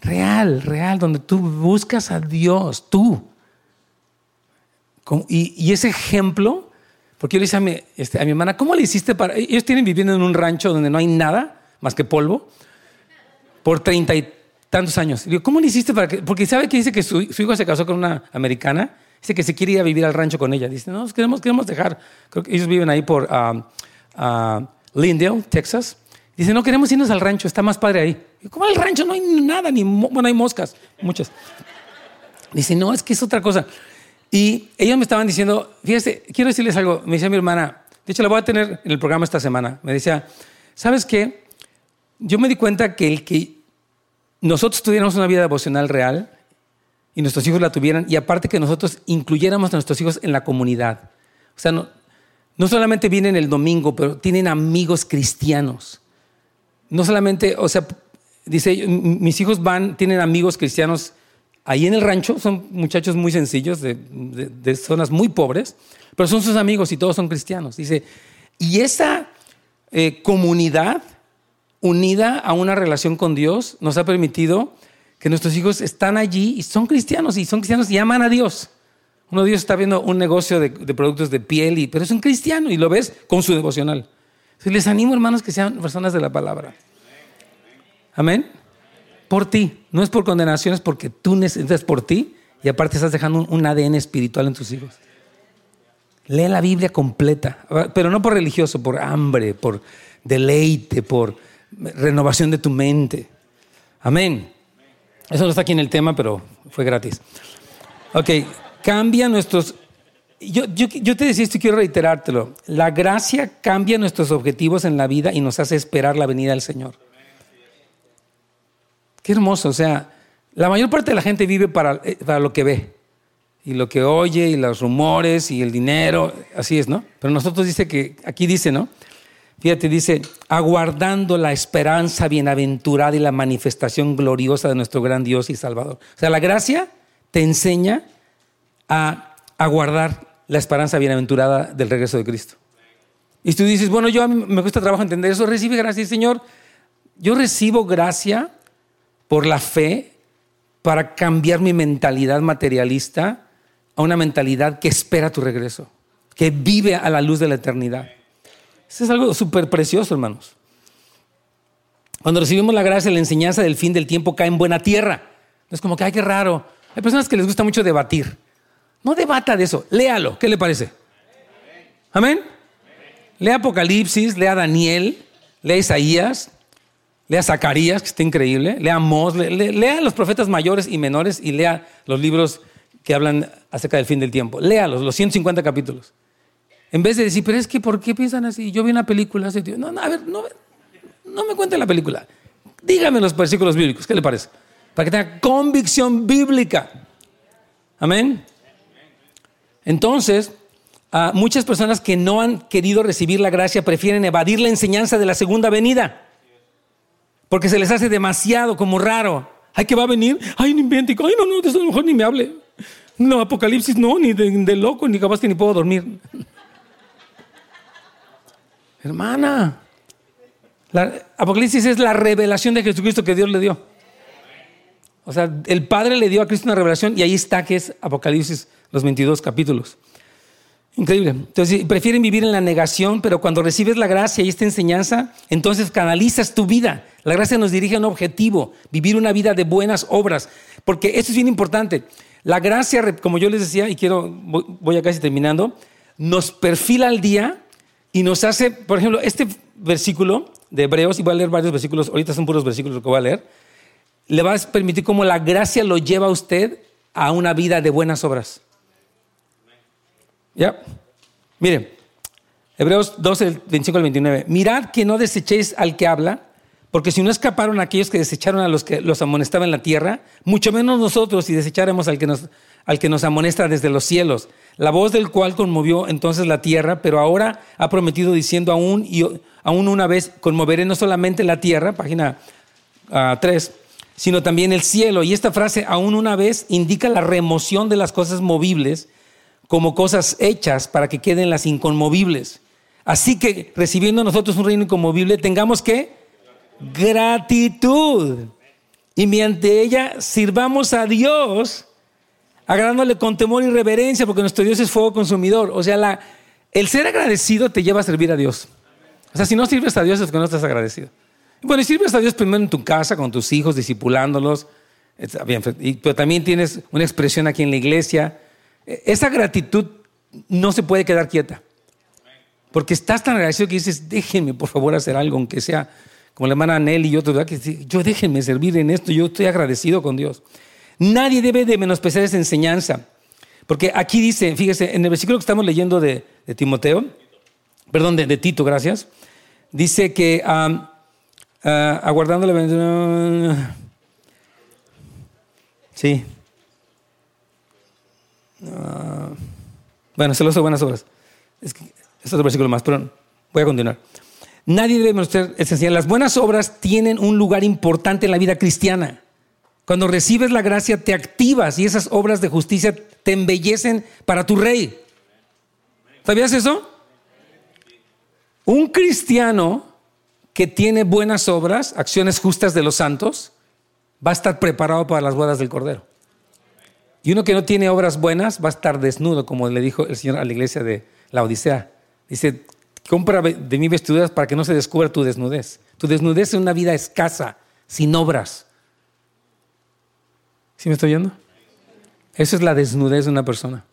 Real, 0.00 0.62
real, 0.62 0.98
donde 0.98 1.20
tú 1.20 1.38
buscas 1.38 2.10
a 2.10 2.20
Dios, 2.20 2.90
tú. 2.90 3.22
Y, 5.28 5.72
ese 5.72 5.88
ejemplo, 5.88 6.70
porque 7.18 7.36
yo 7.36 7.40
le 7.40 7.44
dije 7.44 7.56
a 7.56 7.60
mi, 7.60 7.76
este, 7.96 8.20
a 8.20 8.24
mi 8.24 8.30
hermana, 8.30 8.56
¿cómo 8.56 8.74
le 8.74 8.82
hiciste 8.82 9.14
para...? 9.14 9.34
Ellos 9.34 9.64
tienen 9.64 9.84
viviendo 9.84 10.14
en 10.14 10.22
un 10.22 10.34
rancho 10.34 10.72
donde 10.72 10.90
no 10.90 10.98
hay 10.98 11.06
nada 11.06 11.60
más 11.80 11.94
que 11.94 12.04
polvo 12.04 12.48
por 13.62 13.80
treinta 13.80 14.14
y 14.14 14.32
tantos 14.68 14.98
años. 14.98 15.24
digo, 15.24 15.42
¿cómo 15.42 15.60
le 15.60 15.68
hiciste 15.68 15.94
para 15.94 16.08
que...? 16.08 16.18
Porque 16.18 16.44
sabe 16.44 16.68
que 16.68 16.76
dice 16.78 16.90
que 16.90 17.02
su, 17.02 17.20
hijo 17.20 17.56
se 17.56 17.64
casó 17.64 17.86
con 17.86 17.96
una 17.96 18.24
americana, 18.32 18.96
dice 19.20 19.34
que 19.34 19.44
se 19.44 19.54
quiere 19.54 19.72
ir 19.74 19.80
a 19.80 19.84
vivir 19.84 20.04
al 20.04 20.12
rancho 20.12 20.38
con 20.38 20.52
ella. 20.52 20.68
Dice, 20.68 20.90
no, 20.90 21.06
queremos, 21.08 21.40
queremos 21.40 21.66
dejar, 21.66 21.98
creo 22.28 22.42
que 22.42 22.54
ellos 22.54 22.66
viven 22.66 22.90
ahí 22.90 23.02
por 23.02 23.28
uh, 23.30 24.66
Lindale, 25.00 25.42
Texas. 25.48 25.98
Dice, 26.36 26.52
no 26.52 26.62
queremos 26.62 26.90
irnos 26.90 27.10
al 27.10 27.20
rancho, 27.20 27.46
está 27.46 27.62
más 27.62 27.78
padre 27.78 28.00
ahí. 28.00 28.26
¿Cómo 28.50 28.66
el 28.66 28.74
rancho? 28.74 29.04
No 29.04 29.12
hay 29.12 29.20
nada, 29.20 29.70
ni 29.70 29.84
bueno, 29.84 30.26
hay 30.26 30.34
moscas, 30.34 30.76
muchas. 31.00 31.30
Dice, 32.52 32.74
no, 32.74 32.92
es 32.92 33.02
que 33.02 33.12
es 33.12 33.22
otra 33.22 33.40
cosa. 33.40 33.66
Y 34.30 34.68
ellos 34.76 34.96
me 34.96 35.04
estaban 35.04 35.26
diciendo, 35.26 35.74
fíjese, 35.84 36.22
quiero 36.32 36.48
decirles 36.48 36.76
algo, 36.76 37.02
me 37.06 37.12
decía 37.12 37.30
mi 37.30 37.36
hermana, 37.36 37.82
de 38.04 38.12
hecho 38.12 38.22
la 38.22 38.28
voy 38.28 38.38
a 38.38 38.44
tener 38.44 38.80
en 38.84 38.90
el 38.90 38.98
programa 38.98 39.24
esta 39.24 39.40
semana, 39.40 39.78
me 39.82 39.92
decía, 39.92 40.26
¿sabes 40.74 41.06
qué? 41.06 41.44
Yo 42.18 42.38
me 42.38 42.48
di 42.48 42.56
cuenta 42.56 42.96
que 42.96 43.06
el 43.06 43.24
que 43.24 43.56
nosotros 44.40 44.82
tuviéramos 44.82 45.14
una 45.14 45.26
vida 45.26 45.40
devocional 45.40 45.88
real 45.88 46.30
y 47.14 47.22
nuestros 47.22 47.46
hijos 47.46 47.60
la 47.60 47.72
tuvieran, 47.72 48.04
y 48.08 48.16
aparte 48.16 48.48
que 48.48 48.60
nosotros 48.60 48.98
incluyéramos 49.06 49.72
a 49.72 49.76
nuestros 49.76 50.00
hijos 50.00 50.20
en 50.22 50.32
la 50.32 50.44
comunidad. 50.44 51.10
O 51.56 51.58
sea, 51.58 51.72
no, 51.72 51.88
no 52.58 52.68
solamente 52.68 53.08
vienen 53.08 53.36
el 53.36 53.48
domingo, 53.48 53.96
pero 53.96 54.18
tienen 54.18 54.48
amigos 54.48 55.04
cristianos. 55.04 56.00
No 56.90 57.04
solamente, 57.04 57.54
o 57.58 57.68
sea, 57.68 57.86
dice, 58.44 58.86
mis 58.86 59.40
hijos 59.40 59.62
van, 59.62 59.96
tienen 59.96 60.20
amigos 60.20 60.58
cristianos 60.58 61.14
ahí 61.66 61.86
en 61.86 61.94
el 61.94 62.00
rancho, 62.00 62.38
son 62.38 62.66
muchachos 62.70 63.16
muy 63.16 63.32
sencillos, 63.32 63.80
de, 63.82 64.76
zonas 64.76 65.10
muy 65.10 65.28
pobres, 65.28 65.76
pero 66.14 66.28
son 66.28 66.40
sus 66.40 66.56
amigos 66.56 66.92
y 66.92 66.96
todos 66.96 67.16
son 67.16 67.28
cristianos. 67.28 67.76
Dice, 67.76 68.04
y 68.58 68.80
esa 68.80 69.28
eh, 69.90 70.22
comunidad 70.22 71.02
unida 71.80 72.38
a 72.38 72.52
una 72.52 72.74
relación 72.74 73.16
con 73.16 73.34
Dios 73.34 73.76
nos 73.80 73.98
ha 73.98 74.04
permitido 74.04 74.74
que 75.18 75.28
nuestros 75.28 75.56
hijos 75.56 75.80
están 75.80 76.16
allí 76.16 76.54
y 76.56 76.62
son 76.62 76.86
cristianos 76.86 77.36
y 77.36 77.44
son 77.44 77.60
cristianos 77.60 77.90
y 77.90 77.98
aman 77.98 78.22
a 78.22 78.28
Dios. 78.28 78.70
Uno 79.30 79.42
de 79.42 79.50
ellos 79.50 79.60
está 79.60 79.74
viendo 79.74 80.00
un 80.00 80.18
negocio 80.18 80.60
de, 80.60 80.70
productos 80.70 81.30
de 81.30 81.40
piel, 81.40 81.78
y, 81.78 81.88
pero 81.88 82.04
es 82.04 82.12
un 82.12 82.20
cristiano 82.20 82.70
y 82.70 82.76
lo 82.76 82.88
ves 82.88 83.12
con 83.26 83.42
su 83.42 83.54
devocional. 83.54 84.08
les 84.64 84.86
animo, 84.86 85.14
hermanos, 85.14 85.42
que 85.42 85.50
sean 85.50 85.78
personas 85.78 86.12
de 86.12 86.20
la 86.20 86.30
palabra. 86.30 86.74
Amén. 88.14 88.55
Por 89.28 89.48
ti. 89.48 89.84
No 89.90 90.02
es 90.02 90.10
por 90.10 90.24
condenación, 90.24 90.74
es 90.74 90.80
porque 90.80 91.10
tú 91.10 91.36
necesitas 91.36 91.84
por 91.84 92.02
ti 92.02 92.36
y 92.62 92.68
aparte 92.68 92.96
estás 92.96 93.12
dejando 93.12 93.46
un, 93.48 93.66
ADN 93.66 93.94
espiritual 93.94 94.46
en 94.46 94.54
tus 94.54 94.72
hijos. 94.72 94.94
Lee 96.26 96.48
la 96.48 96.60
Biblia 96.60 96.88
completa, 96.88 97.66
pero 97.94 98.10
no 98.10 98.20
por 98.20 98.34
religioso, 98.34 98.82
por 98.82 98.98
hambre, 98.98 99.54
por 99.54 99.80
deleite, 100.24 101.02
por 101.02 101.36
renovación 101.70 102.50
de 102.50 102.58
tu 102.58 102.70
mente. 102.70 103.28
Amén. 104.00 104.52
Eso 105.30 105.44
no 105.44 105.50
está 105.50 105.62
aquí 105.62 105.72
en 105.72 105.80
el 105.80 105.88
tema, 105.88 106.16
pero 106.16 106.42
fue 106.70 106.84
gratis. 106.84 107.20
Ok, 108.12 108.30
cambia 108.82 109.28
nuestros... 109.28 109.74
Yo, 110.40 110.64
yo, 110.66 110.86
yo 110.88 111.16
te 111.16 111.24
decía 111.24 111.44
esto 111.44 111.56
y 111.56 111.60
quiero 111.60 111.76
reiterártelo. 111.76 112.54
La 112.66 112.90
gracia 112.90 113.60
cambia 113.60 113.96
nuestros 113.96 114.30
objetivos 114.30 114.84
en 114.84 114.96
la 114.96 115.06
vida 115.06 115.32
y 115.32 115.40
nos 115.40 115.60
hace 115.60 115.76
esperar 115.76 116.16
la 116.16 116.26
venida 116.26 116.50
del 116.50 116.60
Señor. 116.60 117.05
Qué 119.26 119.32
hermoso, 119.32 119.70
o 119.70 119.72
sea, 119.72 120.08
la 120.54 120.68
mayor 120.68 120.88
parte 120.88 121.10
de 121.10 121.16
la 121.16 121.20
gente 121.20 121.46
vive 121.46 121.66
para, 121.66 122.00
eh, 122.04 122.16
para 122.24 122.38
lo 122.38 122.52
que 122.52 122.62
ve 122.62 122.94
y 123.64 123.74
lo 123.74 123.88
que 123.88 124.04
oye 124.04 124.50
y 124.50 124.56
los 124.56 124.78
rumores 124.78 125.50
y 125.50 125.62
el 125.62 125.72
dinero, 125.72 126.32
así 126.54 126.78
es, 126.78 126.86
¿no? 126.86 127.02
Pero 127.18 127.34
nosotros 127.34 127.66
dice 127.66 127.88
que, 127.88 128.14
aquí 128.24 128.46
dice, 128.46 128.70
¿no? 128.70 128.88
Fíjate, 129.58 129.88
dice, 129.88 130.22
aguardando 130.48 131.38
la 131.38 131.50
esperanza 131.50 132.28
bienaventurada 132.28 133.16
y 133.16 133.18
la 133.18 133.32
manifestación 133.32 134.14
gloriosa 134.14 134.68
de 134.68 134.76
nuestro 134.76 135.02
gran 135.02 135.24
Dios 135.24 135.50
y 135.50 135.56
Salvador. 135.56 135.94
O 135.94 136.18
sea, 136.20 136.30
la 136.30 136.38
gracia 136.38 136.88
te 137.32 137.42
enseña 137.42 138.04
a 138.88 139.34
aguardar 139.58 140.36
la 140.46 140.58
esperanza 140.58 141.00
bienaventurada 141.00 141.64
del 141.64 141.90
regreso 141.90 142.16
de 142.16 142.22
Cristo. 142.22 142.54
Y 143.42 143.54
tú 143.54 143.64
dices, 143.64 143.88
bueno, 143.88 144.08
yo 144.08 144.22
a 144.22 144.28
mí 144.28 144.44
me 144.46 144.62
cuesta 144.62 144.80
trabajo 144.80 145.02
entender 145.02 145.32
eso, 145.32 145.46
recibe 145.46 145.74
gracia, 145.74 146.06
Señor. 146.06 146.40
Yo 147.16 147.34
recibo 147.34 147.86
gracia 147.86 148.52
por 149.28 149.46
la 149.46 149.58
fe 149.58 150.12
para 150.82 151.14
cambiar 151.14 151.60
mi 151.60 151.72
mentalidad 151.72 152.40
materialista 152.40 153.46
a 153.96 154.02
una 154.02 154.16
mentalidad 154.16 154.78
que 154.78 154.88
espera 154.88 155.32
tu 155.32 155.40
regreso, 155.40 155.90
que 156.34 156.50
vive 156.50 156.94
a 156.94 157.10
la 157.10 157.20
luz 157.20 157.40
de 157.40 157.48
la 157.48 157.56
eternidad. 157.56 158.08
Eso 158.88 159.04
es 159.04 159.10
algo 159.10 159.34
súper 159.34 159.68
precioso, 159.68 160.14
hermanos. 160.14 160.52
Cuando 162.22 162.40
recibimos 162.40 162.74
la 162.74 162.82
gracia, 162.82 163.10
la 163.10 163.18
enseñanza 163.18 163.62
del 163.62 163.76
fin 163.76 163.92
del 163.92 164.06
tiempo 164.06 164.36
cae 164.36 164.48
en 164.48 164.58
buena 164.58 164.80
tierra. 164.80 165.22
Es 165.70 165.80
como 165.80 165.96
que, 165.96 166.04
ay, 166.04 166.12
qué 166.12 166.22
raro. 166.22 166.64
Hay 166.94 167.02
personas 167.02 167.28
que 167.28 167.36
les 167.36 167.46
gusta 167.46 167.64
mucho 167.64 167.82
debatir. 167.82 168.36
No 169.02 169.14
debata 169.14 169.56
de 169.56 169.64
eso, 169.64 169.86
léalo. 169.90 170.38
¿Qué 170.38 170.48
le 170.48 170.58
parece? 170.58 170.90
Amén. 172.12 172.40
Lea 173.38 173.56
Apocalipsis, 173.56 174.38
lea 174.38 174.54
Daniel, 174.54 175.18
lea 175.62 175.76
Isaías, 175.76 176.50
Lea 177.28 177.42
Zacarías, 177.42 178.02
que 178.02 178.08
está 178.08 178.22
increíble. 178.22 178.76
Lea 178.80 178.98
Mos, 178.98 179.34
lea, 179.34 180.00
los 180.00 180.12
profetas 180.12 180.48
mayores 180.48 180.86
y 180.88 180.98
menores 180.98 181.40
y 181.42 181.52
lea 181.52 181.86
los 182.06 182.20
libros 182.20 182.60
que 183.02 183.14
hablan 183.14 183.50
acerca 183.70 183.96
del 183.96 184.06
fin 184.06 184.20
del 184.20 184.30
tiempo. 184.30 184.60
Léalos, 184.60 185.02
los 185.02 185.14
150 185.14 185.62
capítulos. 185.62 186.12
En 186.92 187.02
vez 187.02 187.16
de 187.16 187.24
decir, 187.24 187.42
pero 187.44 187.58
es 187.58 187.66
que, 187.66 187.80
¿por 187.80 188.00
qué 188.00 188.14
piensan 188.14 188.44
así? 188.44 188.70
Yo 188.70 188.84
vi 188.84 188.90
una 188.90 189.04
película 189.04 189.48
hace 189.48 189.62
tiempo. 189.62 189.86
No, 189.86 189.92
no, 189.92 190.00
a 190.00 190.08
ver, 190.08 190.22
no, 190.22 190.44
no 191.24 191.44
me 191.44 191.54
cuente 191.54 191.76
la 191.76 191.86
película. 191.86 192.26
Dígame 192.82 193.20
los 193.20 193.36
versículos 193.36 193.74
bíblicos, 193.74 194.06
¿qué 194.06 194.14
le 194.14 194.22
parece? 194.22 194.48
Para 194.94 195.04
que 195.04 195.10
tenga 195.10 195.40
convicción 195.40 196.26
bíblica. 196.26 196.90
Amén. 197.98 198.44
Entonces, 199.84 200.52
muchas 201.32 201.64
personas 201.64 202.00
que 202.00 202.16
no 202.16 202.40
han 202.40 202.60
querido 202.68 203.02
recibir 203.02 203.40
la 203.40 203.50
gracia 203.50 203.84
prefieren 203.84 204.24
evadir 204.24 204.60
la 204.60 204.68
enseñanza 204.68 205.18
de 205.18 205.26
la 205.26 205.34
segunda 205.34 205.70
venida. 205.70 206.25
Porque 207.48 207.68
se 207.68 207.78
les 207.78 207.90
hace 207.90 208.08
demasiado 208.08 208.76
como 208.76 208.98
raro. 208.98 209.48
Ay, 209.74 209.84
que 209.84 209.94
va 209.94 210.04
a 210.04 210.06
venir. 210.06 210.38
Ay, 210.56 210.74
no 210.74 210.80
invente. 210.80 211.14
Ay, 211.18 211.34
no, 211.38 211.46
no, 211.46 211.60
de 211.60 211.68
eso 211.68 211.84
mejor 211.84 212.04
ni 212.04 212.14
me 212.14 212.24
hable. 212.24 212.56
No, 213.18 213.40
Apocalipsis 213.40 213.96
no, 213.96 214.18
ni 214.18 214.32
de, 214.32 214.76
loco, 214.76 215.08
ni 215.08 215.18
capaz 215.18 215.40
que 215.40 215.48
ni 215.48 215.54
puedo 215.54 215.74
dormir. 215.74 216.18
Hermana, 219.02 219.80
Apocalipsis 221.36 221.84
es 221.84 221.98
la 221.98 222.12
revelación 222.12 222.74
de 222.74 222.82
Jesucristo 222.82 223.22
que 223.22 223.34
Dios 223.34 223.48
le 223.48 223.60
dio. 223.60 223.78
O 225.24 225.32
sea, 225.32 225.50
el 225.66 225.86
Padre 225.86 226.16
le 226.16 226.28
dio 226.28 226.42
a 226.42 226.46
Cristo 226.46 226.66
una 226.66 226.74
revelación 226.74 227.18
y 227.18 227.22
ahí 227.22 227.34
está 227.34 227.64
que 227.64 227.76
es 227.76 227.94
Apocalipsis, 228.00 228.68
los 228.92 229.02
22 229.02 229.42
capítulos. 229.42 229.98
Increíble. 230.96 231.30
Entonces, 231.30 231.84
prefieren 231.84 232.22
vivir 232.22 232.42
en 232.42 232.52
la 232.52 232.62
negación, 232.62 233.20
pero 233.20 233.40
cuando 233.40 233.62
recibes 233.62 233.98
la 233.98 234.06
gracia 234.06 234.42
y 234.42 234.48
esta 234.48 234.64
enseñanza, 234.64 235.34
entonces 235.50 235.90
canalizas 235.90 236.54
tu 236.54 236.64
vida. 236.64 237.04
La 237.22 237.34
gracia 237.34 237.58
nos 237.58 237.70
dirige 237.70 237.96
a 237.96 237.98
un 237.98 238.06
objetivo, 238.06 238.72
vivir 238.90 239.14
una 239.14 239.32
vida 239.32 239.52
de 239.52 239.64
buenas 239.64 240.06
obras. 240.08 240.48
Porque 240.84 241.18
esto 241.18 241.32
es 241.32 241.36
bien 241.36 241.48
importante. 241.48 242.04
La 242.44 242.60
gracia, 242.60 243.16
como 243.16 243.36
yo 243.36 243.50
les 243.50 243.60
decía, 243.60 243.90
y 243.90 243.96
quiero, 243.96 244.30
voy 244.30 244.96
a 244.96 245.02
casi 245.02 245.20
terminando, 245.20 245.76
nos 246.16 246.50
perfila 246.50 247.08
al 247.08 247.20
día 247.20 247.62
y 248.12 248.22
nos 248.22 248.44
hace, 248.44 248.70
por 248.70 248.98
ejemplo, 248.98 249.20
este 249.20 249.46
versículo 249.74 250.50
de 250.70 250.84
Hebreos, 250.84 251.18
y 251.18 251.22
voy 251.22 251.32
a 251.32 251.36
leer 251.36 251.50
varios 251.50 251.72
versículos, 251.72 252.08
ahorita 252.08 252.32
son 252.32 252.46
puros 252.46 252.64
versículos 252.64 253.02
que 253.02 253.08
voy 253.08 253.18
a 253.18 253.20
leer, 253.20 253.46
le 254.28 254.42
va 254.42 254.54
a 254.54 254.58
permitir 254.58 255.04
cómo 255.04 255.24
la 255.24 255.40
gracia 255.40 255.84
lo 255.84 255.98
lleva 255.98 256.26
a 256.26 256.30
usted 256.30 256.78
a 257.12 257.32
una 257.32 257.52
vida 257.52 257.82
de 257.82 257.90
buenas 257.90 258.24
obras. 258.24 258.62
¿Ya? 260.56 260.82
Miren, 261.60 261.88
Hebreos 262.78 263.14
12, 263.18 263.60
25 263.68 263.96
al 263.98 264.02
29. 264.02 264.44
Mirad 264.48 264.90
que 264.90 265.04
no 265.04 265.18
desechéis 265.18 265.74
al 265.76 265.96
que 265.96 266.06
habla, 266.06 266.40
porque 266.90 267.12
si 267.12 267.22
no 267.22 267.30
escaparon 267.30 267.78
aquellos 267.78 268.10
que 268.10 268.18
desecharon 268.18 268.60
a 268.60 268.68
los 268.68 268.82
que 268.82 269.00
los 269.00 269.20
amonestaban 269.20 269.66
en 269.66 269.70
la 269.70 269.82
tierra, 269.82 270.20
mucho 270.44 270.72
menos 270.72 270.98
nosotros 270.98 271.44
si 271.44 271.54
desecháramos 271.54 272.08
al 272.08 272.18
que 272.18 272.26
nos, 272.26 272.48
al 272.86 272.98
que 272.98 273.08
nos 273.08 273.24
amonesta 273.24 273.68
desde 273.68 273.90
los 273.90 274.04
cielos, 274.04 274.48
la 274.78 274.90
voz 274.90 275.12
del 275.12 275.30
cual 275.30 275.54
conmovió 275.56 276.08
entonces 276.08 276.46
la 276.46 276.62
tierra, 276.62 277.02
pero 277.02 277.20
ahora 277.20 277.60
ha 277.76 277.90
prometido 277.90 278.32
diciendo 278.32 278.72
aún 278.72 279.04
y 279.06 279.24
aún 279.62 279.88
una 279.88 280.06
vez, 280.06 280.32
conmoveré 280.40 280.84
no 280.84 280.94
solamente 280.94 281.44
la 281.44 281.60
tierra, 281.60 281.92
página 281.92 282.38
3, 283.08 283.10
ah, 283.12 283.76
sino 284.16 284.42
también 284.42 284.72
el 284.72 284.82
cielo. 284.82 285.22
Y 285.22 285.32
esta 285.34 285.52
frase, 285.52 285.84
aún 285.88 286.14
una 286.14 286.36
vez, 286.36 286.66
indica 286.68 287.08
la 287.08 287.20
remoción 287.20 287.88
de 287.88 287.96
las 287.96 288.12
cosas 288.12 288.40
movibles 288.40 289.08
como 289.68 289.94
cosas 289.94 290.36
hechas 290.38 290.88
para 290.88 291.08
que 291.08 291.18
queden 291.18 291.50
las 291.50 291.66
inconmovibles. 291.66 292.60
Así 293.04 293.38
que 293.38 293.72
recibiendo 293.76 294.24
nosotros 294.24 294.56
un 294.56 294.64
reino 294.64 294.84
inconmovible, 294.84 295.38
tengamos 295.38 295.82
que 295.82 296.12
gratitud. 296.80 298.46
Y 299.14 299.26
mediante 299.26 299.80
ella 299.80 300.20
sirvamos 300.20 300.92
a 300.92 301.06
Dios, 301.06 301.86
agradándole 302.66 303.16
con 303.16 303.36
temor 303.36 303.62
y 303.62 303.70
reverencia, 303.70 304.26
porque 304.26 304.42
nuestro 304.42 304.64
Dios 304.64 304.78
es 304.80 304.90
fuego 304.90 305.12
consumidor. 305.12 305.70
O 305.72 305.82
sea, 305.82 306.20
el 306.72 306.88
ser 306.88 307.06
agradecido 307.06 307.70
te 307.70 307.82
lleva 307.82 308.00
a 308.00 308.02
servir 308.02 308.30
a 308.30 308.36
Dios. 308.36 308.68
O 309.32 309.36
sea, 309.36 309.46
si 309.46 309.56
no 309.56 309.66
sirves 309.66 309.96
a 309.96 310.02
Dios 310.02 310.20
es 310.20 310.30
que 310.30 310.38
no 310.38 310.44
estás 310.44 310.64
agradecido. 310.64 311.08
Bueno, 311.62 311.80
y 311.80 311.84
sirves 311.84 312.14
a 312.14 312.20
Dios 312.20 312.34
primero 312.34 312.62
en 312.62 312.68
tu 312.68 312.84
casa, 312.84 313.16
con 313.16 313.30
tus 313.30 313.52
hijos, 313.52 313.76
discipulándolos. 313.76 314.66
pero 316.02 316.14
también 316.14 316.44
tienes 316.44 316.80
una 316.90 317.04
expresión 317.04 317.46
aquí 317.46 317.62
en 317.62 317.70
la 317.70 317.76
iglesia. 317.76 318.38
Esa 318.86 319.28
gratitud 319.28 319.86
no 320.48 320.72
se 320.72 320.82
puede 320.82 321.04
quedar 321.04 321.28
quieta. 321.28 321.62
Porque 322.70 322.94
estás 322.94 323.24
tan 323.24 323.36
agradecido 323.36 323.68
que 323.68 323.74
dices, 323.74 324.08
déjenme 324.08 324.54
por 324.54 324.68
favor 324.68 324.94
hacer 324.94 325.16
algo, 325.16 325.36
aunque 325.36 325.60
sea 325.60 325.90
como 326.34 326.46
la 326.46 326.52
hermana 326.52 326.78
Nelly 326.78 327.08
y 327.08 327.16
otros, 327.16 327.44
que 327.46 327.86
yo 327.86 328.02
déjenme 328.02 328.42
servir 328.42 328.76
en 328.76 328.90
esto, 328.90 329.10
yo 329.10 329.26
estoy 329.26 329.46
agradecido 329.46 330.02
con 330.02 330.16
Dios. 330.16 330.42
Nadie 330.98 331.40
debe 331.40 331.64
de 331.64 331.78
menospreciar 331.78 332.24
esa 332.24 332.36
enseñanza. 332.36 333.06
Porque 333.66 333.90
aquí 333.94 334.20
dice, 334.20 334.54
fíjese, 334.54 334.94
en 334.94 335.04
el 335.04 335.10
versículo 335.10 335.38
que 335.38 335.42
estamos 335.42 335.64
leyendo 335.64 335.98
de, 335.98 336.24
Timoteo, 336.54 337.06
perdón, 337.90 338.16
de, 338.16 338.36
Tito, 338.36 338.64
gracias, 338.64 339.08
dice 339.72 340.12
que 340.12 340.42
uh, 340.44 341.68
aguardando 341.68 342.46
la 342.46 343.74
Sí. 345.94 346.24
Uh, 348.66 349.34
bueno, 350.16 350.34
se 350.34 350.44
lo 350.44 350.50
hace 350.50 350.60
buenas 350.60 350.82
obras. 350.82 351.04
Es 351.60 351.74
es 352.22 352.32
otro 352.32 352.42
versículo 352.42 352.68
más, 352.68 352.82
pero 352.82 353.08
voy 353.52 353.62
a 353.62 353.66
continuar. 353.66 353.98
Nadie 354.64 354.98
debe 354.98 355.12
mostrar 355.12 355.54
esencial. 355.58 355.94
Las 355.94 356.08
buenas 356.08 356.36
obras 356.36 356.80
tienen 356.80 357.20
un 357.20 357.38
lugar 357.38 357.62
importante 357.62 358.26
en 358.26 358.32
la 358.32 358.38
vida 358.38 358.56
cristiana. 358.56 359.20
Cuando 359.84 360.08
recibes 360.08 360.50
la 360.50 360.62
gracia 360.62 361.04
te 361.04 361.14
activas 361.14 361.78
y 361.78 361.84
esas 361.84 362.08
obras 362.10 362.40
de 362.40 362.48
justicia 362.48 362.94
te 363.22 363.32
embellecen 363.32 364.04
para 364.24 364.44
tu 364.44 364.56
rey. 364.56 365.00
¿Sabías 366.24 366.52
eso? 366.52 366.90
Un 368.64 368.88
cristiano 368.88 369.86
que 370.52 370.66
tiene 370.66 371.04
buenas 371.04 371.48
obras, 371.48 371.94
acciones 371.96 372.40
justas 372.40 372.74
de 372.74 372.82
los 372.82 372.96
santos, 372.96 373.52
va 374.26 374.30
a 374.30 374.32
estar 374.32 374.58
preparado 374.58 375.06
para 375.06 375.20
las 375.20 375.36
bodas 375.36 375.60
del 375.60 375.68
Cordero. 375.68 376.04
Y 377.26 377.32
uno 377.32 377.42
que 377.42 377.54
no 377.54 377.64
tiene 377.64 377.88
obras 377.88 378.20
buenas 378.20 378.62
va 378.62 378.68
a 378.68 378.70
estar 378.70 379.00
desnudo, 379.00 379.46
como 379.46 379.68
le 379.68 379.80
dijo 379.80 380.06
el 380.06 380.14
Señor 380.14 380.38
a 380.38 380.44
la 380.44 380.52
iglesia 380.52 380.84
de 380.84 381.02
la 381.32 381.42
Odisea. 381.42 381.90
Dice, 382.28 382.62
compra 383.10 383.42
de 383.42 383.78
mi 383.80 383.88
vestiduras 383.88 384.30
para 384.30 384.46
que 384.46 384.54
no 384.54 384.64
se 384.64 384.72
descubra 384.74 385.08
tu 385.08 385.24
desnudez. 385.24 385.80
Tu 385.98 386.06
desnudez 386.06 386.50
es 386.50 386.54
una 386.54 386.72
vida 386.72 386.94
escasa, 386.94 387.56
sin 387.88 388.14
obras. 388.14 388.66
¿Sí 390.76 390.88
me 390.88 390.92
estoy 390.92 391.14
oyendo? 391.14 391.32
Esa 392.36 392.54
es 392.54 392.62
la 392.62 392.76
desnudez 392.76 393.24
de 393.24 393.32
una 393.32 393.44
persona. 393.44 393.84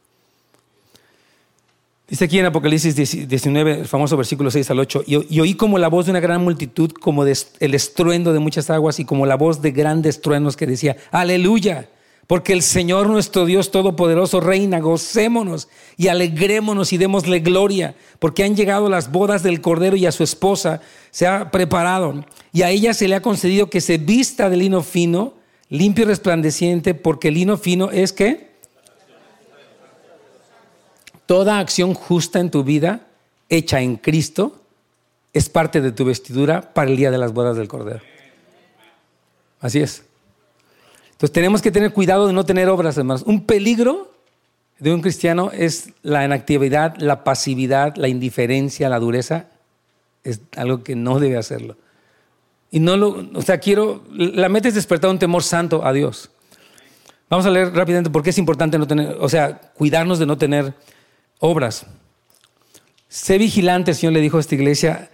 Dice 2.08 2.26
aquí 2.26 2.38
en 2.38 2.46
Apocalipsis 2.46 2.96
19, 2.96 3.80
el 3.80 3.88
famoso 3.88 4.16
versículo 4.16 4.52
6 4.52 4.70
al 4.70 4.78
8, 4.78 5.06
y, 5.08 5.40
oí 5.40 5.56
como 5.56 5.80
la 5.80 5.88
voz 5.88 6.06
de 6.06 6.12
una 6.12 6.20
gran 6.20 6.44
multitud, 6.44 6.92
como 6.92 7.26
el 7.26 7.74
estruendo 7.74 8.32
de 8.32 8.38
muchas 8.38 8.70
aguas 8.70 9.00
y 9.00 9.06
como 9.06 9.26
la 9.26 9.38
voz 9.38 9.64
de 9.64 9.72
grandes 9.72 10.22
truenos 10.22 10.56
que 10.56 10.68
decía, 10.68 10.98
aleluya, 11.10 11.90
porque 12.28 12.53
el 12.53 12.61
Señor 12.61 13.07
nuestro 13.07 13.45
Dios 13.45 13.71
Todopoderoso 13.71 14.39
reina, 14.39 14.80
gocémonos 14.80 15.67
y 15.97 16.07
alegrémonos 16.07 16.93
y 16.93 16.97
démosle 16.97 17.39
gloria, 17.39 17.95
porque 18.19 18.43
han 18.43 18.55
llegado 18.55 18.89
las 18.89 19.11
bodas 19.11 19.43
del 19.43 19.61
Cordero 19.61 19.95
y 19.95 20.05
a 20.05 20.11
su 20.11 20.24
esposa 20.24 20.82
se 21.11 21.28
ha 21.28 21.51
preparado, 21.51 22.26
y 22.51 22.61
a 22.61 22.69
ella 22.69 22.93
se 22.93 23.07
le 23.07 23.15
ha 23.15 23.21
concedido 23.21 23.69
que 23.69 23.82
se 23.82 23.97
vista 23.97 24.49
de 24.49 24.57
lino 24.57 24.82
fino, 24.82 25.34
limpio 25.69 26.05
y 26.05 26.07
resplandeciente, 26.07 26.93
porque 26.93 27.28
el 27.28 27.36
lino 27.36 27.57
fino 27.57 27.91
es 27.91 28.13
que 28.13 28.53
Toda 31.26 31.59
acción 31.59 31.93
justa 31.93 32.39
en 32.39 32.51
tu 32.51 32.63
vida, 32.63 33.07
hecha 33.49 33.82
en 33.82 33.95
Cristo, 33.95 34.61
es 35.32 35.49
parte 35.49 35.82
de 35.82 35.91
tu 35.91 36.05
vestidura 36.05 36.74
para 36.74 36.91
el 36.91 36.97
día 36.97 37.11
de 37.11 37.17
las 37.17 37.34
bodas 37.34 37.55
del 37.55 37.67
Cordero. 37.67 38.01
Así 39.59 39.80
es. 39.80 40.03
Entonces 41.14 41.32
tenemos 41.32 41.61
que 41.61 41.72
tener 41.72 41.93
cuidado 41.93 42.28
de 42.28 42.34
no 42.34 42.45
tener 42.45 42.70
obras, 42.70 42.97
hermanos. 42.97 43.24
Un 43.26 43.45
peligro 43.45 44.11
de 44.80 44.93
un 44.93 45.01
cristiano 45.01 45.49
es 45.51 45.89
la 46.01 46.26
inactividad, 46.26 46.95
la 46.97 47.24
pasividad, 47.24 47.95
la 47.95 48.09
indiferencia, 48.09 48.89
la 48.89 48.99
dureza. 48.99 49.47
Es 50.24 50.41
algo 50.55 50.84
que 50.84 50.95
no 50.95 51.20
debe 51.20 51.38
hacerlo. 51.38 51.78
Y 52.72 52.80
no 52.80 52.97
lo, 52.97 53.26
o 53.36 53.41
sea, 53.41 53.59
quiero, 53.59 54.03
la 54.11 54.49
meta 54.49 54.68
es 54.68 54.76
despertar 54.76 55.09
un 55.09 55.20
temor 55.20 55.43
santo 55.43 55.86
a 55.86 55.93
Dios. 55.93 56.32
Vamos 57.30 57.45
a 57.45 57.49
leer 57.49 57.74
rápidamente 57.74 58.09
por 58.09 58.24
qué 58.24 58.32
es 58.32 58.38
importante 58.38 58.78
no 58.78 58.88
tener, 58.88 59.16
o 59.20 59.30
sea, 59.30 59.57
cuidarnos 59.76 60.20
de 60.20 60.26
no 60.26 60.38
tener 60.38 60.74
obras. 61.39 61.86
Sé 63.07 63.38
vigilante, 63.38 63.91
el 63.91 63.97
Señor 63.97 64.14
le 64.14 64.22
dijo 64.22 64.38
a 64.38 64.39
esta 64.39 64.55
iglesia, 64.55 65.09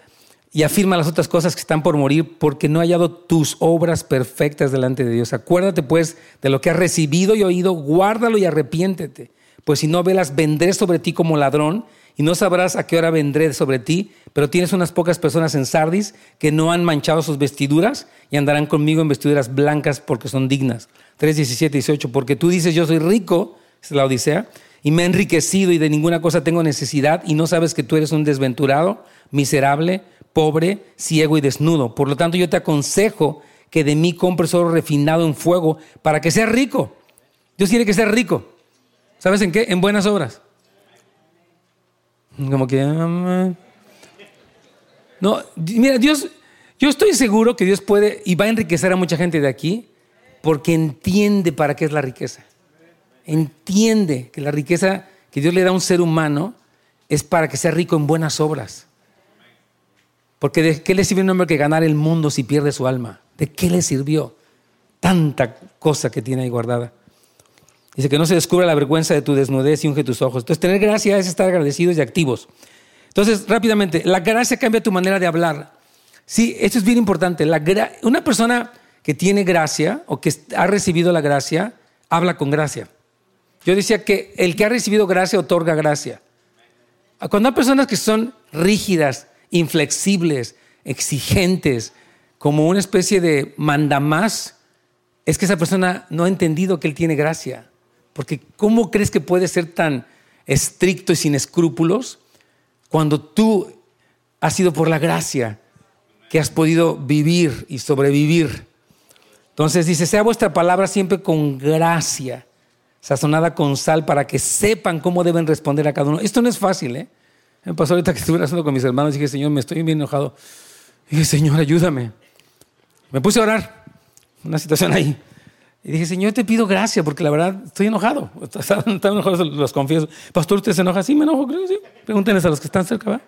y 0.51 0.63
afirma 0.63 0.97
las 0.97 1.07
otras 1.07 1.27
cosas 1.27 1.55
que 1.55 1.61
están 1.61 1.83
por 1.83 1.95
morir, 1.97 2.37
porque 2.37 2.69
no 2.69 2.79
ha 2.79 2.83
hallado 2.83 3.11
tus 3.11 3.55
obras 3.59 4.03
perfectas 4.03 4.71
delante 4.71 5.05
de 5.05 5.11
Dios. 5.11 5.33
Acuérdate 5.33 5.83
pues 5.83 6.17
de 6.41 6.49
lo 6.49 6.61
que 6.61 6.69
has 6.69 6.75
recibido 6.75 7.35
y 7.35 7.43
oído, 7.43 7.73
guárdalo 7.73 8.37
y 8.37 8.45
arrepiéntete. 8.45 9.31
Pues 9.63 9.79
si 9.79 9.87
no 9.87 10.03
velas, 10.03 10.35
vendré 10.35 10.73
sobre 10.73 10.99
ti 10.99 11.13
como 11.13 11.37
ladrón, 11.37 11.85
y 12.19 12.23
no 12.23 12.35
sabrás 12.35 12.75
a 12.75 12.85
qué 12.85 12.97
hora 12.97 13.11
vendré 13.11 13.53
sobre 13.53 13.79
ti, 13.79 14.11
pero 14.33 14.49
tienes 14.49 14.73
unas 14.73 14.91
pocas 14.91 15.17
personas 15.17 15.55
en 15.55 15.65
Sardis 15.65 16.15
que 16.37 16.51
no 16.51 16.73
han 16.73 16.83
manchado 16.83 17.21
sus 17.21 17.37
vestiduras 17.37 18.07
y 18.29 18.35
andarán 18.35 18.65
conmigo 18.65 19.01
en 19.01 19.07
vestiduras 19.07 19.55
blancas 19.55 20.01
porque 20.01 20.27
son 20.27 20.49
dignas. 20.49 20.89
3, 21.15 21.37
17, 21.37 21.71
18, 21.71 22.11
porque 22.11 22.35
tú 22.35 22.49
dices, 22.49 22.75
yo 22.75 22.85
soy 22.85 22.99
rico, 22.99 23.57
es 23.81 23.91
la 23.91 24.03
Odisea, 24.03 24.49
y 24.83 24.91
me 24.91 25.03
he 25.03 25.05
enriquecido 25.05 25.71
y 25.71 25.77
de 25.77 25.89
ninguna 25.89 26.21
cosa 26.21 26.43
tengo 26.43 26.63
necesidad 26.63 27.23
y 27.25 27.33
no 27.33 27.47
sabes 27.47 27.73
que 27.73 27.83
tú 27.83 27.97
eres 27.97 28.11
un 28.11 28.23
desventurado, 28.23 29.03
miserable, 29.31 30.01
pobre, 30.33 30.79
ciego 30.95 31.37
y 31.37 31.41
desnudo. 31.41 31.95
Por 31.95 32.07
lo 32.07 32.15
tanto, 32.15 32.37
yo 32.37 32.49
te 32.49 32.57
aconsejo 32.57 33.41
que 33.69 33.83
de 33.83 33.95
mí 33.95 34.13
compres 34.13 34.53
oro 34.53 34.71
refinado 34.71 35.25
en 35.25 35.35
fuego 35.35 35.77
para 36.01 36.21
que 36.21 36.31
seas 36.31 36.49
rico. 36.49 36.95
Dios 37.57 37.69
quiere 37.69 37.85
que 37.85 37.93
seas 37.93 38.09
rico. 38.09 38.45
¿Sabes 39.17 39.41
en 39.41 39.51
qué? 39.51 39.65
En 39.69 39.81
buenas 39.81 40.05
obras. 40.05 40.41
Como 42.37 42.67
que... 42.67 42.81
Ah, 42.81 43.51
no, 45.19 45.39
mira, 45.57 45.97
Dios, 45.97 46.29
yo 46.79 46.87
estoy 46.87 47.13
seguro 47.13 47.57
que 47.57 47.65
Dios 47.65 47.81
puede 47.81 48.21
y 48.25 48.35
va 48.35 48.45
a 48.45 48.49
enriquecer 48.49 48.93
a 48.93 48.95
mucha 48.95 49.17
gente 49.17 49.41
de 49.41 49.49
aquí 49.49 49.89
porque 50.41 50.73
entiende 50.73 51.51
para 51.51 51.75
qué 51.75 51.83
es 51.83 51.91
la 51.91 52.01
riqueza 52.01 52.45
entiende 53.29 54.29
que 54.31 54.41
la 54.41 54.51
riqueza 54.51 55.05
que 55.31 55.41
Dios 55.41 55.53
le 55.53 55.63
da 55.63 55.69
a 55.69 55.73
un 55.73 55.81
ser 55.81 56.01
humano 56.01 56.55
es 57.07 57.23
para 57.23 57.47
que 57.47 57.57
sea 57.57 57.71
rico 57.71 57.95
en 57.95 58.07
buenas 58.07 58.39
obras. 58.39 58.87
Porque 60.39 60.63
¿de 60.63 60.83
qué 60.83 60.95
le 60.95 61.03
sirve 61.03 61.21
un 61.21 61.29
hombre 61.29 61.47
que 61.47 61.57
ganar 61.57 61.83
el 61.83 61.95
mundo 61.95 62.31
si 62.31 62.43
pierde 62.43 62.71
su 62.71 62.87
alma? 62.87 63.21
¿De 63.37 63.47
qué 63.47 63.69
le 63.69 63.81
sirvió 63.81 64.35
tanta 64.99 65.55
cosa 65.79 66.09
que 66.09 66.21
tiene 66.21 66.43
ahí 66.43 66.49
guardada? 66.49 66.93
Dice 67.95 68.09
que 68.09 68.17
no 68.17 68.25
se 68.25 68.35
descubra 68.35 68.65
la 68.65 68.75
vergüenza 68.75 69.13
de 69.13 69.21
tu 69.21 69.35
desnudez 69.35 69.83
y 69.83 69.87
unge 69.87 70.03
tus 70.03 70.21
ojos. 70.21 70.43
Entonces, 70.43 70.59
tener 70.59 70.79
gracia 70.79 71.17
es 71.17 71.27
estar 71.27 71.49
agradecidos 71.49 71.97
y 71.97 72.01
activos. 72.01 72.47
Entonces, 73.07 73.45
rápidamente, 73.47 74.03
la 74.05 74.21
gracia 74.21 74.57
cambia 74.57 74.81
tu 74.81 74.91
manera 74.91 75.19
de 75.19 75.27
hablar. 75.27 75.73
Sí, 76.25 76.55
esto 76.59 76.77
es 76.77 76.83
bien 76.83 76.97
importante. 76.97 77.45
una 78.03 78.23
persona 78.23 78.71
que 79.03 79.13
tiene 79.13 79.43
gracia 79.43 80.03
o 80.05 80.21
que 80.21 80.33
ha 80.55 80.67
recibido 80.67 81.11
la 81.11 81.21
gracia, 81.21 81.73
habla 82.09 82.37
con 82.37 82.49
gracia. 82.49 82.87
Yo 83.65 83.75
decía 83.75 84.03
que 84.03 84.33
el 84.37 84.55
que 84.55 84.65
ha 84.65 84.69
recibido 84.69 85.07
gracia 85.07 85.39
otorga 85.39 85.75
gracia. 85.75 86.21
cuando 87.29 87.49
hay 87.49 87.55
personas 87.55 87.87
que 87.87 87.97
son 87.97 88.33
rígidas, 88.51 89.27
inflexibles, 89.51 90.55
exigentes, 90.85 91.93
como 92.37 92.67
una 92.67 92.79
especie 92.79 93.19
de 93.19 93.53
mandamás, 93.57 94.55
es 95.25 95.37
que 95.37 95.45
esa 95.45 95.57
persona 95.57 96.07
no 96.09 96.23
ha 96.23 96.27
entendido 96.27 96.79
que 96.79 96.87
Él 96.87 96.95
tiene 96.95 97.15
gracia. 97.15 97.69
Porque 98.13 98.39
¿cómo 98.55 98.89
crees 98.89 99.11
que 99.11 99.21
puede 99.21 99.47
ser 99.47 99.67
tan 99.67 100.05
estricto 100.45 101.13
y 101.13 101.15
sin 101.15 101.35
escrúpulos 101.35 102.19
cuando 102.87 103.21
tú 103.21 103.71
has 104.39 104.55
sido 104.55 104.73
por 104.73 104.87
la 104.87 104.97
gracia 104.97 105.59
que 106.29 106.39
has 106.39 106.49
podido 106.49 106.95
vivir 106.95 107.65
y 107.67 107.79
sobrevivir? 107.79 108.65
Entonces 109.49 109.85
dice, 109.85 110.05
sea 110.05 110.23
vuestra 110.23 110.53
palabra 110.53 110.87
siempre 110.87 111.21
con 111.21 111.57
gracia, 111.57 112.47
sazonada 113.01 113.55
con 113.55 113.77
sal, 113.77 114.05
para 114.05 114.27
que 114.27 114.39
sepan 114.39 114.99
cómo 114.99 115.23
deben 115.23 115.47
responder 115.47 115.87
a 115.87 115.93
cada 115.93 116.09
uno. 116.09 116.19
Esto 116.19 116.41
no 116.41 116.49
es 116.49 116.57
fácil, 116.57 116.95
¿eh? 116.95 117.07
Me 117.63 117.73
pasó 117.73 117.93
ahorita 117.93 118.13
que 118.13 118.19
estuve 118.19 118.43
haciendo 118.43 118.63
con 118.63 118.73
mis 118.73 118.83
hermanos 118.83 119.15
y 119.15 119.17
dije, 119.17 119.27
Señor, 119.27 119.51
me 119.51 119.59
estoy 119.59 119.83
bien 119.83 119.97
enojado. 119.97 120.35
Dije, 121.09 121.25
Señor, 121.25 121.59
ayúdame. 121.59 122.11
Me 123.11 123.21
puse 123.21 123.39
a 123.39 123.43
orar, 123.43 123.85
una 124.43 124.59
situación 124.59 124.93
ahí. 124.93 125.17
Y 125.83 125.91
dije, 125.91 126.05
Señor, 126.05 126.33
te 126.33 126.43
pido 126.45 126.67
gracia 126.67 127.03
porque 127.03 127.23
la 127.23 127.29
verdad 127.29 127.61
estoy 127.65 127.87
enojado. 127.87 128.29
Están 128.41 128.83
enojados, 128.87 129.39
los 129.39 129.73
confieso. 129.73 130.07
Pastor, 130.33 130.57
¿usted 130.57 130.73
se 130.73 130.81
enoja? 130.81 131.03
Sí, 131.03 131.15
me 131.15 131.23
enojo, 131.23 131.47
creo 131.47 131.67
sí. 131.67 131.79
Pregúntenles 132.05 132.45
a 132.45 132.49
los 132.49 132.59
que 132.59 132.67
están 132.67 132.85
cerca, 132.85 133.11
¿va? 133.11 133.21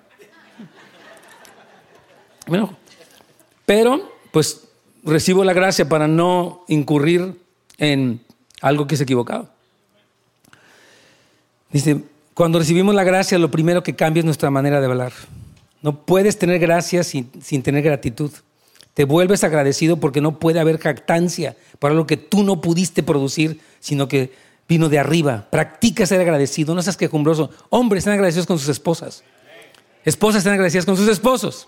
Me 2.48 2.58
enojo. 2.58 2.76
Pero, 3.66 4.12
pues, 4.32 4.68
recibo 5.04 5.44
la 5.44 5.54
gracia 5.54 5.88
para 5.88 6.08
no 6.08 6.64
incurrir 6.68 7.40
en 7.78 8.22
algo 8.62 8.86
que 8.88 8.96
es 8.96 9.02
equivocado. 9.02 9.50
Dice, 11.72 12.04
cuando 12.34 12.60
recibimos 12.60 12.94
la 12.96 13.04
gracia, 13.04 13.38
lo 13.38 13.52
primero 13.52 13.84
que 13.84 13.96
cambia 13.96 14.22
es 14.22 14.26
nuestra 14.26 14.50
manera 14.50 14.80
de 14.80 14.88
hablar. 14.88 15.14
No 15.82 16.06
puedes 16.06 16.38
tener 16.38 16.60
gracia 16.60 17.04
sin, 17.04 17.30
sin 17.42 17.64
tener 17.64 17.84
gratitud. 17.84 18.32
Te 18.94 19.06
vuelves 19.06 19.44
agradecido 19.44 19.98
porque 19.98 20.22
no 20.22 20.38
puede 20.38 20.60
haber 20.60 20.80
jactancia 20.80 21.56
por 21.80 21.92
algo 21.92 22.06
que 22.06 22.18
tú 22.18 22.44
no 22.44 22.62
pudiste 22.62 23.04
producir, 23.04 23.62
sino 23.80 24.08
que 24.08 24.34
vino 24.68 24.90
de 24.90 25.00
arriba. 25.00 25.48
Practica 25.50 26.06
ser 26.06 26.22
agradecido, 26.22 26.76
no 26.76 26.82
seas 26.82 26.98
quejumbroso. 26.98 27.50
Hombres 27.70 28.02
están 28.02 28.14
agradecidos 28.14 28.48
con 28.48 28.60
sus 28.60 28.70
esposas. 28.70 29.24
Esposas 30.04 30.40
están 30.40 30.54
agradecidas 30.54 30.86
con 30.86 30.98
sus 30.98 31.08
esposos. 31.08 31.68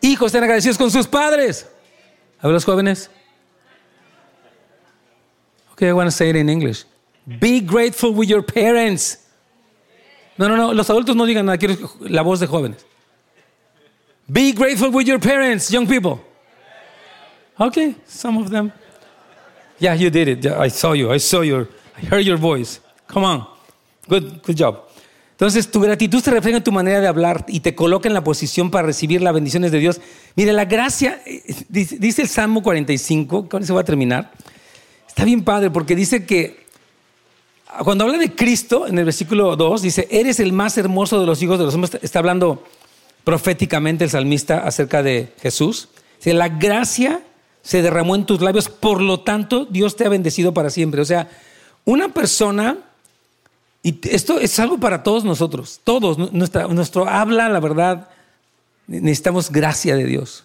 Hijos 0.00 0.26
están 0.26 0.44
agradecidos 0.44 0.78
con 0.78 0.90
sus 0.90 1.06
padres. 1.06 1.66
A 2.40 2.46
ver 2.46 2.54
los 2.54 2.64
jóvenes. 2.64 3.10
Okay, 5.72 5.88
I 5.88 5.92
want 5.92 6.08
to 6.08 6.10
say 6.10 6.30
it 6.30 6.36
in 6.36 6.48
English. 6.48 6.84
Be 7.26 7.60
grateful 7.60 8.12
with 8.12 8.28
your 8.28 8.42
parents. 8.42 9.18
No, 10.36 10.48
no, 10.48 10.56
no, 10.56 10.72
los 10.72 10.88
adultos 10.88 11.14
no 11.14 11.26
digan 11.26 11.46
nada, 11.46 11.58
quiero 11.58 11.76
la 12.00 12.22
voz 12.22 12.40
de 12.40 12.46
jóvenes. 12.46 12.84
Be 14.26 14.52
grateful 14.52 14.90
with 14.90 15.06
your 15.06 15.18
parents, 15.18 15.70
young 15.70 15.86
people. 15.86 16.20
Okay, 17.58 17.94
some 18.06 18.38
of 18.38 18.50
them. 18.50 18.72
Yeah, 19.78 19.94
you 19.94 20.10
did 20.10 20.28
it. 20.28 20.46
I 20.46 20.70
saw 20.70 20.92
you. 20.92 21.12
I 21.12 21.18
saw 21.18 21.42
your. 21.42 21.68
I 21.96 22.06
heard 22.06 22.24
your 22.24 22.38
voice. 22.38 22.80
Come 23.06 23.24
on. 23.24 23.46
Good, 24.08 24.42
good 24.42 24.56
job. 24.56 24.90
Entonces, 25.32 25.70
tu 25.70 25.80
gratitud 25.80 26.22
se 26.22 26.30
refleja 26.30 26.58
en 26.58 26.64
tu 26.64 26.70
manera 26.70 27.00
de 27.00 27.06
hablar 27.06 27.46
y 27.48 27.60
te 27.60 27.74
coloca 27.74 28.06
en 28.06 28.12
la 28.12 28.22
posición 28.22 28.70
para 28.70 28.86
recibir 28.86 29.22
las 29.22 29.32
bendiciones 29.32 29.72
de 29.72 29.78
Dios. 29.78 29.98
Mire, 30.36 30.52
la 30.52 30.66
gracia, 30.66 31.22
eh, 31.24 31.42
dice, 31.70 32.22
el 32.22 32.28
Salmo 32.28 32.62
45, 32.62 33.48
con 33.48 33.62
eso 33.62 33.74
va 33.74 33.80
a 33.80 33.84
terminar. 33.84 34.32
Está 35.08 35.24
bien 35.24 35.42
padre 35.42 35.70
porque 35.70 35.96
dice 35.96 36.26
que 36.26 36.59
cuando 37.84 38.04
habla 38.04 38.18
de 38.18 38.34
Cristo, 38.34 38.86
en 38.86 38.98
el 38.98 39.04
versículo 39.04 39.56
2, 39.56 39.82
dice, 39.82 40.08
eres 40.10 40.40
el 40.40 40.52
más 40.52 40.76
hermoso 40.78 41.20
de 41.20 41.26
los 41.26 41.42
hijos 41.42 41.58
de 41.58 41.64
los 41.64 41.74
hombres. 41.74 41.98
Está 42.02 42.18
hablando 42.18 42.64
proféticamente 43.24 44.04
el 44.04 44.10
salmista 44.10 44.66
acerca 44.66 45.02
de 45.02 45.32
Jesús. 45.40 45.88
Dice, 46.18 46.34
la 46.34 46.48
gracia 46.48 47.20
se 47.62 47.82
derramó 47.82 48.14
en 48.14 48.26
tus 48.26 48.40
labios, 48.40 48.68
por 48.68 49.00
lo 49.00 49.20
tanto 49.20 49.66
Dios 49.66 49.96
te 49.96 50.04
ha 50.04 50.08
bendecido 50.08 50.54
para 50.54 50.70
siempre. 50.70 51.00
O 51.00 51.04
sea, 51.04 51.28
una 51.84 52.12
persona, 52.12 52.78
y 53.82 53.98
esto 54.08 54.40
es 54.40 54.58
algo 54.58 54.78
para 54.78 55.02
todos 55.02 55.24
nosotros, 55.24 55.80
todos, 55.84 56.18
nuestro 56.32 57.08
habla, 57.08 57.48
la 57.48 57.60
verdad, 57.60 58.08
necesitamos 58.86 59.50
gracia 59.50 59.94
de 59.96 60.04
Dios 60.04 60.44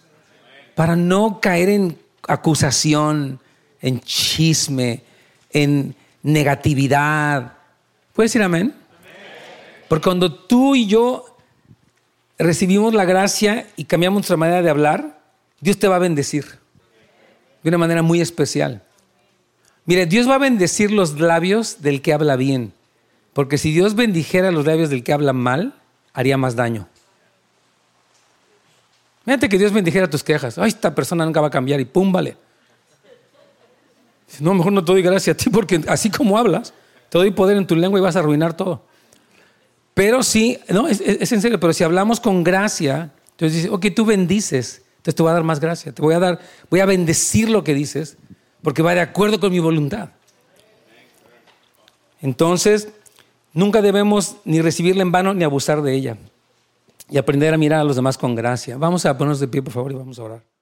para 0.74 0.94
no 0.94 1.40
caer 1.40 1.70
en 1.70 1.98
acusación, 2.28 3.40
en 3.80 4.00
chisme, 4.00 5.02
en 5.50 5.96
negatividad. 6.26 7.52
¿Puedes 8.12 8.32
decir 8.32 8.42
amén? 8.42 8.74
Porque 9.88 10.04
cuando 10.04 10.34
tú 10.34 10.74
y 10.74 10.86
yo 10.86 11.24
recibimos 12.36 12.92
la 12.92 13.04
gracia 13.04 13.68
y 13.76 13.84
cambiamos 13.84 14.16
nuestra 14.16 14.36
manera 14.36 14.60
de 14.60 14.68
hablar, 14.68 15.20
Dios 15.60 15.78
te 15.78 15.86
va 15.86 15.96
a 15.96 16.00
bendecir 16.00 16.44
de 17.62 17.68
una 17.68 17.78
manera 17.78 18.02
muy 18.02 18.20
especial. 18.20 18.82
Mire, 19.84 20.06
Dios 20.06 20.28
va 20.28 20.34
a 20.34 20.38
bendecir 20.38 20.90
los 20.90 21.20
labios 21.20 21.80
del 21.80 22.02
que 22.02 22.12
habla 22.12 22.34
bien, 22.34 22.72
porque 23.32 23.56
si 23.56 23.72
Dios 23.72 23.94
bendijera 23.94 24.50
los 24.50 24.66
labios 24.66 24.90
del 24.90 25.04
que 25.04 25.12
habla 25.12 25.32
mal, 25.32 25.74
haría 26.12 26.36
más 26.36 26.56
daño. 26.56 26.88
Fíjate 29.24 29.48
que 29.48 29.58
Dios 29.58 29.72
bendijera 29.72 30.10
tus 30.10 30.24
quejas. 30.24 30.58
Ay, 30.58 30.68
esta 30.68 30.92
persona 30.92 31.24
nunca 31.24 31.40
va 31.40 31.48
a 31.48 31.50
cambiar 31.50 31.78
y 31.80 31.84
pum, 31.84 32.10
vale. 32.10 32.36
No, 34.40 34.54
mejor 34.54 34.72
no 34.72 34.84
te 34.84 34.92
doy 34.92 35.02
gracia 35.02 35.32
a 35.32 35.36
ti 35.36 35.50
porque 35.50 35.80
así 35.88 36.10
como 36.10 36.38
hablas, 36.38 36.72
te 37.08 37.18
doy 37.18 37.30
poder 37.30 37.56
en 37.56 37.66
tu 37.66 37.76
lengua 37.76 37.98
y 37.98 38.02
vas 38.02 38.16
a 38.16 38.20
arruinar 38.20 38.56
todo. 38.56 38.82
Pero 39.94 40.22
sí, 40.22 40.58
no, 40.68 40.88
es, 40.88 41.00
en 41.00 41.40
serio, 41.40 41.58
pero 41.58 41.72
si 41.72 41.82
hablamos 41.82 42.20
con 42.20 42.44
gracia, 42.44 43.12
entonces 43.30 43.62
dice, 43.62 43.70
ok, 43.70 43.86
tú 43.94 44.04
bendices, 44.04 44.82
entonces 44.98 45.14
te 45.14 45.22
voy 45.22 45.30
a 45.30 45.34
dar 45.34 45.42
más 45.42 45.58
gracia, 45.58 45.92
te 45.92 46.02
voy 46.02 46.14
a 46.14 46.18
dar, 46.18 46.40
voy 46.68 46.80
a 46.80 46.86
bendecir 46.86 47.48
lo 47.48 47.64
que 47.64 47.72
dices, 47.72 48.18
porque 48.62 48.82
va 48.82 48.94
de 48.94 49.00
acuerdo 49.00 49.40
con 49.40 49.52
mi 49.52 49.58
voluntad. 49.58 50.10
Entonces, 52.20 52.88
nunca 53.52 53.80
debemos 53.80 54.36
ni 54.44 54.60
recibirla 54.60 55.02
en 55.02 55.12
vano 55.12 55.32
ni 55.32 55.44
abusar 55.44 55.80
de 55.80 55.94
ella 55.94 56.18
y 57.08 57.18
aprender 57.18 57.54
a 57.54 57.56
mirar 57.56 57.80
a 57.80 57.84
los 57.84 57.96
demás 57.96 58.18
con 58.18 58.34
gracia. 58.34 58.76
Vamos 58.76 59.06
a 59.06 59.16
ponernos 59.16 59.40
de 59.40 59.48
pie, 59.48 59.62
por 59.62 59.72
favor, 59.72 59.92
y 59.92 59.94
vamos 59.94 60.18
a 60.18 60.24
orar. 60.24 60.55